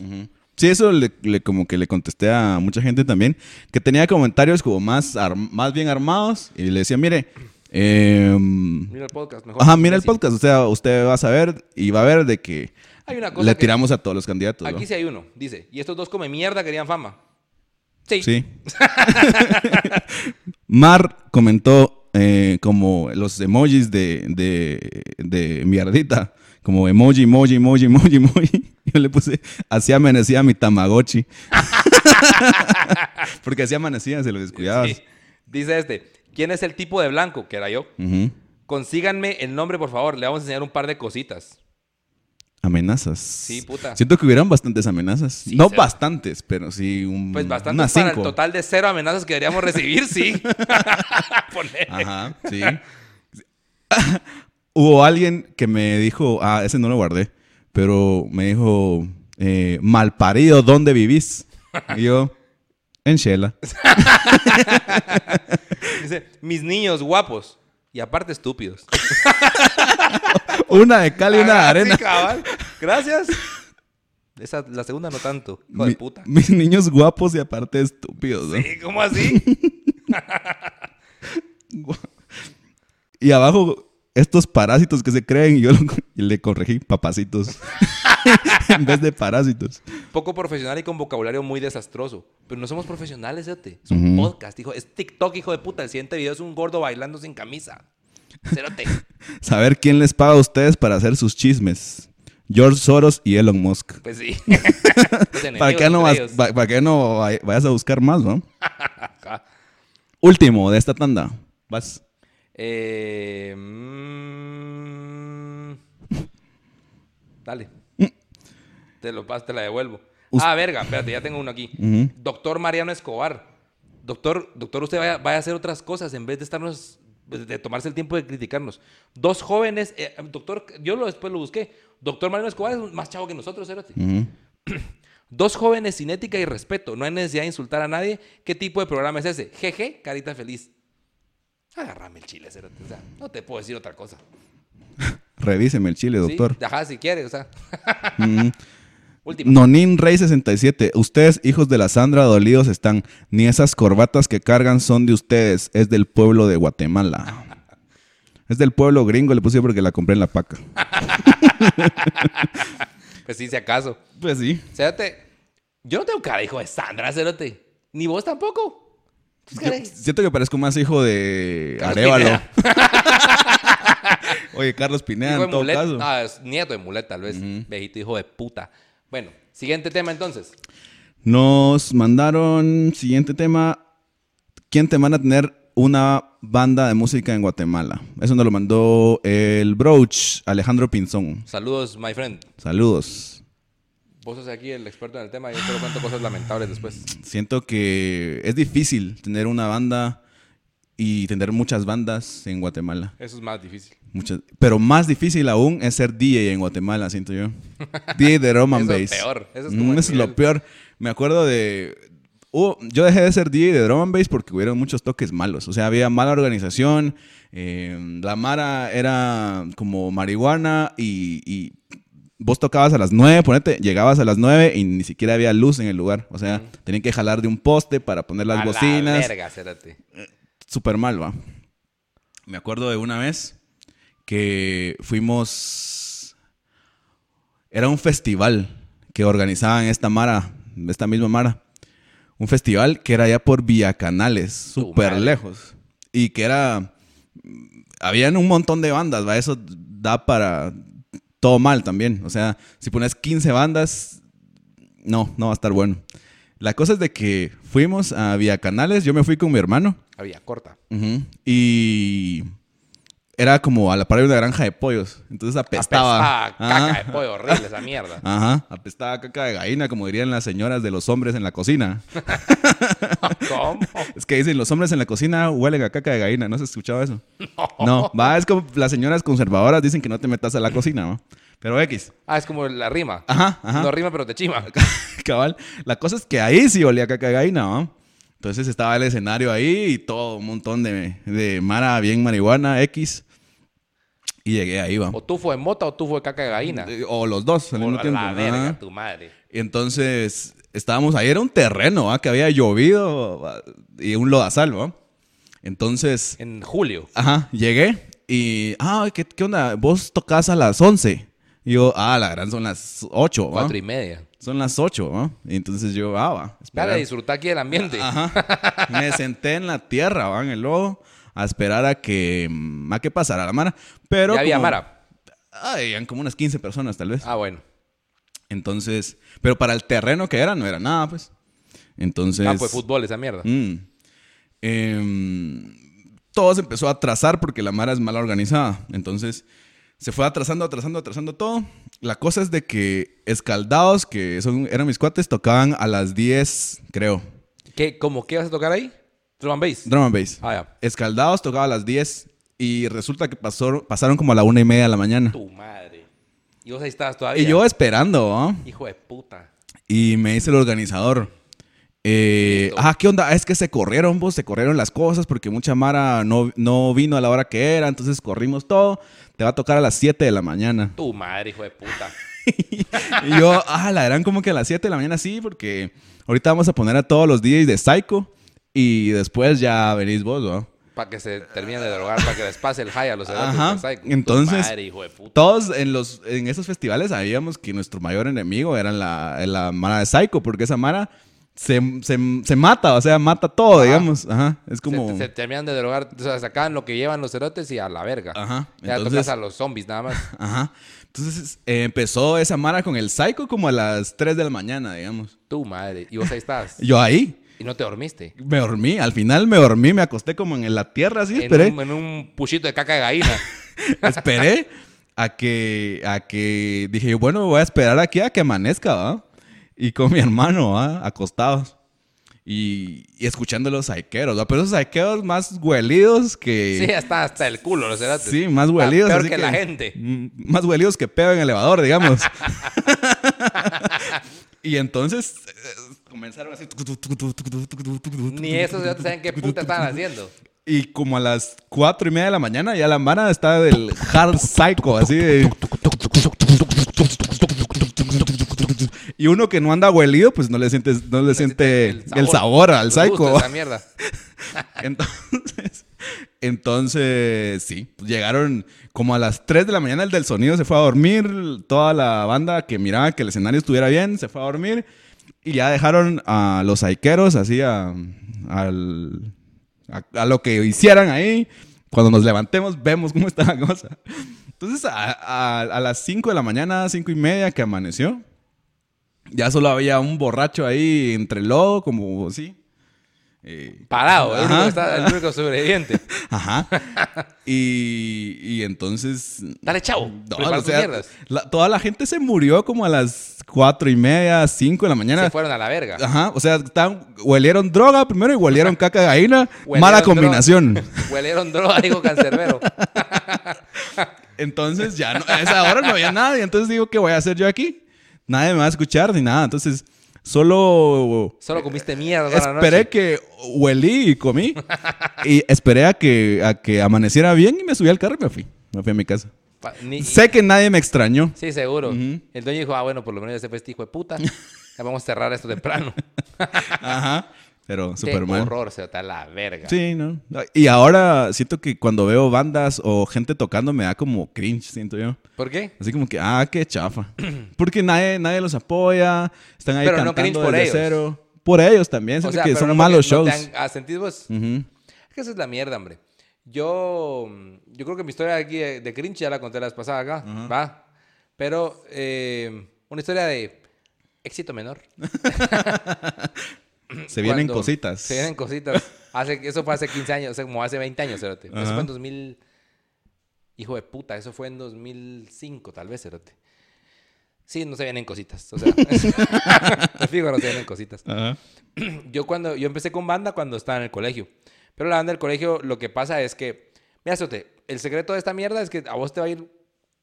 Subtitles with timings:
[0.57, 3.37] Sí, eso le, le- como que le contesté a mucha gente también,
[3.71, 7.27] que tenía comentarios como más, más bien armados y le decía, mire,
[7.71, 9.61] em, Mira el podcast, mejor.
[9.61, 12.39] ajá, mira el podcast, o sea, usted va a saber y va a ver de
[12.39, 12.71] que
[13.05, 14.69] Hay una cosa le que- tiramos a todos los candidatos.
[14.69, 14.75] ¿no?
[14.75, 15.25] Aquí sí hay uno.
[15.35, 17.17] Dice, y estos dos come mierda querían fama.
[18.07, 18.23] Sí.
[18.23, 18.45] Sí.
[20.67, 26.33] Mar comentó eh, como los emojis de, de, de mierdita.
[26.63, 28.73] Como emoji, emoji, emoji, emoji, emoji.
[28.93, 29.39] Yo le puse,
[29.69, 31.25] así amanecía mi Tamagotchi.
[33.43, 34.89] Porque así amanecía, se lo descuidabas.
[34.89, 34.97] Sí.
[35.45, 36.03] Dice este,
[36.37, 37.47] ¿quién es el tipo de blanco?
[37.49, 37.87] Que era yo.
[38.67, 40.15] Consíganme el nombre, por favor.
[40.19, 41.57] Le vamos a enseñar un par de cositas.
[42.61, 43.17] Amenazas.
[43.17, 43.95] Sí, puta.
[43.95, 45.33] Siento que hubieran bastantes amenazas.
[45.33, 45.81] Sí, no cero.
[45.81, 49.63] bastantes, pero sí un, Pues bastante unas para el total de cero amenazas que deberíamos
[49.63, 50.39] recibir, sí.
[51.89, 52.61] Ajá, sí.
[54.73, 57.31] Hubo alguien que me dijo, ah, ese no lo guardé,
[57.71, 59.07] pero me dijo,
[59.37, 61.47] eh, malparido, ¿dónde vivís?
[61.95, 62.31] Y yo,
[63.05, 63.55] en Shela.
[66.01, 67.59] Dice, mis niños guapos.
[67.93, 68.85] Y aparte estúpidos.
[70.67, 71.95] Una de cal y una de Ah, arena.
[71.97, 72.43] sí, cabal.
[72.81, 73.27] Gracias.
[74.39, 75.59] Esa, la segunda no tanto.
[75.73, 76.23] Hijo de Mi- puta.
[76.25, 78.57] mis niños guapos y aparte estúpidos, ¿no?
[78.61, 79.41] Sí, ¿Cómo así?
[83.19, 83.89] Y abajo,
[84.19, 85.79] estos parásitos que se creen, y yo lo-
[86.15, 87.59] y le corregí, papacitos.
[88.69, 89.81] en vez de parásitos.
[90.11, 92.25] Poco profesional y con vocabulario muy desastroso.
[92.47, 93.79] Pero no somos profesionales, Cerote.
[93.83, 94.73] Es un podcast, hijo.
[94.73, 95.83] Es TikTok, hijo de puta.
[95.83, 97.85] El siguiente video es un gordo bailando sin camisa.
[98.53, 98.83] Cerote.
[99.41, 102.09] Saber quién les paga a ustedes para hacer sus chismes.
[102.49, 103.99] George Soros y Elon Musk.
[104.01, 104.35] Pues sí.
[105.59, 106.19] ¿Para qué no, vas-
[106.53, 108.41] para qué no vay- vayas a buscar más, no?
[110.21, 111.29] Último de esta tanda.
[111.69, 112.01] Vas.
[112.53, 115.73] Eh, mm,
[117.47, 117.69] dale.
[118.99, 120.01] Te lo te la devuelvo.
[120.41, 121.71] Ah, verga, espérate, ya tengo uno aquí.
[122.17, 123.55] Doctor Mariano Escobar.
[124.03, 127.87] Doctor, doctor, usted vaya, vaya a hacer otras cosas en vez de estarnos, de tomarse
[127.87, 128.79] el tiempo de criticarnos.
[129.13, 131.73] Dos jóvenes, eh, doctor, yo lo, después lo busqué.
[131.99, 133.69] Doctor Mariano Escobar es más chavo que nosotros.
[133.69, 134.27] Ujú.
[135.29, 136.95] Dos jóvenes sin ética y respeto.
[136.95, 138.17] No hay necesidad de insultar a nadie.
[138.45, 139.51] ¿Qué tipo de programa es ese?
[139.55, 140.71] Jeje, carita feliz.
[141.75, 142.81] Agárrame el chile, cerote.
[142.83, 144.17] O sea, no te puedo decir otra cosa.
[145.47, 146.27] Revíseme el chile, ¿Sí?
[146.35, 146.57] doctor.
[146.63, 147.47] Ajá, si quieres, o sea.
[148.17, 148.49] Mm.
[149.23, 149.51] Última.
[149.51, 150.91] Nonin Rey 67.
[150.95, 153.03] Ustedes, hijos de la Sandra dolidos están.
[153.29, 155.69] Ni esas corbatas que cargan son de ustedes.
[155.73, 157.45] Es del pueblo de Guatemala.
[158.49, 160.57] Es del pueblo gringo, le puse porque la compré en la paca.
[163.25, 163.97] Pues sí, si acaso.
[164.21, 164.61] Pues sí.
[164.73, 165.17] Cerote,
[165.83, 167.61] yo no tengo cara, hijo de Sandra, cerote.
[167.91, 168.87] Ni vos tampoco.
[169.51, 172.39] Yo siento que parezco más hijo de Arevalo.
[174.53, 175.75] Oye, Carlos Pineda Hijo en todo Mulet.
[175.75, 175.97] caso.
[176.01, 177.37] Ah, es nieto de Mulet, tal vez.
[177.67, 178.71] Viejito hijo de puta.
[179.09, 180.51] Bueno, siguiente tema entonces.
[181.23, 183.79] Nos mandaron, siguiente tema,
[184.69, 188.01] ¿quién te manda a tener una banda de música en Guatemala?
[188.21, 191.43] Eso nos lo mandó el Broach, Alejandro Pinzón.
[191.45, 192.39] Saludos, my friend.
[192.57, 193.43] Saludos.
[194.23, 195.51] Vos sos aquí el experto en el tema.
[195.51, 197.03] Yo te lo cuento cosas lamentables después.
[197.23, 200.21] Siento que es difícil tener una banda
[200.97, 203.13] y tener muchas bandas en Guatemala.
[203.19, 203.96] Eso es más difícil.
[204.17, 207.49] Muchas, pero más difícil aún es ser DJ en Guatemala, siento yo.
[208.17, 209.01] DJ de Roman Eso Bass.
[209.01, 209.47] es peor.
[209.53, 210.63] Eso es Mm, como es lo peor.
[210.99, 211.95] Me acuerdo de...
[212.91, 215.67] yo dejé de ser DJ de Drum and Bass porque hubieron muchos toques malos.
[215.67, 217.15] O sea, había mala organización.
[217.51, 221.73] eh, la Mara era como marihuana y, y
[222.39, 225.79] vos tocabas a las 9, ponete, llegabas a las 9 y ni siquiera había luz
[225.79, 226.27] en el lugar.
[226.31, 229.21] O sea, tenían que jalar de un poste para poner las A bocinas.
[229.21, 229.97] La verga, cérate.
[230.65, 231.33] Súper mal, va.
[232.45, 233.59] Me acuerdo de una vez
[234.27, 236.35] que fuimos...
[237.71, 238.67] Era un festival
[239.13, 240.51] que organizaban esta Mara,
[240.89, 241.63] esta misma Mara.
[242.37, 245.75] Un festival que era allá por Villacanales, Tu súper lejos.
[246.11, 246.93] Y que era...
[248.01, 249.37] Habían un montón de bandas, ¿va?
[249.37, 250.73] Eso da para
[251.39, 252.21] todo mal también.
[252.25, 254.21] O sea, si pones 15 bandas,
[255.05, 256.03] no, no va a estar bueno.
[256.59, 259.95] La cosa es de que fuimos a Villacanales, yo me fui con mi hermano.
[260.17, 260.77] Había corta.
[260.89, 261.23] Ujú.
[261.45, 262.43] Y
[263.39, 265.23] era como a la par de una granja de pollos.
[265.29, 266.47] Entonces apestaba.
[266.47, 268.19] Apestaba caca de pollo horrible esa mierda.
[268.23, 272.01] Ajá, apestaba caca de gallina, como dirían las señoras de los hombres en la cocina.
[273.47, 273.79] ¿Cómo?
[274.15, 276.49] Es que dicen, los hombres en la cocina huelen a caca de gallina.
[276.49, 277.21] ¿No has escuchado eso?
[277.79, 278.11] No.
[278.19, 281.19] va, es como las señoras conservadoras dicen que no te metas a la cocina, ¿va?
[281.59, 282.11] Pero X.
[282.25, 283.23] Ah, es como la rima.
[283.27, 283.81] Ajá, ajá.
[283.83, 284.63] No rima, pero te chima.
[285.23, 285.55] Cabal.
[285.85, 287.87] La cosa es que ahí sí olía caca de gallina, ¿va?
[288.35, 293.23] Entonces estaba el escenario ahí y todo un montón de, de mara bien marihuana, X.
[294.47, 295.09] Y llegué ahí, va.
[295.11, 296.85] O tufo de mota o tufo de caca de gallina.
[296.87, 298.19] Eh, O los dos al O mismo la, tiempo.
[298.21, 299.31] la verga, tu madre.
[299.51, 302.19] Y entonces estábamos ahí, era un terreno, ¿va?
[302.19, 303.61] Que había llovido ¿va?
[303.99, 304.93] y un lodazal, ¿va?
[305.63, 307.09] Entonces, En julio.
[307.13, 309.75] ajá, llegué y, ah, ¿qué, qué onda?
[309.75, 311.27] Vos tocás a las 11.
[311.65, 313.61] Y yo, ah, la gran son las 8, ¿va?
[313.61, 314.23] Cuatro y media.
[314.39, 315.29] Son las 8, ¿va?
[315.45, 316.41] Y entonces yo, ah, va.
[316.43, 316.95] Dale, esperar.
[316.97, 317.99] disfrutar aquí del ambiente.
[318.01, 318.87] Ajá.
[318.89, 320.43] Me senté en la tierra, ¿va?
[320.43, 321.01] En el lodo,
[321.37, 323.75] a esperar a que, mm, a que pasara la mara.
[324.09, 325.07] Pero ya había Mara.
[325.51, 327.25] Ay, eran como unas 15 personas, tal vez.
[327.25, 327.61] Ah, bueno.
[328.49, 331.31] Entonces, pero para el terreno que era, no era nada, pues.
[331.95, 332.43] Entonces.
[332.43, 333.43] Campo de fútbol, esa mierda.
[333.43, 333.75] mm,
[334.61, 335.75] em,
[336.31, 338.85] todo se empezó a atrasar porque la Mara es mal organizada.
[338.91, 339.45] Entonces,
[339.99, 341.63] se fue atrasando, atrasando, atrasando todo.
[342.01, 346.81] La cosa es de que Escaldados, que son, eran mis cuates, tocaban a las 10,
[346.91, 347.21] creo.
[347.75, 348.91] ¿Qué, ¿Cómo qué vas a tocar ahí?
[349.39, 349.87] Drum and bass.
[349.87, 350.39] Drum and bass.
[350.41, 350.77] Ah, ya.
[350.81, 352.27] Escaldados tocaba a las 10
[352.57, 355.31] y resulta que pasó, pasaron como a la una y media de la mañana.
[355.31, 356.05] Tu madre.
[356.63, 357.43] Y vos ahí estabas todavía.
[357.43, 358.67] Y yo esperando, ¿no?
[358.67, 359.51] Hijo de puta.
[359.87, 361.31] Y me dice el organizador.
[362.03, 363.31] Eh, ah, ¿qué onda?
[363.31, 367.15] Es que se corrieron, vos, se corrieron las cosas porque mucha Mara no, no vino
[367.15, 368.99] a la hora que era, entonces corrimos todo.
[369.35, 370.91] Te va a tocar a las 7 de la mañana.
[370.95, 372.11] Tu madre, hijo de puta.
[373.25, 375.91] Y yo, ah, la eran como que a las 7 de la mañana, sí, porque
[376.25, 378.25] ahorita vamos a poner a todos los DJs de Psycho
[378.79, 380.67] y después ya venís vos, ¿no?
[380.93, 383.77] Para que se terminen de drogar, para que les pase el high a los Ajá.
[383.79, 385.31] Tu Entonces, madre, hijo de puta.
[385.33, 389.99] Todos en, los, en esos festivales sabíamos que nuestro mayor enemigo era la, la Mara
[389.99, 391.09] de Psycho, porque esa Mara
[391.53, 393.83] se, se, se mata, o sea, mata todo, Ajá.
[393.83, 394.27] digamos.
[394.29, 394.57] Ajá.
[394.67, 395.09] Es como.
[395.09, 397.89] Se, se terminan de drogar, o sea, sacaban lo que llevan los cerotes y a
[397.89, 398.33] la verga.
[398.35, 398.67] Ajá.
[398.81, 400.15] Ya Entonces- tocas a los zombies nada más.
[400.39, 400.71] Ajá.
[401.05, 404.93] Entonces eh, empezó esa Mara con el Psycho como a las 3 de la mañana,
[404.95, 405.37] digamos.
[405.47, 406.07] Tu madre.
[406.11, 406.77] Y vos ahí estás.
[406.79, 407.39] Yo ahí.
[407.59, 408.33] Y no te dormiste.
[408.37, 411.71] Me dormí, al final me dormí, me acosté como en la tierra así, En esperé.
[411.71, 413.37] un, en un puchito de caca de gallina.
[414.01, 414.67] esperé
[415.15, 419.25] a que, a que dije, bueno, voy a esperar aquí a que amanezca, ¿va?
[419.75, 421.05] Y con mi hermano, ¿va?
[421.05, 421.75] Acostados.
[422.45, 424.47] Y, y escuchando los saiqueros, ¿va?
[424.47, 426.95] Pero esos saiqueros más huelidos sí, que...
[426.95, 428.29] hasta, hasta el culo los cerotes.
[428.29, 429.09] Sí, más huelidos.
[429.09, 429.93] Peor así que, la gente.
[429.97, 432.21] Más huelidos que pedo en elevador, digamos.
[434.63, 436.67] y entonces eh, comenzaron así...
[438.31, 440.29] Ni esos cerotes saben qué puta estaban haciendo.
[440.65, 443.93] Y como a las cuatro y media de la mañana, ya la mara está del
[444.11, 445.49] hard psycho, así de.
[449.17, 452.71] Y uno que no anda huelido, pues no le siente, no le siente el sabor,
[452.71, 453.31] al el gusto psycho.
[453.31, 453.81] de Esa mierda.
[454.81, 455.85] Entonces,
[456.41, 460.77] entonces, sí, llegaron como a las 3 de la mañana el del sonido se fue
[460.77, 461.27] a dormir,
[461.67, 464.85] toda la banda que miraba que el escenario estuviera bien se fue a dormir
[465.43, 467.93] y ya dejaron a los saiqueros así a,
[468.49, 468.71] a,
[470.25, 471.47] lo que hicieran ahí.
[471.89, 473.97] Cuando nos levantemos, vemos cómo está la cosa.
[474.47, 478.21] Entonces, a, a- las 5 de la mañana, 5 y media que amaneció,
[479.31, 482.56] ya solo había un borracho ahí entre lodo, como así.
[483.43, 485.97] Eh, Parado, el único, está- el único sobreviviente.
[486.29, 486.67] Ajá.
[487.45, 489.37] y, y entonces.
[489.61, 490.11] Dale, chavo.
[490.29, 490.85] No, o sea,
[491.29, 494.95] la- toda la gente se murió como a las cuatro y media, cinco de la
[494.95, 495.23] mañana.
[495.23, 495.95] Se fueron a la verga.
[496.01, 499.47] Ajá, o sea, estaban, huelieron droga primero y huelieron caca de gallina.
[499.65, 500.03] Mala droga.
[500.03, 500.81] combinación.
[501.09, 502.59] Huelieron droga, digo cancerbero.
[504.37, 506.43] Entonces ya no- a esa hora no había nadie.
[506.43, 507.83] Entonces digo, ¿qué voy a hacer yo aquí?
[508.27, 509.45] Nadie me va a escuchar ni nada.
[509.45, 509.85] Entonces
[510.27, 512.89] solo Solo comiste mierda la esperé noche.
[512.89, 513.19] que
[513.55, 514.53] huelí y comí.
[515.25, 518.29] y esperé a que, a que amaneciera bien y me subí al carro y me
[518.29, 518.45] fui.
[518.73, 519.29] Me fui a mi casa.
[519.59, 521.31] Pa- ni- Sé que nadie me extrañó.
[521.35, 521.91] Sí, seguro.
[521.91, 524.17] El dueño dijo, ah, bueno, por lo menos ya se fue este hijo de puta.
[524.17, 525.93] Ya vamos a cerrar esto temprano.
[526.81, 527.31] Ajá.
[527.67, 528.41] Pero Qué súper mal.
[528.43, 529.67] horror, se está la verga.
[529.67, 530.19] Sí, ¿no?
[530.53, 534.97] Y ahora siento que cuando veo bandas o gente tocando me da como cringe, siento
[534.97, 535.17] yo.
[535.35, 535.73] ¿Por qué?
[535.79, 537.13] Así como que, ah, qué chafa.
[537.57, 540.73] Porque nadie, nadie los apoya, están ahí Pero no cantando cringe por desde ellos.
[540.73, 541.29] cero.
[541.43, 543.29] Por ellos también, O siento sea, que son no malos no shows.
[543.29, 544.27] te han- ¿Has sentido vos?
[544.29, 545.99] Es que esa es la mierda, hombre.
[546.45, 547.27] Yo,
[547.67, 549.99] yo creo que mi historia aquí de, de cringe ya la conté la vez pasada
[549.99, 550.85] acá, ¿va?
[551.35, 553.61] Pero eh, una historia de
[554.23, 554.79] éxito menor.
[557.07, 558.01] Se vienen cositas.
[558.01, 558.83] Se vienen cositas.
[559.13, 561.47] Hace, eso fue hace 15 años, o sea, como hace 20 años, Cerote.
[561.47, 562.37] Eso fue en 2000...
[563.59, 566.35] Hijo de puta, eso fue en 2005, tal vez, Cerote.
[567.43, 568.53] Sí, no se vienen cositas.
[568.53, 568.71] O sea,
[570.09, 571.03] fijo, no se vienen cositas.
[571.07, 571.37] Ajá.
[572.11, 574.27] Yo cuando yo empecé con banda cuando estaba en el colegio.
[574.75, 576.71] Pero la banda del colegio lo que pasa es que,
[577.03, 579.49] mira, Cerote, el secreto de esta mierda es que a vos te va a ir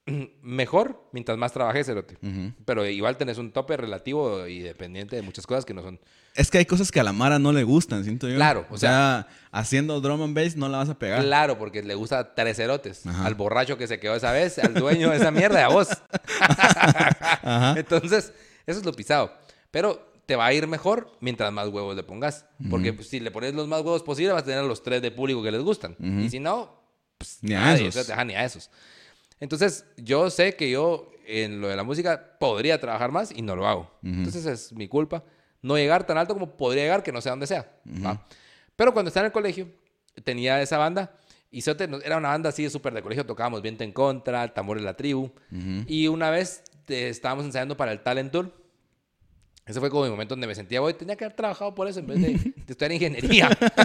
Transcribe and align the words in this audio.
mejor 0.42 1.08
mientras 1.12 1.38
más 1.38 1.52
trabajes, 1.52 1.86
Cerote. 1.86 2.16
Ujú. 2.22 2.52
Pero 2.64 2.86
igual 2.86 3.16
tenés 3.16 3.38
un 3.38 3.52
tope 3.52 3.76
relativo 3.76 4.46
y 4.46 4.60
dependiente 4.60 5.16
de 5.16 5.22
muchas 5.22 5.46
cosas 5.46 5.64
que 5.64 5.74
no 5.74 5.82
son... 5.82 6.00
Es 6.34 6.50
que 6.50 6.58
hay 6.58 6.66
cosas 6.66 6.90
que 6.90 6.98
a 6.98 7.04
la 7.04 7.12
Mara 7.12 7.38
no 7.38 7.52
le 7.52 7.62
gustan, 7.62 8.02
siento 8.02 8.28
yo. 8.28 8.34
Claro, 8.34 8.66
o 8.68 8.74
o 8.74 8.78
sea, 8.78 9.28
haciendo 9.52 10.00
drum 10.00 10.20
and 10.22 10.34
bass 10.36 10.56
no 10.56 10.68
la 10.68 10.78
vas 10.78 10.88
a 10.88 10.98
pegar. 10.98 11.22
Claro, 11.22 11.58
porque 11.58 11.82
le 11.82 11.94
gusta 11.94 12.34
tres 12.34 12.56
cerotes. 12.56 13.06
Ajá. 13.06 13.24
Al 13.26 13.34
borracho 13.36 13.78
que 13.78 13.86
se 13.86 14.00
quedó 14.00 14.16
esa 14.16 14.32
vez, 14.32 14.58
al 14.58 14.74
dueño 14.74 15.10
de 15.10 15.16
esa 15.16 15.30
mierda, 15.30 15.60
y 15.60 15.62
a 15.62 15.68
vos. 15.68 15.88
Ajá. 16.40 17.74
Entonces, 17.78 18.32
eso 18.66 18.78
es 18.80 18.84
lo 18.84 18.92
pisado. 18.92 19.32
Pero 19.70 20.12
te 20.26 20.36
va 20.36 20.46
a 20.46 20.52
ir 20.52 20.66
mejor 20.66 21.16
mientras 21.20 21.52
más 21.52 21.68
huevos 21.68 21.94
le 21.94 22.02
pongas. 22.02 22.46
Porque 22.68 22.92
pues, 22.92 23.08
si 23.08 23.20
le 23.20 23.30
pones 23.30 23.54
los 23.54 23.68
más 23.68 23.82
huevos 23.82 24.02
posibles, 24.02 24.34
vas 24.34 24.42
a 24.42 24.46
tener 24.46 24.60
a 24.60 24.64
los 24.64 24.82
tres 24.82 25.02
de 25.02 25.10
público 25.10 25.42
que 25.42 25.52
les 25.52 25.62
gustan. 25.62 25.96
Y 26.00 26.28
si 26.30 26.40
no, 26.40 26.80
pues 27.18 27.38
Ni 27.42 27.54
a 27.54 27.60
nadie, 27.60 27.88
esos. 27.88 28.02
o 28.02 28.04
sea, 28.04 28.14
ajá, 28.16 28.24
ni 28.24 28.34
a 28.34 28.44
esos. 28.44 28.70
Entonces, 29.44 29.84
yo 29.98 30.30
sé 30.30 30.56
que 30.56 30.70
yo 30.70 31.12
en 31.26 31.60
lo 31.60 31.68
de 31.68 31.76
la 31.76 31.82
música 31.82 32.38
podría 32.40 32.80
trabajar 32.80 33.12
más 33.12 33.30
y 33.30 33.42
no 33.42 33.54
lo 33.54 33.68
hago. 33.68 33.90
Entonces, 34.02 34.46
es 34.46 34.72
mi 34.72 34.88
culpa 34.88 35.22
no 35.60 35.76
llegar 35.76 36.06
tan 36.06 36.18
alto 36.18 36.32
como 36.32 36.56
podría 36.56 36.84
llegar, 36.84 37.02
que 37.02 37.12
no 37.12 37.20
sé 37.20 37.28
dónde 37.28 37.46
sea. 37.46 37.70
¿va? 38.04 38.24
Pero 38.74 38.92
cuando 38.92 39.08
estaba 39.08 39.24
en 39.24 39.28
el 39.28 39.32
colegio, 39.32 39.68
tenía 40.22 40.60
esa 40.62 40.78
banda. 40.78 41.14
Y 41.50 41.62
era 42.04 42.16
una 42.16 42.28
banda 42.28 42.48
así 42.48 42.68
súper 42.70 42.94
de 42.94 43.02
colegio, 43.02 43.24
tocábamos 43.24 43.60
Viento 43.60 43.84
en 43.84 43.92
Contra, 43.92 44.52
Tambor 44.52 44.78
de 44.78 44.84
la 44.84 44.94
Tribu. 44.94 45.30
Y 45.86 46.08
una 46.08 46.30
vez 46.30 46.62
eh, 46.88 47.08
estábamos 47.10 47.44
ensayando 47.44 47.76
para 47.76 47.92
el 47.92 48.00
Talent 48.00 48.32
Tour. 48.32 48.50
Ese 49.66 49.78
fue 49.78 49.88
como 49.90 50.04
mi 50.04 50.10
momento 50.10 50.34
donde 50.34 50.46
me 50.46 50.54
sentía, 50.54 50.80
voy, 50.80 50.94
tenía 50.94 51.16
que 51.16 51.24
haber 51.24 51.36
trabajado 51.36 51.74
por 51.74 51.86
eso 51.86 52.00
en 52.00 52.06
vez 52.06 52.20
de, 52.20 52.28
de 52.28 52.54
estudiar 52.68 52.92
ingeniería. 52.92 53.48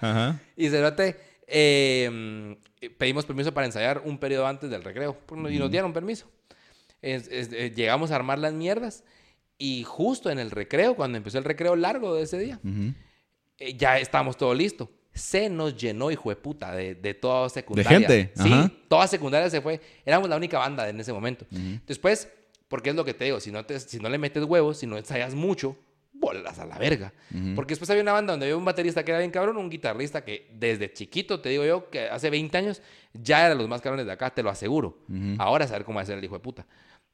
Ajá. 0.00 0.40
Y 0.56 0.68
Cerote, 0.68 1.16
eh, 1.46 2.56
pedimos 2.98 3.24
permiso 3.24 3.52
para 3.52 3.66
ensayar 3.66 4.02
un 4.04 4.18
periodo 4.18 4.46
antes 4.46 4.70
del 4.70 4.82
recreo. 4.82 5.16
pues, 5.26 5.52
Y 5.52 5.58
nos 5.58 5.70
dieron 5.70 5.92
permiso. 5.92 6.30
Es- 7.02 7.28
es- 7.28 7.52
eh, 7.52 7.72
llegamos 7.74 8.10
a 8.10 8.16
armar 8.16 8.38
las 8.38 8.52
mierdas. 8.52 9.04
Y 9.58 9.84
justo 9.84 10.30
en 10.30 10.38
el 10.38 10.50
recreo, 10.50 10.96
cuando 10.96 11.16
empezó 11.18 11.38
el 11.38 11.44
recreo 11.44 11.76
largo 11.76 12.14
de 12.14 12.22
ese 12.24 12.38
día, 12.38 12.60
eh, 13.58 13.74
ya 13.76 13.98
estábamos 13.98 14.36
todo 14.36 14.54
listo. 14.54 14.90
Se 15.14 15.48
nos 15.48 15.74
llenó, 15.76 16.10
hijo 16.10 16.28
de 16.28 16.36
puta, 16.36 16.72
de, 16.74 16.94
de 16.94 17.14
toda 17.14 17.48
secundaria. 17.48 17.90
gente? 18.06 18.32
Sí, 18.36 18.52
Ajá. 18.52 18.70
toda 18.88 19.06
secundaria 19.06 19.48
se 19.48 19.62
fue. 19.62 19.80
Éramos 20.04 20.28
la 20.28 20.36
única 20.36 20.58
banda 20.58 20.86
en 20.88 21.00
ese 21.00 21.10
momento. 21.12 21.46
Después, 21.86 22.28
porque 22.68 22.90
es 22.90 22.96
lo 22.96 23.04
que 23.04 23.14
te 23.14 23.24
digo, 23.24 23.40
si 23.40 23.50
no, 23.50 23.64
te, 23.64 23.80
si 23.80 23.98
no 23.98 24.10
le 24.10 24.18
metes 24.18 24.44
huevos, 24.44 24.76
si 24.78 24.86
no 24.86 24.98
ensayas 24.98 25.34
mucho, 25.34 25.74
bolas 26.18 26.58
a 26.58 26.66
la 26.66 26.78
verga. 26.78 27.12
Porque 27.54 27.72
después 27.72 27.90
había 27.90 28.02
una 28.02 28.12
banda 28.12 28.32
donde 28.32 28.46
había 28.46 28.56
un 28.56 28.64
baterista 28.64 29.04
que 29.04 29.10
era 29.10 29.18
bien 29.18 29.30
cabrón, 29.30 29.56
un 29.56 29.70
guitarrista 29.70 30.24
que 30.24 30.48
desde 30.52 30.92
chiquito, 30.92 31.40
te 31.40 31.50
digo 31.50 31.64
yo, 31.64 31.90
que 31.90 32.08
hace 32.08 32.30
20 32.30 32.56
años, 32.58 32.82
ya 33.12 33.46
era 33.46 33.54
los 33.54 33.68
más 33.68 33.80
cabrones 33.80 34.06
de 34.06 34.12
acá, 34.12 34.30
te 34.30 34.42
lo 34.42 34.50
aseguro. 34.50 34.98
Ahora 35.38 35.64
a 35.64 35.68
saber 35.68 35.84
cómo 35.84 35.96
va 35.96 36.02
a 36.02 36.06
ser 36.06 36.18
el 36.18 36.24
hijo 36.24 36.34
de 36.34 36.40
puta. 36.40 36.66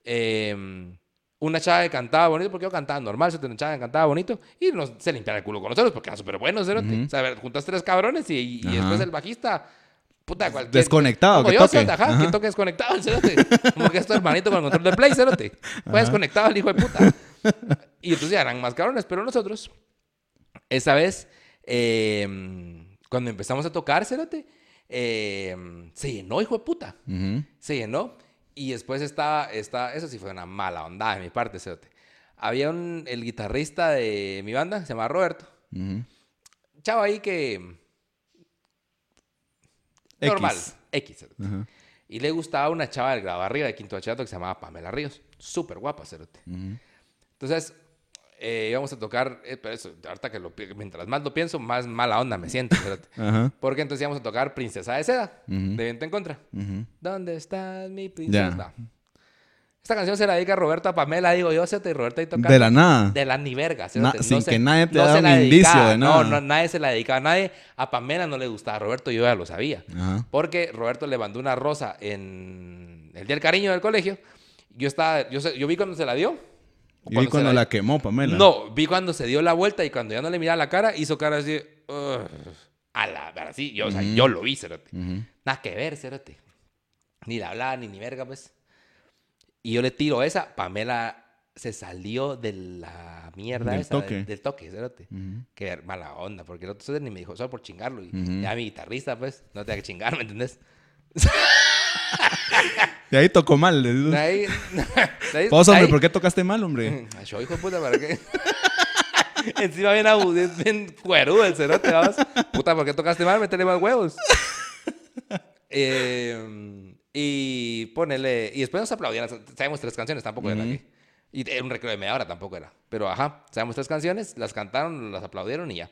Eh, 0.04 0.94
una 1.42 1.58
chava 1.58 1.82
que 1.82 1.90
cantaba 1.90 2.28
bonito, 2.28 2.52
porque 2.52 2.64
yo 2.64 2.70
cantaba 2.70 3.00
normal, 3.00 3.32
se 3.32 3.44
una 3.44 3.56
chava 3.56 3.74
que 3.74 3.80
cantaba 3.80 4.06
bonito, 4.06 4.38
y 4.60 4.70
nos, 4.70 4.92
se 4.98 5.12
limpiaba 5.12 5.38
el 5.38 5.44
culo 5.44 5.60
con 5.60 5.70
nosotros, 5.70 5.92
porque 5.92 6.08
eran 6.08 6.16
súper 6.16 6.38
buenos, 6.38 6.68
cerote. 6.68 7.02
O 7.04 7.08
sea, 7.08 7.18
a 7.18 7.22
ver, 7.22 7.36
juntas 7.36 7.64
tres 7.64 7.82
cabrones 7.82 8.30
y, 8.30 8.60
después 8.62 9.00
el 9.00 9.10
bajista, 9.10 9.66
puta, 10.24 10.52
cualquier... 10.52 10.72
Desconectado, 10.72 11.44
que 11.44 11.54
yo, 11.54 11.66
toque. 11.66 11.78
ajá, 11.78 11.94
Ajá. 11.94 12.24
que 12.24 12.30
toque 12.30 12.46
desconectado 12.46 13.02
cerote. 13.02 13.34
Como 13.74 13.90
que 13.90 13.98
es 13.98 14.06
tu 14.06 14.12
hermanito 14.12 14.50
con 14.50 14.58
el 14.64 14.70
control 14.70 14.84
de 14.84 14.96
play, 14.96 15.14
cerote. 15.16 15.52
Fue 15.90 15.98
desconectado 15.98 16.48
el 16.48 16.56
hijo 16.56 16.72
de 16.72 16.80
puta. 16.80 17.12
Y 18.04 18.14
entonces 18.14 18.30
ya 18.30 18.40
eran 18.40 18.60
más 18.60 18.74
cabrones, 18.74 19.04
pero 19.04 19.22
nosotros, 19.22 19.70
esa 20.68 20.94
vez, 20.94 21.28
eh, 21.62 22.26
cuando 23.08 23.30
empezamos 23.30 23.64
a 23.64 23.70
tocar, 23.70 24.04
cerote, 24.04 24.44
eh, 24.88 25.56
se 25.94 26.12
llenó, 26.12 26.42
hijo 26.42 26.58
de 26.58 26.64
puta 26.64 26.96
se 27.60 27.76
llenó. 27.76 28.18
Y 28.54 28.72
después 28.72 29.00
estaba, 29.00 29.44
estaba, 29.52 29.94
eso 29.94 30.08
sí 30.08 30.18
fue 30.18 30.30
una 30.30 30.46
mala 30.46 30.84
onda 30.84 31.14
de 31.14 31.20
mi 31.20 31.30
parte, 31.30 31.58
cerote. 31.60 31.88
Había 32.36 32.70
un, 32.70 33.04
el 33.06 33.24
guitarrista 33.24 33.90
de 33.90 34.42
mi 34.44 34.52
banda, 34.52 34.80
se 34.80 34.88
llama 34.88 35.06
Roberto. 35.06 35.46
Ujú. 35.72 36.04
Chavo 36.82 37.02
ahí 37.02 37.20
que... 37.20 37.54
X. 40.20 40.28
Normal. 40.28 40.56
X. 40.90 41.26
Ajá. 41.40 41.66
Y 42.08 42.20
le 42.20 42.30
gustaba 42.30 42.68
una 42.68 42.90
chava 42.90 43.12
del 43.12 43.22
grado 43.22 43.40
arriba 43.40 43.66
de 43.66 43.74
quinto 43.74 43.96
bachillerato 43.96 44.22
que 44.22 44.28
se 44.28 44.36
llamaba 44.36 44.60
Pamela 44.60 44.90
Ríos. 44.90 45.22
Súper 45.38 45.78
guapa, 45.78 46.04
cerote. 46.04 46.40
Entonces, 47.42 47.74
eh, 48.38 48.68
íbamos 48.70 48.92
a 48.92 48.98
tocar, 48.98 49.40
eh, 49.44 49.56
pero 49.56 49.74
eso, 49.74 49.92
ahorita 50.06 50.30
que 50.30 50.38
lo, 50.38 50.52
mientras 50.76 51.06
más 51.06 51.22
lo 51.22 51.34
pienso, 51.34 51.58
más 51.58 51.86
mala 51.86 52.20
onda 52.20 52.38
me 52.38 52.48
siento. 52.48 52.76
Ajá. 53.16 53.52
Porque 53.60 53.82
entonces 53.82 54.02
íbamos 54.02 54.20
a 54.20 54.22
tocar 54.22 54.54
Princesa 54.54 54.94
de 54.94 55.04
Seda, 55.04 55.32
Ujú. 55.48 55.76
de 55.76 55.84
Viento 55.84 56.04
en 56.04 56.10
Contra. 56.10 56.38
Ujú. 56.52 56.84
¿Dónde 57.00 57.36
está 57.36 57.86
mi 57.90 58.08
princesa? 58.08 58.56
Ya. 58.56 58.72
Esta 59.82 59.96
canción 59.96 60.16
se 60.16 60.28
la 60.28 60.34
dedica 60.34 60.54
Roberto 60.54 60.88
a 60.88 60.94
Pamela, 60.94 61.32
digo 61.32 61.52
yo, 61.52 61.66
Cerote, 61.66 61.90
y 61.90 61.92
Roberto 61.92 62.20
ahí 62.20 62.26
tocando. 62.28 62.48
De 62.48 62.58
la 62.60 62.70
nada. 62.70 63.10
De 63.10 63.24
la 63.24 63.36
ni 63.36 63.56
verga. 63.56 63.84
Na- 63.86 63.88
cerote. 64.12 64.22
sin 64.22 64.40
se- 64.40 64.52
que 64.52 64.58
nadie 64.60 64.86
te 64.86 64.96
no 64.98 65.04
da 65.06 65.16
un 65.16 65.22
la 65.24 65.42
indicio 65.42 65.56
dedicaba. 65.72 65.90
de 65.90 65.98
No, 65.98 66.06
nada. 66.22 66.24
no, 66.24 66.40
nadie 66.40 66.68
se 66.68 66.78
la 66.78 66.88
dedicaba. 66.90 67.18
Nadie, 67.18 67.50
a 67.76 67.90
Pamela 67.90 68.28
no 68.28 68.38
le 68.38 68.46
gustaba. 68.46 68.76
A 68.76 68.78
Roberto 68.80 69.10
yo 69.10 69.24
ya 69.24 69.34
lo 69.34 69.44
sabía. 69.44 69.82
Ajá. 69.92 70.24
Porque 70.30 70.70
Roberto 70.72 71.08
le 71.08 71.18
mandó 71.18 71.40
una 71.40 71.56
rosa 71.56 71.96
en 72.00 73.10
el 73.14 73.26
Día 73.26 73.34
del 73.34 73.40
Cariño 73.40 73.72
del 73.72 73.80
colegio. 73.80 74.18
Yo 74.76 74.86
estaba, 74.86 75.28
yo, 75.30 75.40
yo 75.40 75.66
vi 75.66 75.76
cuando 75.76 75.96
se 75.96 76.06
la 76.06 76.14
dio. 76.14 76.36
Y 77.10 77.16
vi 77.18 77.24
se 77.24 77.30
cuando 77.30 77.52
la 77.52 77.68
quemó, 77.68 77.98
Pamela. 78.00 78.36
No, 78.36 78.70
vi 78.72 78.86
cuando 78.86 79.12
se 79.12 79.26
dio 79.26 79.42
la 79.42 79.52
vuelta 79.52 79.84
y 79.84 79.90
cuando 79.90 80.14
ya 80.14 80.22
no 80.22 80.30
le 80.30 80.38
miraba 80.38 80.56
la 80.56 80.68
cara, 80.68 80.96
hizo 80.96 81.18
cara 81.18 81.38
así. 81.38 81.60
"Ugh". 81.88 82.28
a 82.94 83.06
la 83.06 83.32
verdad, 83.32 83.52
sí. 83.54 83.72
Yo, 83.72 83.86
o 83.86 83.90
sea, 83.90 84.02
yo 84.02 84.28
lo 84.28 84.42
vi, 84.42 84.54
cerote. 84.56 84.90
Nada 84.92 85.60
que 85.62 85.74
ver, 85.74 85.96
cerote. 85.96 86.38
Ni 87.26 87.38
la 87.38 87.50
hablaba, 87.50 87.76
ni 87.76 87.88
ni 87.88 87.98
verga, 87.98 88.24
pues. 88.26 88.52
Y 89.62 89.72
yo 89.72 89.82
le 89.82 89.90
tiro 89.90 90.22
esa. 90.22 90.54
Pamela 90.54 91.24
se 91.54 91.72
salió 91.72 92.36
de 92.36 92.52
la 92.52 93.30
mierda 93.36 93.72
Del 93.72 93.80
esa, 93.80 93.94
del- 93.96 94.02
toque. 94.02 94.24
Del, 94.24 94.40
toque, 94.40 94.70
cerote. 94.70 95.08
Qué 95.54 95.76
mala 95.84 96.14
onda, 96.14 96.44
porque 96.44 96.64
el 96.66 96.70
otro 96.72 96.98
ni 97.00 97.10
me 97.10 97.20
dijo, 97.20 97.36
solo 97.36 97.50
por 97.50 97.62
chingarlo. 97.62 98.02
Y 98.02 98.10
ya 98.42 98.54
mi 98.54 98.64
guitarrista, 98.64 99.18
pues, 99.18 99.44
no 99.54 99.64
te 99.64 99.74
que 99.74 99.82
chingar, 99.82 100.14
¿me 100.16 100.22
entendés? 100.22 100.58
Y 103.10 103.16
ahí 103.16 103.28
tocó 103.28 103.56
mal. 103.58 103.82
De 103.82 104.16
ahí... 104.18 104.46
de 105.32 105.38
ahí- 105.38 105.48
Vos, 105.48 105.68
hombre, 105.68 105.84
ahí- 105.84 105.90
¿por 105.90 106.00
qué 106.00 106.08
tocaste 106.08 106.42
mal, 106.44 106.62
hombre? 106.64 107.06
Yo, 107.26 107.40
hijo 107.40 107.54
de 107.54 107.60
puta, 107.60 107.80
¿para 107.80 107.98
qué? 107.98 108.18
Encima 109.60 109.92
bien 109.92 110.06
abu- 110.06 110.32
bien, 110.64 110.94
cuerudo 111.02 111.44
el 111.44 111.54
cerote, 111.56 111.90
vamos. 111.90 112.16
Puta, 112.52 112.74
¿por 112.74 112.84
qué 112.84 112.94
tocaste 112.94 113.24
mal? 113.24 113.40
Métele 113.40 113.64
más 113.64 113.80
huevos. 113.80 114.16
Eh, 115.70 116.94
y 117.12 117.86
ponele... 117.94 118.50
Y 118.54 118.60
después 118.60 118.80
nos 118.80 118.92
aplaudían. 118.92 119.28
Sabemos 119.56 119.80
tres 119.80 119.94
canciones, 119.94 120.22
tampoco 120.24 120.50
era 120.50 120.62
que... 120.62 120.86
Y 121.34 121.50
era 121.50 121.64
un 121.64 121.70
recreo 121.70 121.90
de 121.90 121.96
media 121.96 122.14
hora, 122.14 122.26
tampoco 122.26 122.56
era. 122.58 122.72
Pero 122.90 123.08
ajá, 123.08 123.44
sabemos 123.50 123.74
tres 123.74 123.88
canciones, 123.88 124.36
las 124.36 124.52
cantaron, 124.52 125.10
las 125.12 125.24
aplaudieron 125.24 125.70
y 125.70 125.76
ya. 125.76 125.90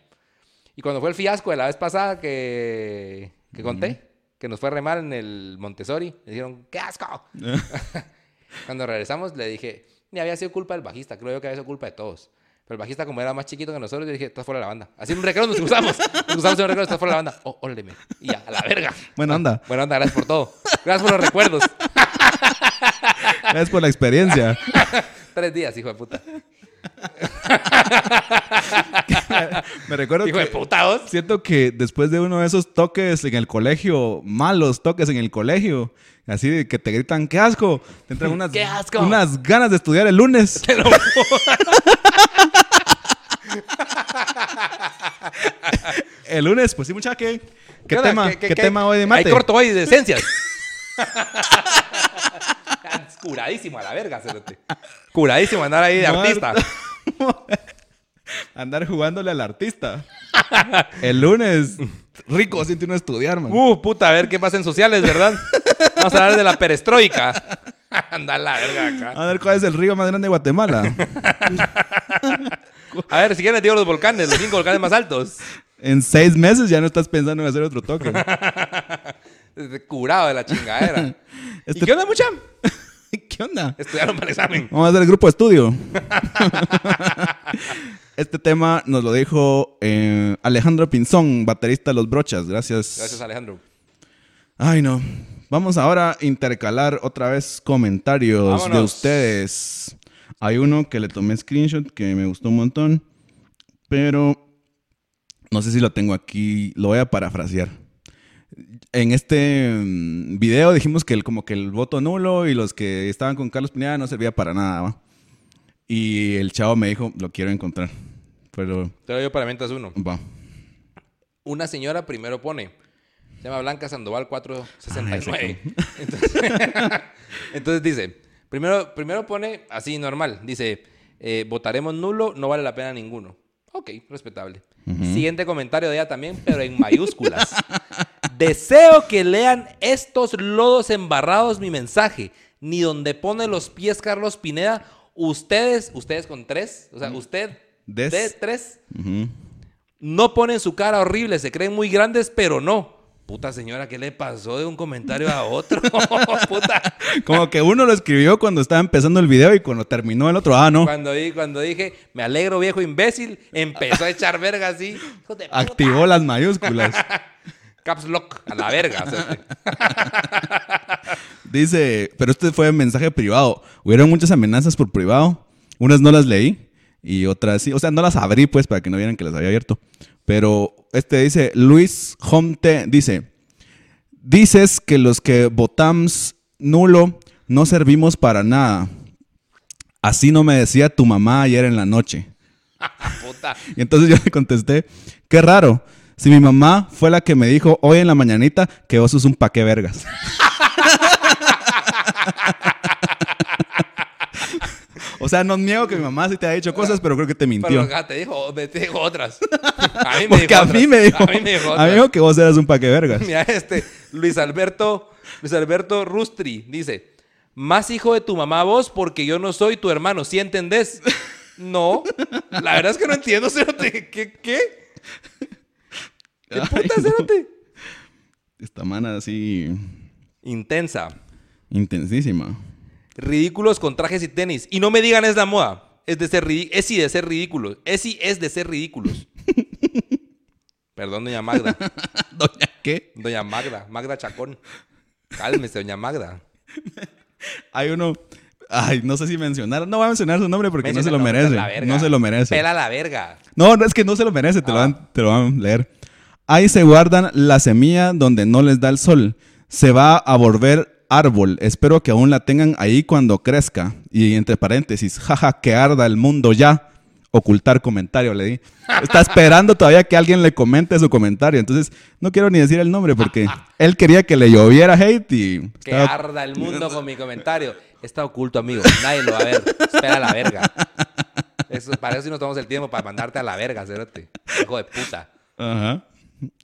Y 0.77 0.83
cuando 0.83 1.01
fue 1.01 1.09
el 1.09 1.15
fiasco 1.15 1.51
de 1.51 1.57
la 1.57 1.67
vez 1.67 1.77
pasada 1.77 2.21
que, 2.21 3.33
que 3.55 3.63
conté, 3.63 4.10
que 4.41 4.49
nos 4.49 4.59
fue 4.59 4.71
re 4.71 4.81
mal 4.81 4.99
en 5.01 5.13
el 5.13 5.57
Montessori, 5.59 6.15
le 6.25 6.33
dijeron, 6.33 6.67
¡qué 6.71 6.79
asco! 6.79 7.25
Cuando 8.67 8.87
regresamos 8.87 9.37
le 9.37 9.47
dije, 9.47 9.87
ni 10.11 10.19
había 10.19 10.35
sido 10.35 10.51
culpa 10.51 10.75
del 10.75 10.83
bajista, 10.83 11.19
creo 11.19 11.35
yo 11.35 11.41
que 11.41 11.47
había 11.47 11.57
sido 11.57 11.67
culpa 11.67 11.87
de 11.87 11.93
todos. 11.93 12.31
Pero 12.65 12.77
el 12.77 12.79
bajista, 12.79 13.05
como 13.05 13.21
era 13.21 13.35
más 13.35 13.45
chiquito 13.45 13.73
que 13.73 13.79
nosotros, 13.79 14.07
yo 14.07 14.13
dije, 14.13 14.27
estás 14.27 14.47
fuera 14.47 14.61
de 14.61 14.63
la 14.63 14.69
banda. 14.69 14.89
Así 14.97 15.13
en 15.13 15.19
un 15.19 15.25
recreo 15.25 15.47
nos 15.47 15.57
cruzamos. 15.57 15.99
Nos 15.99 16.25
cruzamos 16.25 16.59
en 16.59 16.63
un 16.63 16.69
recreo, 16.69 16.83
estás 16.85 16.99
fuera 16.99 17.17
de 17.17 17.23
la 17.23 17.31
banda. 17.31 17.41
Oh, 17.45 17.59
óleme. 17.63 17.93
Y 18.21 18.29
ya, 18.29 18.43
a 18.47 18.51
la 18.51 18.61
verga. 18.63 18.95
Buena 19.17 19.35
onda. 19.35 19.61
Buena 19.67 19.83
onda, 19.83 19.97
gracias 19.97 20.15
por 20.15 20.25
todo. 20.25 20.55
Gracias 20.85 21.03
por 21.03 21.11
los 21.11 21.21
recuerdos. 21.21 21.65
Gracias 23.43 23.71
por 23.71 23.83
la 23.83 23.89
experiencia. 23.89 24.59
Tres 25.35 25.53
días, 25.53 25.77
hijo 25.77 25.89
de 25.89 25.95
puta. 25.95 26.23
Me 29.89 29.97
recuerdo 29.97 30.27
que 30.27 30.49
siento 31.07 31.43
que 31.43 31.73
después 31.73 32.11
de 32.11 32.21
uno 32.21 32.41
de 32.41 32.47
esos 32.47 32.73
toques 32.75 33.25
en 33.25 33.35
el 33.35 33.47
colegio, 33.47 34.21
malos 34.25 34.83
toques 34.83 35.09
en 35.09 35.17
el 35.17 35.31
colegio, 35.31 35.93
así 36.27 36.49
de 36.49 36.69
que 36.69 36.79
te 36.79 36.93
gritan, 36.93 37.29
¡qué 37.29 37.39
asco! 37.39 37.81
Te 38.07 38.15
entran 38.15 38.33
unas, 38.33 38.51
¡Qué 38.53 38.65
asco! 38.65 39.01
unas 39.01 39.43
ganas 39.43 39.71
de 39.71 39.77
estudiar 39.77 40.07
el 40.07 40.17
lunes. 40.17 40.63
Te 40.63 40.77
lo 40.77 40.85
El 46.27 46.45
lunes, 46.45 46.75
pues 46.77 46.87
sí, 46.87 46.95
muchacha, 46.95 47.17
¿qué, 47.17 47.41
qué 47.89 47.97
onda? 47.97 48.11
tema, 48.11 48.31
¿qué, 48.31 48.55
tema 48.55 48.87
hoy 48.87 48.99
de 48.99 49.07
mate? 49.07 49.27
Hay 49.27 49.33
corto 49.33 49.55
hoy 49.55 49.71
de 49.71 49.83
esencias. 49.83 50.23
Curadísimo 53.23 53.79
a 53.79 53.83
la 53.83 53.95
verga, 53.95 54.21
cerote. 54.21 54.59
Curadísimo 55.13 55.63
andar 55.65 55.83
ahí 55.85 55.99
de 55.99 56.07
artista. 56.07 56.55
Andar 58.55 58.87
jugándole 58.87 59.31
al 59.31 59.41
artista. 59.41 60.05
El 61.03 61.21
lunes, 61.21 61.77
rico, 62.29 62.65
siente 62.65 62.85
uno 62.85 62.95
estudiar, 62.95 63.41
man. 63.41 63.51
Uh, 63.53 63.81
puta, 63.83 64.09
a 64.09 64.13
ver 64.13 64.29
qué 64.29 64.39
pasa 64.39 64.57
en 64.57 64.65
sociales, 64.65 65.03
¿verdad? 65.03 65.35
Vamos 65.97 66.15
a 66.15 66.17
hablar 66.25 66.37
de 66.37 66.45
la 66.45 66.57
perestroika. 66.59 67.33
Anda 68.11 68.39
la 68.39 68.57
verga 68.59 68.87
acá. 69.09 69.21
A 69.21 69.27
ver 69.27 69.41
cuál 69.41 69.57
es 69.57 69.63
el 69.65 69.75
río 69.75 69.97
más 69.97 70.07
grande 70.07 70.27
de 70.27 70.29
Guatemala. 70.29 70.95
A 73.09 73.19
ver, 73.21 73.35
si 73.35 73.43
quieren 73.43 73.55
les 73.55 73.63
digo 73.63 73.75
los 73.75 73.85
volcanes, 73.85 74.29
los 74.29 74.39
cinco 74.39 74.57
volcanes 74.57 74.81
más 74.81 74.93
altos. 74.93 75.39
En 75.81 76.01
seis 76.03 76.37
meses 76.37 76.69
ya 76.71 76.81
no 76.81 76.87
estás 76.87 77.09
pensando 77.09 77.43
en 77.43 77.49
hacer 77.49 77.63
otro 77.63 77.83
toque. 77.83 78.13
Curado 79.89 80.29
de 80.29 80.35
la 80.35 80.45
chingadera. 80.47 81.01
¿Y 81.03 81.15
Este- 81.67 81.85
qué 81.87 81.93
onda, 81.93 82.07
mucha? 82.07 82.25
¿Qué 83.29 83.43
onda? 83.43 83.75
Estudiaron 83.79 84.17
para 84.17 84.27
el 84.27 84.31
examen. 84.31 84.69
Vamos 84.71 84.87
a 84.87 84.91
hacer 84.91 85.03
el 85.03 85.09
grupo 85.09 85.27
de 85.27 85.31
estudio. 85.31 85.75
este 88.17 88.39
tema 88.39 88.83
nos 88.87 89.03
lo 89.03 89.13
dijo 89.13 89.79
eh, 89.81 90.37
Alejandro 90.43 90.89
Pinzón, 90.89 91.45
baterista 91.45 91.91
de 91.91 91.95
Los 91.95 92.09
Brochas. 92.09 92.47
Gracias. 92.47 92.97
Gracias, 92.99 93.21
Alejandro. 93.21 93.59
Ay, 94.59 94.83
no. 94.83 95.03
Vamos 95.49 95.79
ahora 95.79 96.13
a 96.13 96.25
intercalar 96.25 97.01
otra 97.03 97.31
vez 97.31 97.61
comentarios 97.61 98.71
de 98.71 98.81
ustedes. 98.81 99.97
Hay 100.39 100.59
uno 100.59 100.89
que 100.89 101.01
le 101.01 101.09
tomé 101.09 101.37
screenshot 101.37 101.93
que 101.93 102.15
me 102.15 102.27
gustó 102.27 102.51
un 102.51 102.57
montón, 102.57 103.03
pero 103.89 104.37
no 105.51 105.61
sé 105.61 105.73
si 105.73 105.81
lo 105.81 105.91
tengo 105.91 106.15
aquí. 106.15 106.73
Lo 106.77 106.89
voy 106.89 106.99
a 106.99 107.11
parafrasear. 107.11 107.69
En 108.93 109.13
este 109.13 109.71
mm, 109.73 110.39
video 110.41 110.73
dijimos 110.73 111.05
que 111.05 111.15
el, 111.15 111.23
como 111.23 111.45
que 111.45 111.55
el 111.55 111.71
voto 111.71 112.01
nulo 112.01 112.49
y 112.49 112.55
los 112.55 112.75
que 112.75 113.09
estaban 113.09 113.37
con 113.37 113.49
Carlos 113.49 113.71
Pineda 113.71 113.99
no 113.99 114.07
servía 114.09 114.35
para 114.35 114.53
nada, 114.53 114.81
¿va? 114.83 115.03
Y 115.87 116.37
el 116.37 116.51
chavo 116.53 116.75
me 116.75 116.89
dijo, 116.89 117.13
lo 117.19 117.31
quiero 117.31 117.53
encontrar. 117.53 117.89
Pero, 118.51 118.91
Te 119.05 119.23
lo 119.23 119.31
para 119.31 119.47
mientras 119.47 119.71
uno. 119.71 119.93
va. 119.97 120.19
Una 121.45 121.69
señora 121.69 122.05
primero 122.05 122.43
pone, 122.43 122.71
se 123.37 123.45
llama 123.45 123.61
Blanca 123.61 123.89
Sandoval 123.89 124.29
469. 124.29 125.61
Entonces, 125.99 126.43
entonces 127.55 127.83
dice, 127.83 128.21
primero, 128.49 128.95
primero 128.95 129.25
pone 129.25 129.63
así 129.71 129.99
normal, 129.99 130.41
dice, 130.43 130.83
eh, 131.21 131.47
votaremos 131.49 131.95
nulo, 131.95 132.35
no 132.37 132.49
vale 132.49 132.63
la 132.65 132.75
pena 132.75 132.93
ninguno. 132.93 133.37
Ok, 133.73 133.91
respetable. 134.09 134.63
Siguiente 134.85 135.47
comentario 135.47 135.89
de 135.89 135.95
ella 135.95 136.09
también, 136.09 136.37
pero 136.45 136.61
en 136.61 136.77
mayúsculas. 136.79 137.55
Deseo 138.41 139.07
que 139.07 139.23
lean 139.23 139.69
estos 139.81 140.33
lodos 140.41 140.89
embarrados 140.89 141.61
mi 141.61 141.71
mensaje, 141.71 142.33
ni 142.59 142.81
donde 142.81 143.13
pone 143.13 143.47
los 143.47 143.69
pies 143.69 144.01
Carlos 144.01 144.39
Pineda, 144.39 144.83
ustedes, 145.15 145.91
ustedes 145.93 146.27
con 146.27 146.47
tres, 146.47 146.89
o 146.95 146.99
sea, 146.99 147.11
usted, 147.11 147.51
Des. 147.85 148.11
de 148.11 148.31
tres, 148.31 148.81
no 149.99 150.33
ponen 150.33 150.59
su 150.59 150.75
cara 150.75 151.01
horrible, 151.01 151.39
se 151.39 151.53
creen 151.53 151.75
muy 151.75 151.91
grandes, 151.91 152.33
pero 152.35 152.63
no. 152.63 152.99
Puta 153.27 153.53
señora, 153.53 153.89
¿qué 153.91 153.99
le 153.99 154.11
pasó 154.11 154.59
de 154.59 154.65
un 154.65 154.75
comentario 154.75 155.29
a 155.29 155.45
otro? 155.45 155.83
Puta. 156.49 156.83
Como 157.27 157.51
que 157.51 157.61
uno 157.61 157.85
lo 157.85 157.93
escribió 157.93 158.39
cuando 158.39 158.63
estaba 158.63 158.81
empezando 158.81 159.21
el 159.21 159.29
video 159.29 159.55
y 159.55 159.61
cuando 159.61 159.85
terminó 159.85 160.31
el 160.31 160.37
otro, 160.37 160.57
ah, 160.57 160.71
no. 160.71 160.85
Cuando, 160.85 161.13
cuando 161.35 161.61
dije, 161.61 161.93
me 162.15 162.23
alegro, 162.23 162.59
viejo 162.59 162.81
imbécil, 162.81 163.39
empezó 163.53 164.05
a 164.05 164.09
echar 164.11 164.41
verga 164.41 164.69
así. 164.69 164.97
Activó 165.51 166.07
las 166.07 166.23
mayúsculas. 166.23 166.97
Caps 167.83 168.05
lock, 168.05 168.41
a 168.51 168.55
la 168.55 168.71
verga. 168.71 169.05
o 169.07 169.11
sea, 169.11 169.39
Dice, 171.53 172.11
pero 172.17 172.31
este 172.31 172.53
fue 172.53 172.71
mensaje 172.73 173.11
privado. 173.11 173.63
Hubieron 173.83 174.09
muchas 174.09 174.31
amenazas 174.31 174.77
por 174.77 174.93
privado. 174.93 175.47
Unas 175.79 176.01
no 176.01 176.13
las 176.13 176.27
leí 176.27 176.71
y 177.03 177.27
otras 177.27 177.63
sí. 177.63 177.73
O 177.73 177.79
sea, 177.79 177.91
no 177.91 178.03
las 178.03 178.17
abrí 178.17 178.47
pues 178.47 178.67
para 178.67 178.81
que 178.81 178.91
no 178.91 178.97
vieran 178.97 179.17
que 179.17 179.25
las 179.25 179.35
había 179.35 179.49
abierto. 179.49 179.81
Pero 180.25 180.75
este 180.93 181.23
dice, 181.23 181.51
Luis 181.55 182.17
Homte 182.21 182.85
dice, 182.87 183.33
dices 184.23 184.81
que 184.81 184.99
los 184.99 185.21
que 185.21 185.47
votamos 185.47 186.37
nulo 186.59 187.19
no 187.49 187.67
servimos 187.67 188.17
para 188.17 188.45
nada. 188.45 188.89
Así 190.03 190.31
no 190.31 190.45
me 190.45 190.55
decía 190.55 190.89
tu 190.89 191.05
mamá 191.05 191.43
ayer 191.43 191.65
en 191.65 191.77
la 191.77 191.85
noche. 191.87 192.31
puta. 193.27 193.57
Y 193.77 193.83
entonces 193.83 194.09
yo 194.09 194.17
le 194.25 194.31
contesté, 194.31 194.87
qué 195.29 195.43
raro. 195.43 195.83
Si 196.21 196.29
mi 196.29 196.39
mamá 196.39 196.87
fue 196.93 197.09
la 197.11 197.23
que 197.23 197.35
me 197.35 197.47
dijo 197.47 197.79
hoy 197.81 197.97
en 197.97 198.07
la 198.07 198.15
mañanita 198.15 198.69
que 198.87 198.99
vos 198.99 199.11
sos 199.11 199.25
un 199.25 199.35
paque 199.35 199.65
vergas. 199.65 200.05
o 205.19 205.27
sea, 205.31 205.43
no 205.45 205.57
niego 205.57 205.89
que 205.89 205.97
mi 205.97 206.03
mamá 206.03 206.29
sí 206.29 206.37
te 206.37 206.47
ha 206.47 206.51
dicho 206.51 206.75
cosas, 206.75 207.01
pero 207.01 207.17
creo 207.17 207.27
que 207.27 207.35
te 207.35 207.47
mintió. 207.47 207.71
Pero 207.71 207.81
acá 207.81 208.07
te 208.07 208.17
dijo, 208.17 208.53
te 208.53 208.69
dijo 208.81 209.01
otras. 209.01 209.39
A 210.05 210.19
mí 210.19 210.25
me 210.25 210.29
Porque 210.29 210.47
dijo 210.47 210.61
a 210.61 210.65
mí 210.67 210.87
me 210.87 211.01
dijo, 211.01 211.23
A 211.23 211.27
mí 211.27 211.41
me 211.41 211.53
dijo 211.55 211.73
a 211.73 211.87
mí 211.87 211.93
dijo 211.95 212.11
que 212.11 212.21
vos 212.21 212.37
eras 212.37 212.59
un 212.59 212.67
paque 212.67 212.91
vergas. 212.91 213.23
Mira 213.23 213.41
este, 213.41 213.83
Luis 214.13 214.37
Alberto, 214.37 215.11
Luis 215.41 215.55
Alberto 215.55 216.05
Rustri 216.05 216.67
dice, 216.69 217.15
más 217.55 217.89
hijo 217.89 218.13
de 218.13 218.21
tu 218.21 218.37
mamá 218.37 218.63
vos 218.63 218.91
porque 218.91 219.25
yo 219.25 219.39
no 219.39 219.55
soy 219.55 219.79
tu 219.79 219.89
hermano, 219.89 220.27
¿sí 220.27 220.39
entendés? 220.39 221.01
No, 221.57 222.05
la 222.51 222.75
verdad 222.75 222.93
es 222.93 222.99
que 222.99 223.07
no 223.07 223.15
entiendo. 223.15 223.49
¿Qué? 223.81 224.39
¿Qué? 224.43 224.80
¿Qué 226.51 226.61
puta, 226.61 226.95
no. 226.97 227.03
Cerote? 227.03 227.49
Esta 228.59 228.85
mana 228.85 229.17
así 229.17 229.71
Intensa. 230.43 231.09
intensísima. 231.71 232.59
Ridículos 233.17 233.79
con 233.81 233.97
trajes 233.97 234.23
y 234.23 234.29
tenis. 234.29 234.67
Y 234.71 234.81
no 234.81 234.91
me 234.91 235.01
digan 235.01 235.25
es 235.25 235.37
la 235.37 235.47
moda. 235.47 235.85
Es 236.07 236.19
de 236.19 236.29
ser 236.29 236.45
ridículos. 236.45 236.79
Es 236.79 236.85
sí 236.87 236.97
de 236.99 237.09
ser 237.09 237.27
ridículos. 237.29 237.79
Es 237.85 238.01
sí 238.03 238.19
es 238.21 238.41
de 238.41 238.49
ser 238.51 238.69
ridículos. 238.69 239.29
Perdón, 240.95 241.25
doña 241.25 241.41
Magda. 241.43 241.77
¿Doña 242.33 242.69
qué? 242.83 243.13
Doña 243.17 243.43
Magda. 243.43 243.87
Magda 243.89 244.19
Chacón. 244.19 244.59
Cálmese, 245.29 245.79
doña 245.79 245.97
Magda. 245.97 246.41
Hay 247.73 247.91
uno... 247.91 248.13
Ay, 248.69 249.01
no 249.03 249.17
sé 249.17 249.27
si 249.27 249.37
mencionar. 249.37 249.89
No 249.89 249.97
voy 249.97 250.05
a 250.05 250.09
mencionar 250.09 250.39
su 250.39 250.49
nombre 250.49 250.71
porque 250.71 250.93
no 250.93 251.03
se 251.03 251.11
lo 251.11 251.19
merece. 251.19 251.51
la 251.57 251.67
verga. 251.67 251.87
No 251.93 251.99
se 251.99 252.09
lo 252.09 252.21
merece. 252.21 252.55
Pela 252.55 252.73
la 252.73 252.89
verga. 252.89 253.39
No, 253.57 253.77
no 253.77 253.85
es 253.85 253.93
que 253.95 254.05
no 254.05 254.15
se 254.15 254.25
lo 254.25 254.31
merece, 254.31 254.63
te, 254.63 254.71
lo, 254.71 254.79
Ah. 254.79 254.81
van, 254.83 255.13
te 255.13 255.23
lo 255.23 255.29
van 255.31 255.59
a 255.59 255.63
leer. 255.63 255.91
Ahí 256.53 256.69
se 256.69 256.83
guardan 256.83 257.31
la 257.33 257.61
semilla 257.61 258.13
donde 258.13 258.45
no 258.45 258.61
les 258.63 258.81
da 258.81 258.89
el 258.89 258.99
sol. 258.99 259.37
Se 259.69 259.93
va 259.93 260.17
a 260.17 260.37
volver 260.37 261.05
árbol. 261.09 261.57
Espero 261.61 262.03
que 262.03 262.11
aún 262.11 262.29
la 262.29 262.41
tengan 262.41 262.75
ahí 262.79 263.05
cuando 263.05 263.39
crezca. 263.41 263.95
Y 264.11 264.35
entre 264.35 264.57
paréntesis, 264.57 265.19
jaja, 265.21 265.61
que 265.61 265.77
arda 265.77 266.07
el 266.07 266.17
mundo 266.17 266.53
ya. 266.53 266.89
Ocultar 267.31 267.81
comentario, 267.81 268.35
le 268.35 268.45
di. 268.45 268.61
Está 269.01 269.21
esperando 269.29 269.77
todavía 269.77 270.03
que 270.03 270.17
alguien 270.17 270.43
le 270.43 270.53
comente 270.53 270.99
su 270.99 271.09
comentario. 271.09 271.61
Entonces, 271.61 271.93
no 272.19 272.33
quiero 272.33 272.51
ni 272.51 272.59
decir 272.59 272.81
el 272.81 272.91
nombre 272.91 273.15
porque 273.15 273.47
él 273.79 273.97
quería 273.97 274.25
que 274.25 274.37
le 274.37 274.51
lloviera 274.51 274.95
hate 274.95 275.31
y... 275.33 275.61
Que 275.85 275.93
estaba- 275.93 276.13
arda 276.13 276.43
el 276.43 276.57
mundo 276.57 276.89
con 276.91 277.05
mi 277.05 277.15
comentario. 277.15 277.77
Está 278.03 278.25
oculto, 278.25 278.59
amigo. 278.59 278.83
Nadie 279.05 279.23
lo 279.23 279.31
va 279.31 279.39
a 279.39 279.45
ver. 279.45 279.63
Espera 279.79 280.17
a 280.17 280.19
la 280.19 280.33
verga. 280.33 280.63
Eso, 281.69 281.93
para 281.93 282.15
eso 282.15 282.25
sí 282.25 282.31
nos 282.31 282.41
tomamos 282.41 282.59
el 282.59 282.67
tiempo 282.67 282.91
para 282.91 283.05
mandarte 283.05 283.39
a 283.39 283.45
la 283.45 283.55
verga, 283.55 283.87
cerote. 283.87 284.29
Hijo 284.61 284.77
de 284.79 284.83
puta. 284.85 285.29
Ajá. 285.57 286.03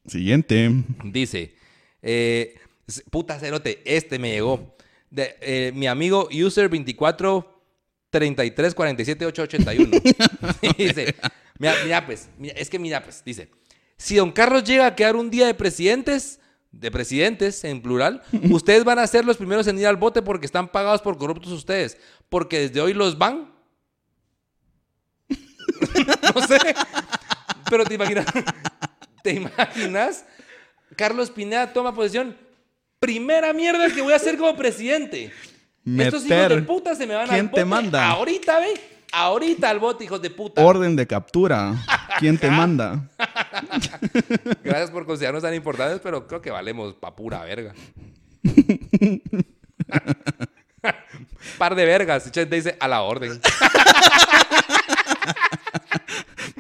Siguiente. 0.07 0.70
Dice, 1.05 1.55
eh, 2.03 2.55
puta 3.11 3.39
cerote, 3.39 3.83
este 3.85 4.18
me 4.18 4.31
llegó. 4.31 4.77
De, 5.11 5.37
eh, 5.41 5.72
mi 5.74 5.87
amigo 5.87 6.29
user 6.33 6.68
24 6.68 7.62
33 8.11 8.74
47 8.74 9.27
881. 9.27 9.99
dice, 10.79 11.14
mira, 11.59 11.74
mira 11.85 12.07
pues, 12.07 12.29
mira, 12.39 12.55
es 12.55 12.70
que 12.70 12.79
mira 12.79 13.03
pues, 13.03 13.22
dice, 13.24 13.51
si 13.97 14.16
don 14.16 14.33
Carlos 14.33 14.64
llega 14.64 14.87
a 14.87 14.95
quedar 14.95 15.16
un 15.16 15.31
día 15.31 15.47
de 15.47 15.55
presidentes, 15.55 16.41
de 16.70 16.91
presidentes 16.91 17.64
en 17.64 17.81
plural, 17.81 18.22
ustedes 18.51 18.85
van 18.85 18.99
a 18.99 19.07
ser 19.07 19.24
los 19.24 19.37
primeros 19.37 19.66
en 19.66 19.79
ir 19.79 19.87
al 19.87 19.97
bote 19.97 20.22
porque 20.22 20.47
están 20.47 20.68
pagados 20.68 21.03
por 21.03 21.16
corruptos 21.18 21.53
ustedes, 21.53 21.99
porque 22.29 22.61
desde 22.61 22.81
hoy 22.81 22.95
los 22.95 23.18
van. 23.18 23.55
no 26.35 26.47
sé, 26.47 26.59
pero 27.68 27.85
te 27.85 27.95
imaginas, 27.95 28.27
¿te 29.27 29.33
imaginas? 29.41 30.24
Carlos 30.95 31.31
Pineda 31.31 31.72
toma 31.72 31.93
posesión. 31.93 32.37
Primera 33.01 33.53
mierda 33.53 33.93
que 33.93 34.01
voy 34.01 34.12
a 34.12 34.16
hacer 34.16 34.39
como 34.39 34.57
presidente. 34.57 35.33
Estos 35.85 36.24
hijos 36.24 36.49
de 36.49 36.62
puta 36.62 36.95
se 36.95 37.07
me 37.07 37.14
van 37.14 37.29
¿Quién 37.29 37.47
al 37.47 37.51
te 37.51 37.64
manda? 37.64 38.09
Ahorita, 38.09 38.61
ve. 38.61 38.81
Ahorita 39.12 39.70
al 39.70 39.79
bote, 39.79 40.05
hijos 40.05 40.22
de 40.22 40.31
puta. 40.31 40.64
Orden 40.64 40.97
de 40.97 41.07
captura. 41.07 41.74
¿Quién 42.18 42.39
te 42.39 42.51
manda? 42.51 43.09
Gracias 44.64 44.91
por 44.91 45.07
considerarnos 45.07 45.43
tan 45.43 45.55
importantes, 45.55 46.01
pero 46.03 46.27
creo 46.27 46.41
que 46.41 46.51
valemos 46.51 46.95
pa' 46.95 47.14
pura 47.14 47.43
verga. 47.45 47.74
Par 51.59 51.74
de 51.74 51.85
vergas. 51.85 52.31
Chet 52.31 52.49
dice 52.49 52.77
a 52.79 52.89
la 52.89 53.03
orden. 53.03 53.41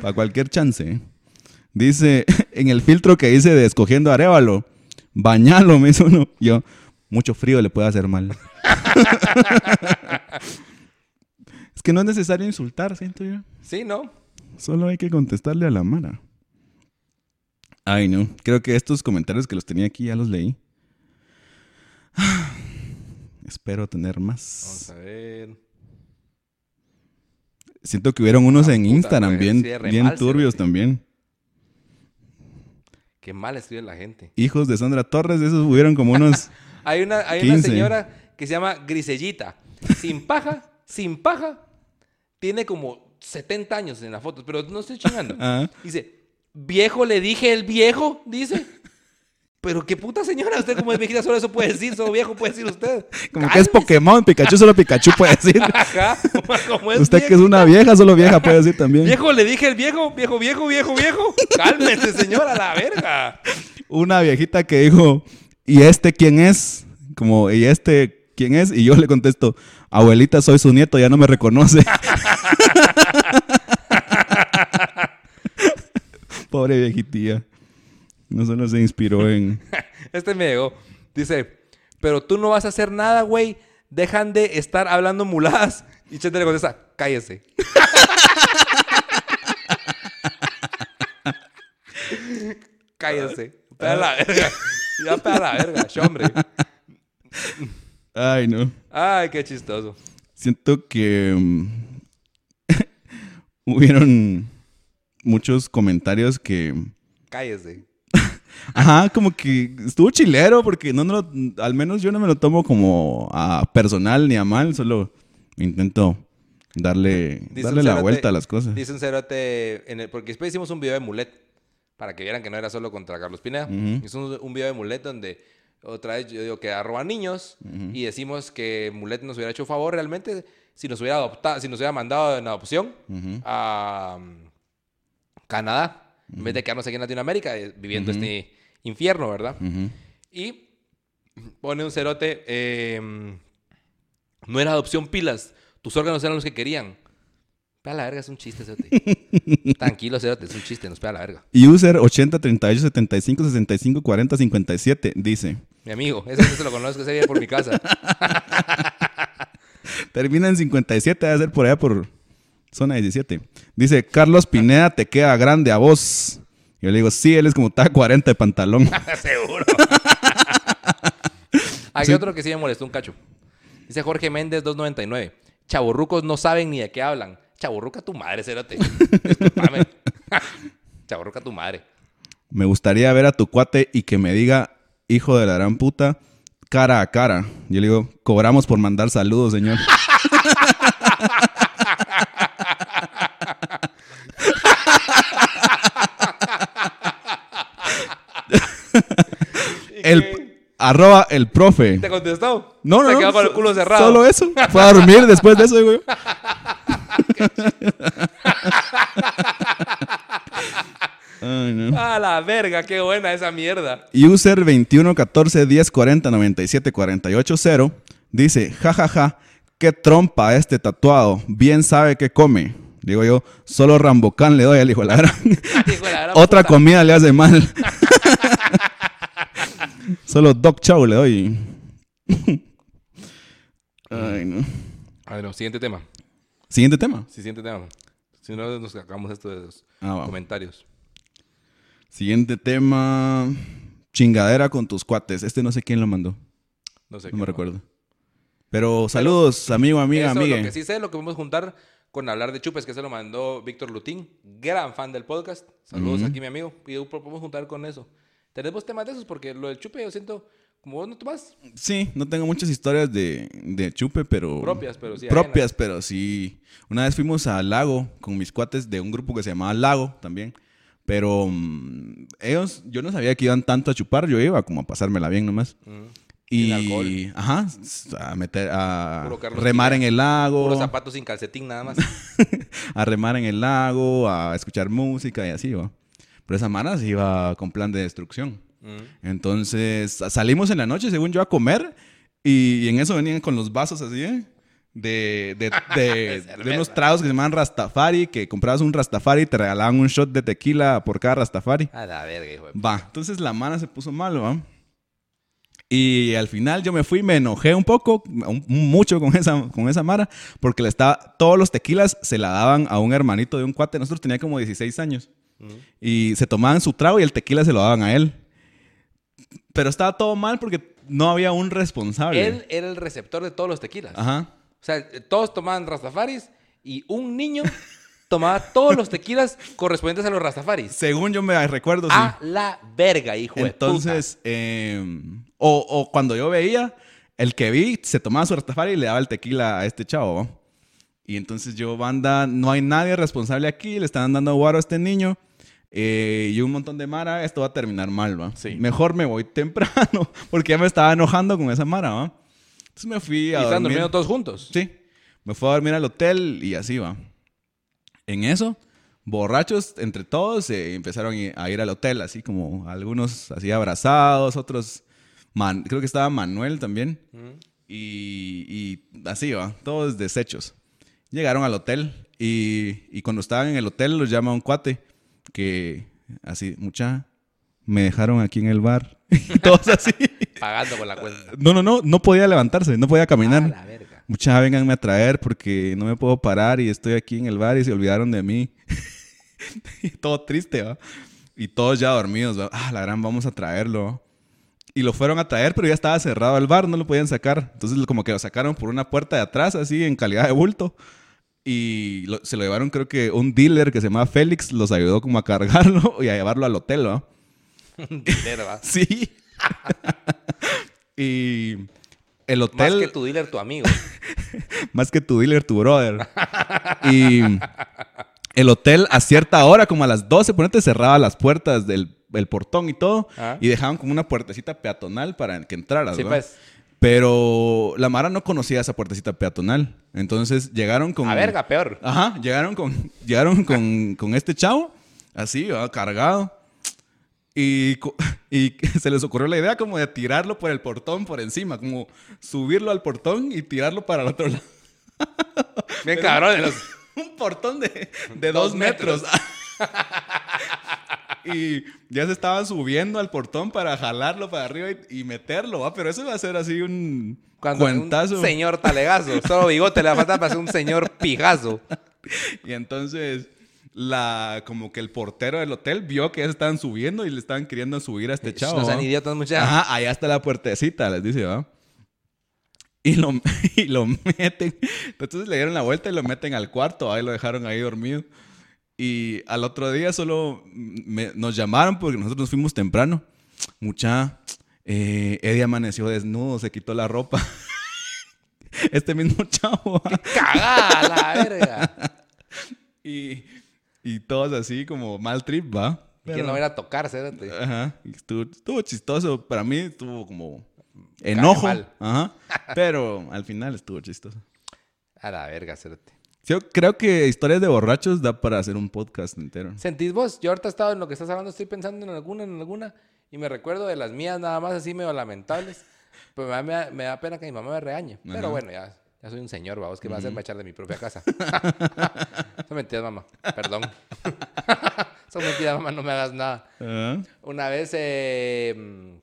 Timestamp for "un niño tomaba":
327.08-328.60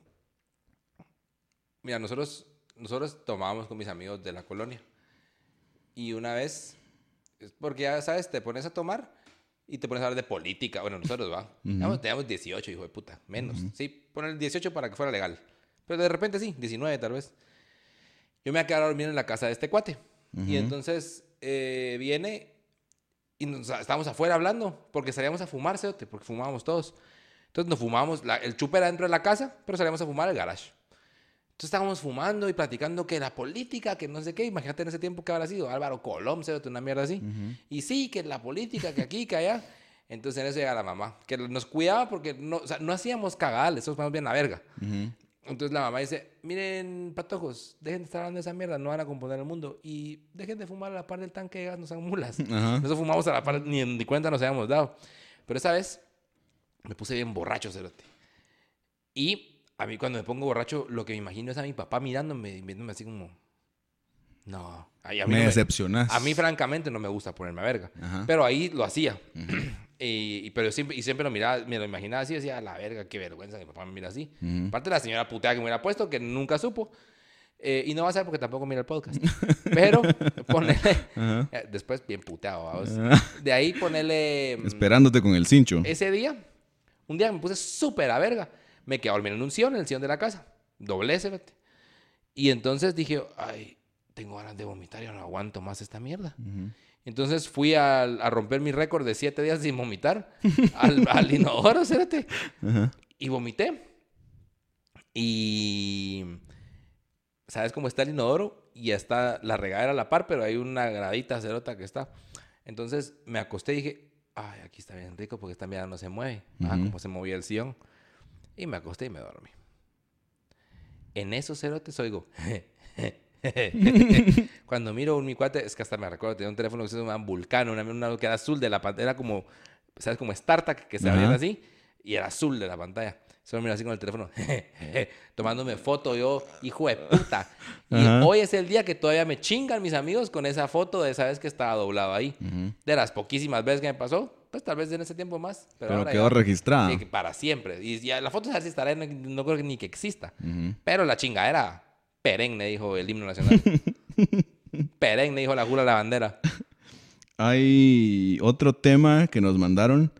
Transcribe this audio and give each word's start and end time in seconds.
mira, 1.82 1.98
nosotros, 1.98 2.46
nosotros 2.76 3.24
tomábamos 3.24 3.66
con 3.66 3.78
mis 3.78 3.88
amigos 3.88 4.22
de 4.22 4.32
la 4.32 4.42
colonia. 4.42 4.82
Y 5.94 6.12
una 6.12 6.34
vez, 6.34 6.76
porque 7.60 7.82
ya 7.82 8.00
sabes, 8.02 8.30
te 8.30 8.40
pones 8.40 8.64
a 8.66 8.70
tomar 8.70 9.12
y 9.66 9.78
te 9.78 9.88
pones 9.88 10.02
a 10.02 10.06
hablar 10.06 10.16
de 10.16 10.22
política. 10.28 10.82
Bueno, 10.82 10.98
nosotros, 10.98 11.30
va. 11.32 11.48
Teníamos- 11.62 12.00
Teníamos 12.00 12.26
18, 12.28 12.70
hijo 12.70 12.82
de 12.82 12.88
puta, 12.88 13.20
menos. 13.28 13.56
Sí, 13.74 13.88
poner 14.12 14.30
el 14.32 14.38
18 14.38 14.72
para 14.72 14.88
que 14.90 14.96
fuera 14.96 15.10
legal. 15.12 15.38
Pero 15.86 16.02
de 16.02 16.08
repente 16.08 16.38
sí, 16.38 16.54
19 16.58 16.96
tal 16.98 17.12
vez. 17.12 17.32
Yo 18.44 18.52
me 18.52 18.58
voy 18.58 18.64
a 18.64 18.66
quedar 18.66 18.82
a 18.82 18.86
dormir 18.86 19.08
en 19.08 19.14
la 19.14 19.24
casa 19.26 19.46
de 19.46 19.52
este 19.52 19.68
cuate. 19.70 19.96
Y 20.46 20.56
entonces 20.56 21.24
eh, 21.40 21.96
viene 21.98 22.52
y 23.38 23.46
nos, 23.46 23.68
estábamos 23.70 24.06
afuera 24.06 24.34
hablando 24.34 24.88
porque 24.92 25.12
salíamos 25.12 25.40
a 25.40 25.46
fumar, 25.46 25.78
porque 26.10 26.24
fumábamos 26.24 26.64
todos. 26.64 26.94
Entonces 27.48 27.68
nos 27.70 27.78
fumábamos, 27.78 28.24
la- 28.24 28.36
el 28.36 28.56
chupe 28.56 28.78
era 28.78 28.86
dentro 28.86 29.06
de 29.06 29.10
la 29.10 29.22
casa, 29.22 29.56
pero 29.64 29.78
salíamos 29.78 30.00
a 30.00 30.06
fumar 30.06 30.28
al 30.28 30.34
garage. 30.34 30.72
Entonces 31.54 31.68
estábamos 31.68 32.00
fumando 32.00 32.48
y 32.48 32.52
platicando 32.52 33.06
que 33.06 33.20
la 33.20 33.32
política, 33.32 33.96
que 33.96 34.08
no 34.08 34.20
sé 34.20 34.34
qué, 34.34 34.44
imagínate 34.44 34.82
en 34.82 34.88
ese 34.88 34.98
tiempo 34.98 35.24
que 35.24 35.30
habrá 35.30 35.46
sido 35.46 35.70
Álvaro 35.70 36.02
Colón, 36.02 36.42
cerote, 36.42 36.68
una 36.68 36.80
mierda 36.80 37.04
así. 37.04 37.22
Y 37.70 37.82
sí, 37.82 38.08
que 38.08 38.24
la 38.24 38.42
política, 38.42 38.92
que 38.92 39.02
aquí, 39.02 39.24
que 39.24 39.36
allá. 39.36 39.64
Entonces 40.08 40.42
en 40.42 40.48
eso 40.48 40.58
llega 40.58 40.74
la 40.74 40.82
mamá, 40.82 41.16
que 41.28 41.38
nos 41.38 41.64
cuidaba 41.64 42.08
porque 42.08 42.34
no, 42.34 42.56
o 42.56 42.66
sea, 42.66 42.80
no 42.80 42.92
hacíamos 42.92 43.36
cagales, 43.36 43.84
eso 43.84 43.94
más 43.94 44.10
bien 44.10 44.24
la 44.24 44.32
verga. 44.32 44.60
Entonces 45.44 45.72
la 45.72 45.82
mamá 45.82 46.00
dice, 46.00 46.32
miren, 46.42 47.12
patojos, 47.14 47.76
dejen 47.78 48.00
de 48.00 48.04
estar 48.06 48.22
hablando 48.22 48.38
de 48.38 48.40
esa 48.40 48.52
mierda, 48.52 48.76
no 48.76 48.90
van 48.90 48.98
a 48.98 49.06
componer 49.06 49.38
el 49.38 49.44
mundo. 49.44 49.78
Y 49.84 50.22
dejen 50.32 50.58
de 50.58 50.66
fumar 50.66 50.90
a 50.90 50.96
la 50.96 51.06
par 51.06 51.20
del 51.20 51.30
tanque 51.30 51.60
de 51.60 51.64
gas, 51.66 51.78
no 51.78 51.86
sean 51.86 52.02
mulas. 52.02 52.40
Ajá. 52.40 52.72
Nosotros 52.78 52.98
fumamos 52.98 53.28
a 53.28 53.32
la 53.32 53.44
par, 53.44 53.62
ni, 53.62 53.84
ni 53.84 54.04
cuenta 54.04 54.28
nos 54.28 54.42
habíamos 54.42 54.68
dado. 54.68 54.96
Pero 55.46 55.56
esa 55.56 55.70
vez 55.70 56.00
me 56.82 56.96
puse 56.96 57.14
bien 57.14 57.32
borracho, 57.32 57.70
cerote. 57.70 58.02
Y 59.14 59.53
a 59.78 59.86
mí 59.86 59.98
cuando 59.98 60.18
me 60.18 60.24
pongo 60.24 60.46
borracho, 60.46 60.86
lo 60.88 61.04
que 61.04 61.12
me 61.14 61.18
imagino 61.18 61.50
es 61.52 61.58
a 61.58 61.62
mi 61.62 61.72
papá 61.72 62.00
mirándome 62.00 62.56
y 62.56 62.60
viéndome 62.62 62.92
así 62.92 63.04
como... 63.04 63.30
No. 64.46 64.88
Ay, 65.02 65.20
a 65.20 65.26
mí 65.26 65.32
Me 65.34 65.40
no 65.40 65.46
decepcionas. 65.46 66.10
a 66.10 66.20
mí, 66.20 66.34
francamente, 66.34 66.90
no 66.90 66.98
me 66.98 67.08
gusta 67.08 67.34
ponerme 67.34 67.60
a 67.62 67.64
verga. 67.64 67.90
Ajá. 68.00 68.24
Pero 68.26 68.44
ahí 68.44 68.68
lo 68.70 68.84
hacía. 68.84 69.18
y, 69.98 70.42
y- 70.44 70.50
pero 70.50 70.70
siempre, 70.70 70.96
y 70.96 71.02
siempre 71.02 71.24
lo 71.24 71.30
miraba, 71.30 71.64
me 71.64 71.78
lo 71.78 71.84
imaginaba 71.84 72.22
así, 72.22 72.34
decía, 72.34 72.58
"A 72.58 72.60
la 72.60 72.76
verga, 72.76 73.08
qué 73.08 73.18
vergüenza, 73.18 73.56
mi 73.58 73.64
papá 73.64 73.84
me 73.86 73.92
mira 73.92 74.08
así. 74.08 74.30
Ujú. 74.42 74.68
Aparte 74.68 74.90
la 74.90 75.00
señora 75.00 75.26
putea 75.28 75.52
que 75.52 75.56
me 75.56 75.62
hubiera 75.64 75.80
puesto, 75.80 76.10
que 76.10 76.20
nunca 76.20 76.58
supo. 76.58 76.90
Eh, 77.58 77.84
y 77.86 77.94
no 77.94 78.02
va 78.02 78.10
a 78.10 78.12
ser 78.12 78.24
porque 78.24 78.38
tampoco 78.38 78.66
mira 78.66 78.80
el 78.80 78.86
podcast. 78.86 79.16
Pero 79.72 80.02
ponele... 80.46 80.78
Eh, 81.16 81.66
Después 81.72 82.06
bien 82.06 82.20
puteado, 82.20 82.64
vamos. 82.66 82.90
De 83.42 83.50
ahí 83.52 83.72
ponele... 83.72 84.58
mm, 84.62 84.66
Esperándote 84.66 85.22
con 85.22 85.34
el 85.34 85.46
cincho. 85.46 85.80
Ese 85.84 86.10
día, 86.10 86.36
un 87.06 87.16
día 87.16 87.32
me 87.32 87.38
puse 87.38 87.56
súper 87.56 88.10
a 88.10 88.18
verga. 88.18 88.50
Me 88.84 89.00
quedé 89.00 89.10
a 89.10 89.12
dormir 89.14 89.32
en 89.32 89.42
un 89.42 89.50
sillón, 89.50 89.74
en 89.74 89.80
el 89.80 89.86
sillón 89.86 90.02
de 90.02 90.08
la 90.08 90.18
casa. 90.18 90.46
Doblé 90.78 91.14
ese, 91.14 91.30
vete. 91.30 91.52
Y 92.34 92.50
entonces 92.50 92.94
dije, 92.94 93.22
ay, 93.36 93.78
tengo 94.14 94.36
ganas 94.36 94.56
de 94.56 94.64
vomitar 94.64 95.02
y 95.02 95.06
no 95.06 95.20
aguanto 95.20 95.60
más 95.60 95.80
esta 95.80 96.00
mierda. 96.00 96.34
Entonces 97.04 97.48
fui 97.48 97.74
al- 97.74 98.20
a, 98.22 98.30
romper 98.30 98.60
mi 98.60 98.72
récord 98.72 99.04
de 99.04 99.14
siete 99.14 99.42
días 99.42 99.60
sin 99.60 99.76
vomitar 99.76 100.30
al, 100.74 101.06
al 101.08 101.32
inodoro, 101.32 101.84
cérate. 101.84 102.26
Ajá. 102.66 102.90
Y 103.18 103.28
vomité. 103.28 103.88
Y. 105.12 106.24
¿Sabes 107.46 107.72
cómo 107.72 107.88
está 107.88 108.02
el 108.02 108.10
inodoro? 108.10 108.70
Y 108.74 108.90
está 108.90 109.38
la 109.42 109.56
regadera 109.56 109.92
a 109.92 109.94
la 109.94 110.08
par, 110.08 110.26
pero 110.26 110.42
hay 110.42 110.56
una 110.56 110.86
gradita 110.90 111.40
cerota 111.40 111.76
que 111.76 111.84
está. 111.84 112.10
Entonces 112.64 113.14
me 113.26 113.38
acosté 113.38 113.74
y 113.74 113.76
dije, 113.76 114.10
ay, 114.34 114.60
aquí 114.64 114.80
está 114.80 114.96
bien 114.96 115.16
rico 115.16 115.38
porque 115.38 115.52
esta 115.52 115.66
mierda 115.66 115.86
no 115.86 115.98
se 115.98 116.08
mueve. 116.08 116.42
Ah, 116.64 116.74
Ujú. 116.74 116.86
como 116.86 116.98
se 116.98 117.08
movía 117.08 117.36
el 117.36 117.42
sillón. 117.44 117.76
Y 118.56 118.66
me 118.66 118.76
acosté 118.76 119.06
y 119.06 119.10
me 119.10 119.20
dormí. 119.20 119.50
En 121.14 121.32
esos 121.32 121.60
cerotes 121.60 121.98
oigo. 122.00 122.26
Cuando 124.66 124.94
miro 124.94 125.16
un 125.16 125.26
mi 125.26 125.34
cuate, 125.34 125.64
es 125.64 125.76
que 125.76 125.82
hasta 125.82 125.96
me 125.96 126.08
recuerdo, 126.08 126.36
tenía 126.36 126.48
un 126.48 126.56
teléfono 126.56 126.82
que 126.82 126.88
se 126.88 126.96
llama 126.96 127.16
Vulcano, 127.16 127.72
una, 127.72 127.82
una 127.82 128.16
que 128.16 128.26
era 128.26 128.36
azul 128.36 128.58
de 128.58 128.70
la 128.70 128.80
pantalla, 128.80 129.10
era 129.10 129.16
como, 129.16 129.44
¿sabes? 129.98 130.18
Como 130.18 130.34
StarTAC, 130.34 130.88
que 130.88 130.98
se 130.98 131.08
Ajá. 131.08 131.16
abrían 131.16 131.32
así, 131.34 131.62
y 132.02 132.14
era 132.14 132.26
azul 132.26 132.58
de 132.58 132.66
la 132.66 132.76
pantalla. 132.76 133.18
Solo 133.42 133.60
miro 133.60 133.74
así 133.74 133.84
con 133.84 133.92
el 133.92 133.98
teléfono, 133.98 134.30
tomándome 135.34 135.76
foto 135.76 136.16
yo, 136.16 136.42
hijo 136.62 136.88
de 136.88 136.96
puta. 136.96 137.50
Y 137.90 137.96
Ajá. 137.96 138.24
hoy 138.24 138.40
es 138.40 138.54
el 138.54 138.66
día 138.66 138.86
que 138.86 138.94
todavía 138.94 139.26
me 139.26 139.38
chingan 139.38 139.82
mis 139.82 139.92
amigos 139.92 140.30
con 140.30 140.46
esa 140.46 140.66
foto 140.66 141.02
de 141.02 141.10
esa 141.10 141.26
vez 141.26 141.38
que 141.38 141.46
estaba 141.46 141.74
doblado 141.74 142.14
ahí. 142.14 142.34
Ujú. 142.40 142.72
De 142.86 142.96
las 142.96 143.12
poquísimas 143.12 143.62
veces 143.62 143.82
que 143.82 143.88
me 143.88 143.94
pasó, 143.98 144.34
pues 144.54 144.62
tal 144.62 144.76
vez 144.76 144.92
en 144.92 145.00
ese 145.00 145.16
tiempo 145.16 145.36
más. 145.36 145.66
Pero, 145.80 145.88
Pero 145.88 145.98
ahora 145.98 146.12
quedó 146.12 146.28
ya- 146.28 146.34
registrada. 146.34 146.88
Sí, 146.96 147.04
para 147.06 147.34
siempre. 147.34 147.82
Y 147.82 147.98
ya 147.98 148.20
la 148.20 148.30
foto 148.30 148.52
así 148.52 148.68
estará, 148.68 148.94
no, 148.94 149.04
no 149.04 149.44
creo 149.44 149.56
que 149.56 149.64
ni 149.64 149.76
que 149.76 149.84
exista. 149.86 150.32
Ujú. 150.40 150.74
Pero 150.84 151.04
la 151.04 151.16
chingadera 151.16 151.82
perenne, 152.22 152.66
dijo 152.68 152.96
el 152.96 153.10
himno 153.10 153.26
nacional. 153.26 153.60
perenne, 155.00 155.40
dijo 155.40 155.56
la 155.56 155.66
jura 155.66 155.82
la 155.82 155.94
bandera. 155.94 156.38
Hay 157.36 158.38
otro 158.42 158.72
tema 158.74 159.26
que 159.26 159.40
nos 159.40 159.58
mandaron 159.58 160.12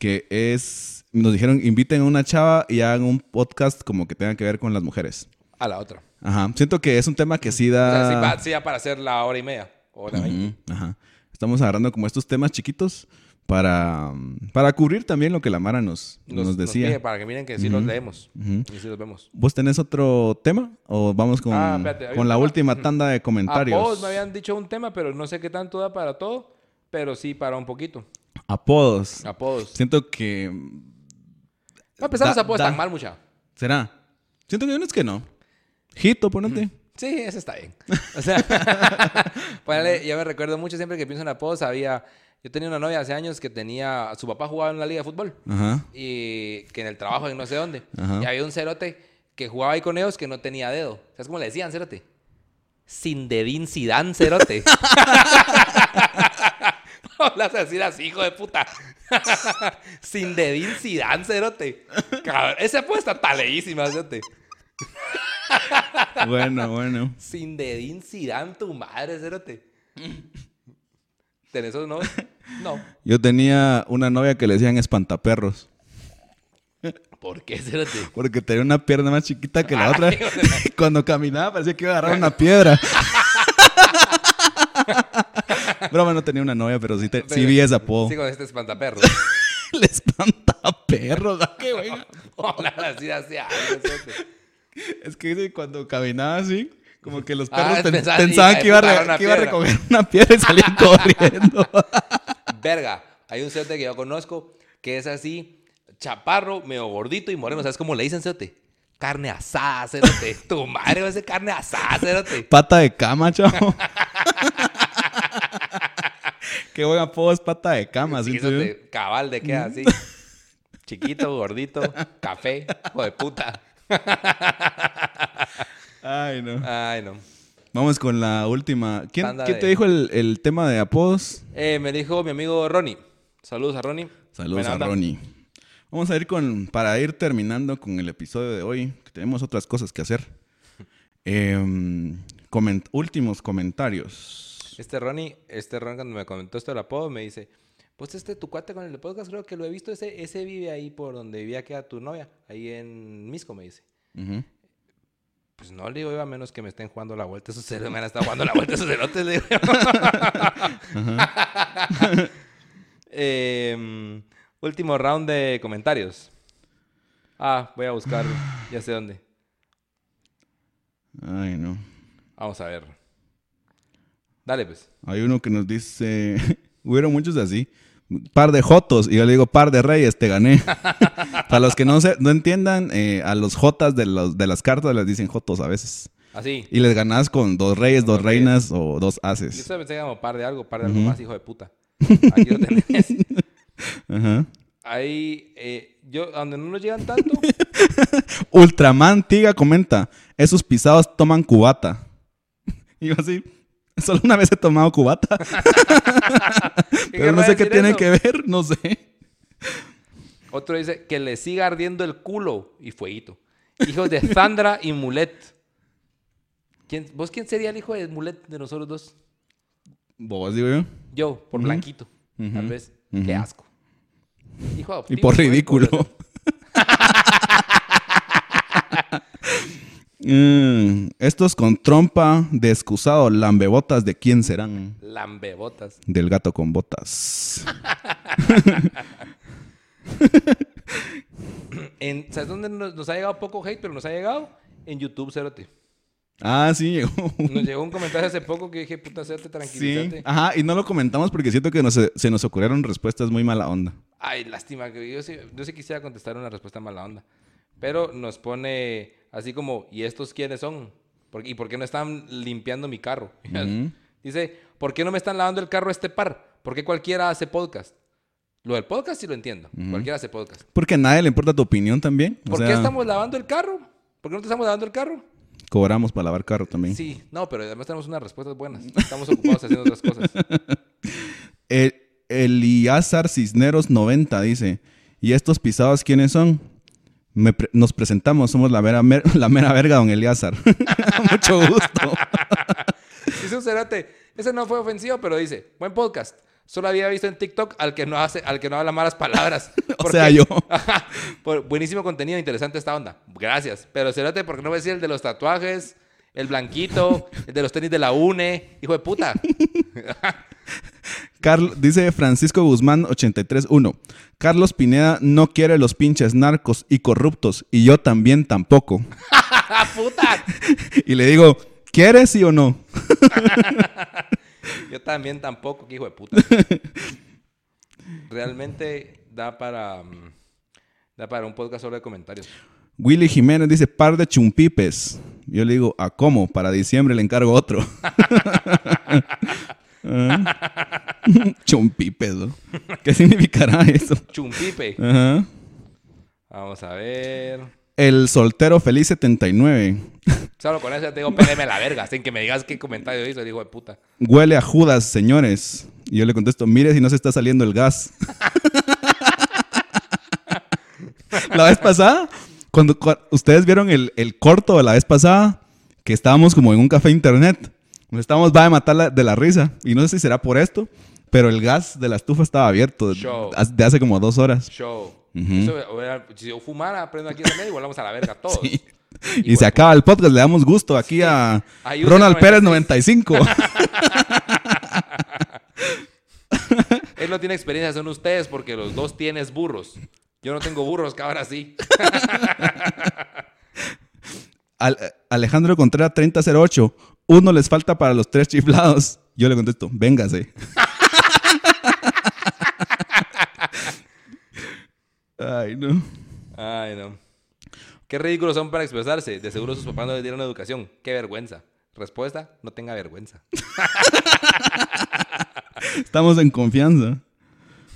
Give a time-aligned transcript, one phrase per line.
[0.00, 4.34] que es, nos dijeron, inviten a una chava y hagan un podcast como que tenga
[4.34, 5.28] que ver con las mujeres.
[5.60, 6.02] A la otra.
[6.20, 6.50] Ajá.
[6.56, 8.08] Siento que es un tema que sí O sea, da...
[8.08, 9.70] sí, va- sí, ya para hacer la hora y media.
[9.92, 10.56] Hora veinte.
[10.66, 10.96] Ujú, Ajá.
[11.32, 13.06] Estamos agarrando como estos temas chiquitos
[13.46, 14.12] para,
[14.52, 16.88] para cubrir también lo que la Mara nos, nos, decía.
[16.88, 18.30] pide para que miren que sí los leemos.
[18.38, 18.64] Ujú.
[18.74, 19.30] Y sí los vemos.
[19.32, 20.72] ¿Vos tenés otro tema?
[20.86, 23.78] ¿O vamos con, Ah, espérate, con la última tanda de comentarios?
[23.78, 26.54] Apodos me habían dicho un tema, pero no sé qué tanto da para todo.
[26.90, 28.04] Pero sí para un poquito.
[28.46, 29.24] Apodos.
[29.24, 29.70] Apodos.
[29.74, 30.48] Siento que...
[31.98, 33.16] No, empezamos Da- apodos da- tan mal, mucha.
[33.54, 33.90] ¿Será?
[34.48, 35.22] Siento que hay unos que no.
[36.00, 36.68] Hito, ponete.
[36.96, 37.74] Sí, ese está bien.
[38.16, 38.36] O sea,
[39.64, 41.62] ponele, yo me recuerdo mucho siempre que pienso en apodos.
[41.62, 42.04] Había,
[42.46, 45.04] yo tenía una novia hace años que tenía, su papá jugaba en la liga de
[45.04, 45.34] fútbol.
[45.48, 45.84] Ajá.
[45.92, 47.82] y que en el trabajo en no sé dónde.
[47.98, 48.20] Ajá.
[48.22, 49.04] Y había un cerote
[49.34, 51.00] que jugaba ahí con ellos que no tenía dedo.
[51.16, 52.04] ¿Sabes cómo le decían, cerote?
[52.84, 54.62] Sin dedín Sidán, cerote.
[57.18, 58.64] No las decir así, hijo de puta.
[60.00, 61.84] Sin dedín Sidán, cerote.
[62.22, 64.20] Cabrón, esa apuesta está leísima, cerote.
[66.28, 67.12] Bueno, bueno.
[67.18, 69.64] Sin dedín Sidán, tu madre, cerote.
[71.56, 72.00] ¿Tenés esos no?
[72.62, 72.78] No.
[73.02, 75.70] Yo tenía una novia que le decían espantaperros.
[77.18, 77.98] ¿Por qué, cerote?
[78.14, 80.10] Porque tenía una pierna más chiquita que la Ay, otra.
[80.10, 80.18] de
[80.76, 82.78] Cuando caminaba parecía que iba a agarrar una piedra.
[85.90, 88.10] Broma, no tenía una novia, pero sí, te- sí vi ese apodo.
[88.10, 89.00] Sí, con este espantaperro.
[89.72, 91.40] El espantaperros.
[91.40, 91.88] ¿a qué, güey?
[92.36, 93.46] Hola, así, así, ay,
[93.80, 94.12] cerote.
[95.04, 96.70] Es que dice, cuando caminaba así,
[97.06, 100.34] como que los Ah, perros pen- pensaban- que iba, a, que iba recoger una piedra
[100.34, 101.68] y salían corriendo.
[102.60, 105.64] Verga, hay un cerote que yo conozco que es así,
[106.00, 107.62] chaparro, medio gordito y moreno.
[107.62, 108.56] ¿Sabes cómo le dicen cerote?
[108.98, 110.34] Carne asada, cerote.
[110.48, 112.42] tu madre va a ser carne asada, cerote.
[112.42, 113.72] Pata de cama, chavo.
[116.74, 118.38] Qué buen apodo es pata de cama, ¿sí?
[118.90, 119.84] Cabal de queda así.
[120.86, 121.82] Chiquito, gordito,
[122.20, 123.60] café, hijo de puta.
[126.08, 126.60] Ay, no.
[126.64, 127.16] Ay, no.
[127.72, 129.08] Vamos con la última.
[129.12, 131.42] ¿Quién, te dijo el, el tema de apodos?
[131.52, 132.96] Eh, me dijo mi amigo Ronnie.
[133.42, 134.08] Saludos a Ronnie.
[134.30, 134.86] Saludos Buena a onda.
[134.86, 135.18] Ronnie.
[135.90, 139.66] Vamos a ir con, para ir terminando con el episodio de hoy, que tenemos otras
[139.66, 140.24] cosas que hacer.
[141.24, 142.18] Em,
[142.92, 144.76] últimos comentarios.
[144.78, 147.48] Este Ronnie, este Ron cuando me comentó esto del apodo, me dice,
[147.96, 150.70] pues este tu cuate con el podcast creo que lo he visto, ese, ese vive
[150.70, 153.82] ahí por donde vivía que era tu novia, ahí en Misco, me dice.
[154.14, 154.44] Ujú.
[155.66, 157.90] Pues no le digo yo, a menos que me estén jugando la vuelta esos cerotes,
[157.90, 159.46] me han estado jugando la vuelta esos cerotes, le digo.
[163.10, 164.22] Em,
[164.60, 166.30] último round de comentarios.
[167.36, 168.24] Ah, voy a buscar,
[168.70, 169.20] ya sé dónde.
[171.20, 171.76] Ay, no.
[172.36, 172.84] Vamos a ver.
[174.44, 174.88] Dale, pues.
[175.04, 176.36] Hay uno que nos dice,
[176.84, 177.68] hubieron muchos así,
[178.32, 180.62] par de jotos, y yo le digo, par de reyes, te gané.
[181.48, 184.62] Para los que no, se, no entiendan, eh, a los jotas de, los, de las
[184.62, 186.08] cartas les dicen jotos a veces.
[186.32, 186.66] Así.
[186.70, 188.44] Y les ganas con dos reyes, dos Dos reyes.
[188.44, 189.64] reinas o dos Yo haces.
[189.64, 191.70] solo pensé como par de algo, par de algo más, hijo de puta.
[192.32, 192.84] Aquí lo tenés.
[194.08, 194.44] Ajá.
[194.84, 197.40] Ahí, eh, yo, donde no nos llegan tanto,
[198.50, 202.06] Ultraman Tiga comenta, esos pisados toman cubata.
[203.00, 203.42] Y yo así,
[204.02, 205.38] solo una vez he tomado cubata,
[207.10, 207.96] pero no sé qué tiene eso?
[207.96, 209.14] que ver, no sé.
[210.50, 213.38] Otro dice que le siga ardiendo el culo y fueguito.
[213.86, 215.54] Hijos de Sandra y Mulet.
[216.88, 219.16] ¿Quién, ¿Vos quién sería el hijo de Mulet de nosotros dos?
[220.16, 220.84] Vos, digo yo.
[221.14, 222.06] Yo, por blanquito,
[222.36, 222.92] tal vez.
[223.10, 223.66] Qué asco.
[224.78, 225.88] Hijo Y por ridículo.
[230.28, 234.96] Mm, estos con trompa de excusado lambebotas de quién serán.
[235.00, 236.00] Lambebotas.
[236.06, 237.64] Del gato con botas.
[241.98, 244.48] En, ¿Sabes dónde nos, nos ha llegado poco hate, pero nos ha llegado?
[244.86, 245.68] En YouTube, Cerote.
[246.40, 247.10] Ah, sí, llegó.
[247.38, 249.50] Nos llegó un comentario hace poco que dije, puta, Cerote, Sí.
[249.50, 250.22] tranquilízate.
[250.24, 253.68] Ajá, y no lo comentamos porque siento que nos- se nos ocurrieron respuestas muy mala
[253.68, 253.92] onda.
[254.18, 257.24] Ay, lástima, que yo sí, yo sí quisiera contestar una respuesta mala onda.
[257.80, 260.90] Pero nos pone así como, ¿y estos quiénes son?
[261.30, 263.30] ¿Por- ¿Y por qué no están limpiando mi carro?
[264.22, 266.56] Dice, ¿por qué no me están lavando el carro este par?
[266.62, 267.94] ¿Por qué cualquiera hace podcast?
[268.64, 269.70] Lo del podcast sí lo entiendo.
[269.90, 270.62] Cualquiera hace podcast.
[270.72, 272.40] Porque a nadie le importa tu opinión también.
[272.46, 273.78] O ¿Por sea, qué estamos lavando el carro?
[274.20, 275.22] ¿Por qué no te estamos lavando el carro?
[275.70, 276.94] cobramos para lavar carro también.
[276.94, 278.84] Sí, no, pero además tenemos unas respuestas buenas.
[278.86, 280.30] Estamos ocupados haciendo otras cosas.
[281.68, 281.94] El,
[282.28, 284.80] Eliazar Cisneros 90 dice,
[285.20, 286.60] ¿y estos pisados quiénes son?
[287.36, 290.54] Me pre- nos presentamos, somos la mera, mer- la mera verga, don Eliazar.
[291.30, 292.12] Mucho gusto.
[293.42, 296.34] Dice un cerote, ese no fue ofensivo, pero dice, buen podcast.
[296.64, 299.70] Solo había visto en TikTok al que no hace, al que no habla malas palabras.
[299.98, 300.44] O ¿Por sea, yo.
[300.70, 301.06] Ajá.
[301.44, 303.18] Por- buenísimo contenido, interesante esta onda.
[303.38, 303.86] Gracias.
[303.92, 305.94] Pero cerote, ¿por qué no me decía el de los tatuajes?
[306.32, 308.78] El blanquito, el de los tenis de la UNE.
[308.80, 309.34] Hijo de puta.
[311.46, 313.94] Carl- dice Francisco Guzmán 831.
[314.36, 319.00] Carlos Pineda no quiere los pinches narcos y corruptos y yo también tampoco.
[319.30, 320.44] ¡Ah, puta!
[321.06, 321.56] Y le digo,
[321.92, 322.76] ¿quieres sí o no?
[324.90, 326.36] Yo también tampoco, hijo de puta.
[328.28, 330.02] Realmente da para...
[330.02, 330.32] mm,
[331.16, 332.48] Da para un podcast solo de comentarios.
[332.98, 335.20] Willy Jiménez dice, par de chumpipes.
[335.46, 336.46] Yo le digo, ¿a cómo?
[336.48, 337.86] Para diciembre le encargo otro.
[340.08, 341.16] Ah.
[341.64, 342.54] chumpipes, ¿no?
[343.02, 344.14] ¿Qué significará eso?
[344.32, 344.96] Chumpipe.
[344.98, 345.44] Ajá.
[346.48, 347.60] Vamos a ver.
[347.96, 349.96] El soltero feliz 79.
[350.58, 352.06] Solo con eso ya te digo, la verga.
[352.06, 353.98] Sin que me digas qué comentario hizo, el hijo de puta.
[354.20, 355.88] Huele a Judas, señores.
[356.10, 358.12] Y yo le contesto, mire si no se está saliendo el gas.
[361.54, 362.28] la vez pasada,
[362.70, 365.60] cuando, cua- ustedes vieron el, el corto de la vez pasada,
[366.04, 367.72] que estábamos como en un café internet.
[368.10, 369.72] Nos estábamos va a matar la- de la risa.
[369.84, 370.88] Y no sé si será por esto,
[371.30, 373.50] pero el gas de la estufa estaba abierto Show.
[373.72, 374.70] de hace como dos horas.
[374.70, 375.12] Show.
[375.34, 375.74] Eso
[376.34, 378.58] si yo fumara, prendo aquí medio y volvamos a la verga todos.
[378.62, 378.80] Sí.
[379.44, 381.62] Y se acaba el podcast, le damos gusto aquí a
[382.04, 383.24] Ronald Pérez 96.
[383.28, 383.36] 95.
[387.16, 389.94] Él no tiene experiencia, son ustedes porque los dos tienes burros.
[390.42, 391.76] Yo no tengo burros, que ahora sí.
[394.78, 394.98] Al-
[395.30, 396.94] Alejandro Contreras 3008.
[397.26, 399.18] Uno les falta para los tres chiflados.
[399.34, 400.52] Yo le contesto, véngase.
[405.38, 406.02] Ay, no.
[406.56, 407.18] Ay, no.
[408.08, 409.40] Qué ridículos son para expresarse.
[409.40, 410.88] De seguro sus papás no les dieron educación.
[411.02, 411.62] Qué vergüenza.
[411.94, 413.42] Respuesta, no tenga vergüenza.
[415.96, 417.18] Estamos en confianza.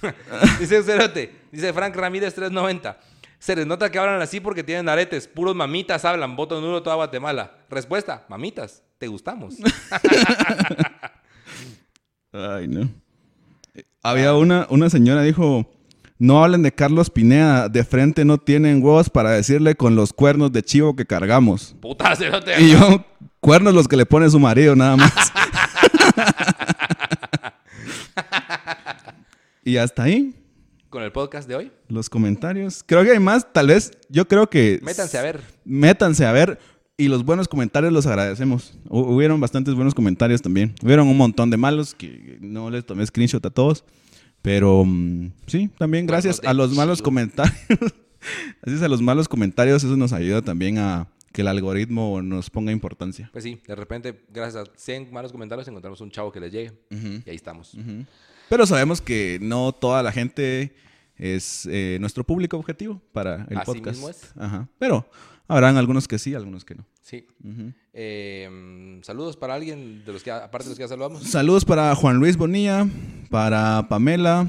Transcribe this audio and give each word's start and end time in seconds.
Dice 0.58 0.82
cerote. 0.82 1.32
Dice 1.52 1.72
Frank 1.72 1.94
Ramírez 1.94 2.34
390. 2.34 2.98
Se 3.38 3.56
les 3.56 3.66
nota 3.66 3.90
que 3.90 3.98
hablan 3.98 4.20
así 4.20 4.40
porque 4.40 4.64
tienen 4.64 4.88
aretes. 4.88 5.28
Puros 5.28 5.54
mamitas 5.54 6.04
hablan. 6.04 6.36
Voto 6.36 6.60
nulo 6.60 6.82
toda 6.82 6.96
Guatemala. 6.96 7.58
Respuesta. 7.70 8.24
Mamitas. 8.28 8.82
¿Te 9.00 9.08
gustamos? 9.08 9.54
Ay, 12.32 12.68
no. 12.68 12.90
Había 14.02 14.34
una, 14.34 14.66
una 14.68 14.90
señora 14.90 15.22
dijo, 15.22 15.72
no 16.18 16.44
hablen 16.44 16.62
de 16.62 16.70
Carlos 16.70 17.08
Pineda, 17.08 17.70
de 17.70 17.82
frente 17.82 18.26
no 18.26 18.36
tienen 18.36 18.84
huevos 18.84 19.08
para 19.08 19.30
decirle 19.30 19.74
con 19.74 19.96
los 19.96 20.12
cuernos 20.12 20.52
de 20.52 20.62
chivo 20.62 20.94
que 20.94 21.06
cargamos. 21.06 21.74
Puta 21.80 22.14
cerote. 22.14 22.60
Y 22.60 22.72
yo, 22.72 23.06
cuernos 23.40 23.72
los 23.72 23.88
que 23.88 23.96
le 23.96 24.04
pone 24.04 24.28
su 24.28 24.38
marido 24.38 24.76
nada 24.76 24.98
más. 24.98 25.14
y 29.64 29.78
hasta 29.78 30.02
ahí, 30.02 30.34
Con 30.90 31.02
el 31.02 31.10
podcast 31.12 31.48
de 31.48 31.56
hoy. 31.56 31.72
los 31.88 32.10
comentarios. 32.10 32.84
Creo 32.86 33.02
que 33.02 33.12
hay 33.12 33.18
más, 33.18 33.50
tal 33.50 33.68
vez, 33.68 33.92
yo 34.10 34.28
creo 34.28 34.50
que... 34.50 34.78
Métanse 34.82 35.16
a 35.16 35.22
ver. 35.22 35.40
Métanse 35.64 36.26
a 36.26 36.32
ver. 36.32 36.58
Y 37.00 37.08
los 37.08 37.24
buenos 37.24 37.48
comentarios 37.48 37.92
los 37.92 38.06
agradecemos. 38.06 38.78
Hu- 38.88 39.14
Hubieron 39.14 39.40
bastantes 39.40 39.74
buenos 39.74 39.94
comentarios 39.94 40.42
también. 40.42 40.74
Hubieron 40.82 41.08
un 41.08 41.16
montón 41.16 41.50
de 41.50 41.56
malos 41.56 41.94
que 41.94 42.38
no 42.40 42.70
les 42.70 42.84
tomé 42.84 43.06
screenshot 43.06 43.44
a 43.46 43.50
todos. 43.50 43.84
Pero 44.42 44.84
mm, 44.84 45.32
sí, 45.46 45.68
también 45.78 46.06
gracias 46.06 46.40
a 46.44 46.52
los 46.54 46.72
malos 46.74 47.02
comentarios. 47.02 47.54
gracias 48.62 48.82
a 48.82 48.88
los 48.88 49.02
malos 49.02 49.28
comentarios, 49.28 49.82
eso 49.84 49.96
nos 49.96 50.12
ayuda 50.12 50.42
también 50.42 50.78
a 50.78 51.08
que 51.32 51.42
el 51.42 51.48
algoritmo 51.48 52.20
nos 52.22 52.50
ponga 52.50 52.72
importancia. 52.72 53.28
Pues 53.32 53.44
sí, 53.44 53.60
de 53.66 53.74
repente, 53.76 54.24
gracias 54.32 54.68
a 54.68 54.70
100 54.76 55.12
malos 55.12 55.30
comentarios, 55.32 55.68
encontramos 55.68 56.00
un 56.00 56.10
chavo 56.10 56.32
que 56.32 56.40
les 56.40 56.52
llegue. 56.52 56.72
Y 56.90 57.30
ahí 57.30 57.36
estamos. 57.36 57.76
Pero 58.48 58.66
sabemos 58.66 59.00
que 59.00 59.38
no 59.40 59.72
toda 59.72 60.02
la 60.02 60.10
gente 60.12 60.74
es 61.16 61.66
eh, 61.70 61.98
nuestro 62.00 62.24
público 62.24 62.56
objetivo 62.56 63.00
para 63.12 63.46
el 63.50 63.58
Así 63.58 63.66
podcast. 63.66 63.86
mismo 63.96 64.08
es. 64.08 64.32
Ajá. 64.36 64.68
Pero 64.78 65.08
habrán 65.50 65.76
algunos 65.76 66.06
que 66.06 66.18
sí, 66.18 66.34
algunos 66.34 66.64
que 66.64 66.76
no. 66.76 66.86
Sí. 67.00 67.26
Eh, 67.92 68.48
mm, 68.50 69.02
saludos 69.02 69.36
para 69.36 69.54
alguien 69.54 70.04
de 70.04 70.12
los 70.12 70.22
que, 70.22 70.30
aparte 70.30 70.64
de 70.64 70.70
los 70.70 70.78
que 70.78 70.84
ya 70.84 70.88
saludamos. 70.88 71.24
Saludos 71.24 71.64
para 71.64 71.94
Juan 71.96 72.18
Luis 72.18 72.36
Bonilla, 72.36 72.86
para 73.30 73.88
Pamela 73.88 74.48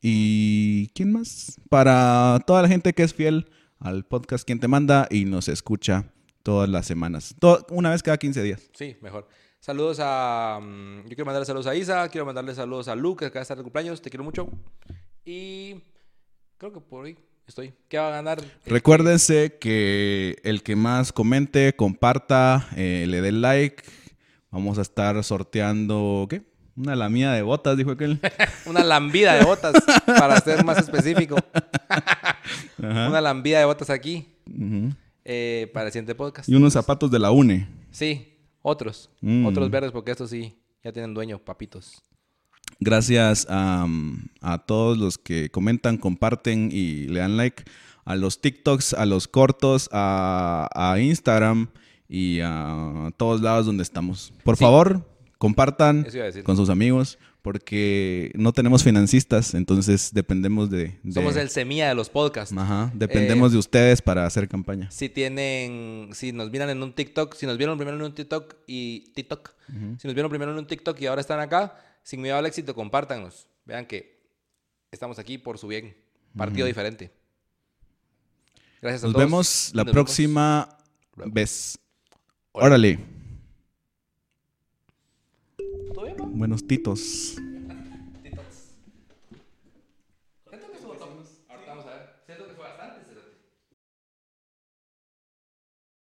y 0.00 0.88
¿quién 0.94 1.12
más? 1.12 1.60
Para 1.68 2.42
toda 2.46 2.62
la 2.62 2.68
gente 2.68 2.94
que 2.94 3.02
es 3.02 3.12
fiel 3.12 3.50
al 3.78 4.04
podcast 4.04 4.46
Quien 4.46 4.58
te 4.58 4.68
manda 4.68 5.06
y 5.10 5.26
nos 5.26 5.48
escucha 5.48 6.10
todas 6.42 6.68
las 6.68 6.86
semanas. 6.86 7.34
Una 7.68 7.90
vez 7.90 8.02
cada 8.02 8.16
15 8.16 8.42
días. 8.42 8.70
Sí, 8.72 8.96
mejor. 9.02 9.28
Saludos 9.60 9.98
a. 10.00 10.60
mm, 10.62 11.02
yo 11.02 11.08
quiero 11.08 11.26
mandarle 11.26 11.44
saludos 11.44 11.66
a 11.66 11.74
Isa, 11.74 12.08
quiero 12.08 12.24
mandarle 12.24 12.54
saludos 12.54 12.88
a 12.88 12.96
Luke, 12.96 13.20
que 13.20 13.26
acaba 13.26 13.40
de 13.40 13.42
estar 13.42 13.56
de 13.58 13.64
cumpleaños, 13.64 14.00
te 14.00 14.08
quiero 14.08 14.24
mucho. 14.24 14.48
Y 15.26 15.82
creo 16.56 16.72
que 16.72 16.80
por 16.80 17.04
hoy 17.04 17.18
estoy. 17.48 17.72
¿Qué 17.88 17.98
va 17.98 18.08
a 18.08 18.10
ganar? 18.12 18.38
Recuérdense 18.66 19.56
que 19.58 20.36
el 20.44 20.62
que 20.62 20.76
más 20.76 21.12
comente, 21.12 21.74
comparta, 21.74 22.68
eh, 22.76 23.06
le 23.08 23.20
dé 23.20 23.32
like. 23.32 23.82
Vamos 24.50 24.78
a 24.78 24.82
estar 24.82 25.22
sorteando, 25.24 26.26
¿qué? 26.30 26.42
Una 26.76 26.94
lamida 26.94 27.32
de 27.34 27.42
botas, 27.42 27.76
dijo 27.76 27.90
aquel. 27.90 28.20
que- 28.20 28.30
Una 28.68 28.84
lambida 28.84 29.34
de 29.34 29.44
botas, 29.44 29.74
para 30.06 30.40
ser 30.40 30.64
más 30.64 30.78
específico. 30.78 31.36
Una 32.78 33.20
lambida 33.20 33.58
de 33.58 33.64
botas 33.64 33.90
aquí, 33.90 34.28
eh, 35.24 35.70
para 35.74 35.86
el 35.86 35.92
siguiente 35.92 36.14
podcast. 36.14 36.48
Y 36.48 36.54
unos 36.54 36.72
zapatos 36.72 37.10
de 37.10 37.18
la 37.18 37.30
UNE. 37.30 37.66
Sí, 37.90 38.36
otros. 38.62 39.10
Mm. 39.20 39.46
Otros 39.46 39.70
verdes, 39.70 39.90
porque 39.90 40.12
estos 40.12 40.30
sí 40.30 40.56
ya 40.84 40.92
tienen 40.92 41.14
dueño, 41.14 41.38
papitos. 41.38 42.02
Gracias 42.80 43.46
a, 43.50 43.86
a 44.40 44.58
todos 44.58 44.98
los 44.98 45.18
que 45.18 45.50
comentan, 45.50 45.96
comparten 45.98 46.70
y 46.72 47.06
le 47.08 47.20
dan 47.20 47.36
like. 47.36 47.64
A 48.04 48.16
los 48.16 48.40
TikToks, 48.40 48.94
a 48.94 49.04
los 49.04 49.28
cortos, 49.28 49.90
a, 49.92 50.68
a 50.74 50.98
Instagram 51.00 51.68
y 52.08 52.40
a 52.42 53.10
todos 53.16 53.42
lados 53.42 53.66
donde 53.66 53.82
estamos. 53.82 54.32
Por 54.44 54.56
Sí. 54.56 54.64
favor, 54.64 55.06
compartan 55.36 56.06
con 56.44 56.56
sus 56.56 56.70
amigos 56.70 57.18
porque 57.42 58.30
no 58.34 58.52
tenemos 58.52 58.82
financistas, 58.82 59.54
entonces 59.54 60.10
dependemos 60.12 60.70
de... 60.70 60.98
de- 61.02 61.12
Somos 61.12 61.36
el 61.36 61.50
semilla 61.50 61.88
de 61.88 61.94
los 61.94 62.08
podcasts. 62.10 62.54
Ajá, 62.56 62.90
dependemos 62.94 63.50
Eh, 63.50 63.52
de 63.54 63.58
ustedes 63.58 64.02
para 64.02 64.24
hacer 64.26 64.48
campaña. 64.48 64.90
Si 64.90 65.08
tienen, 65.08 66.10
si 66.12 66.32
nos 66.32 66.50
miran 66.50 66.70
en 66.70 66.82
un 66.82 66.92
TikTok, 66.94 67.34
si 67.34 67.46
nos 67.46 67.58
vieron 67.58 67.76
primero 67.78 67.96
en 67.96 68.02
un 68.04 68.14
TikTok 68.14 68.54
y 68.66 69.10
TikTok, 69.14 69.50
si 69.98 70.08
nos 70.08 70.14
vieron 70.14 70.30
primero 70.30 70.52
en 70.52 70.58
un 70.58 70.66
TikTok 70.66 70.98
y 71.00 71.06
ahora 71.06 71.20
están 71.20 71.40
acá, 71.40 71.74
sin 72.08 72.22
miedo 72.22 72.38
al 72.38 72.46
éxito, 72.46 72.74
compártanos. 72.74 73.46
Vean 73.66 73.84
que 73.84 74.18
estamos 74.90 75.18
aquí 75.18 75.36
por 75.36 75.58
su 75.58 75.68
bien. 75.68 75.94
Partido 76.34 76.66
diferente. 76.66 77.12
Gracias 78.80 79.04
a 79.04 79.08
Nos 79.08 79.12
todos. 79.12 79.26
vemos 79.26 79.70
la 79.74 79.84
nos 79.84 79.92
próxima 79.92 80.78
vez. 81.16 81.78
Órale. 82.52 82.98
Buenos 86.30 86.66
titos. 86.66 87.36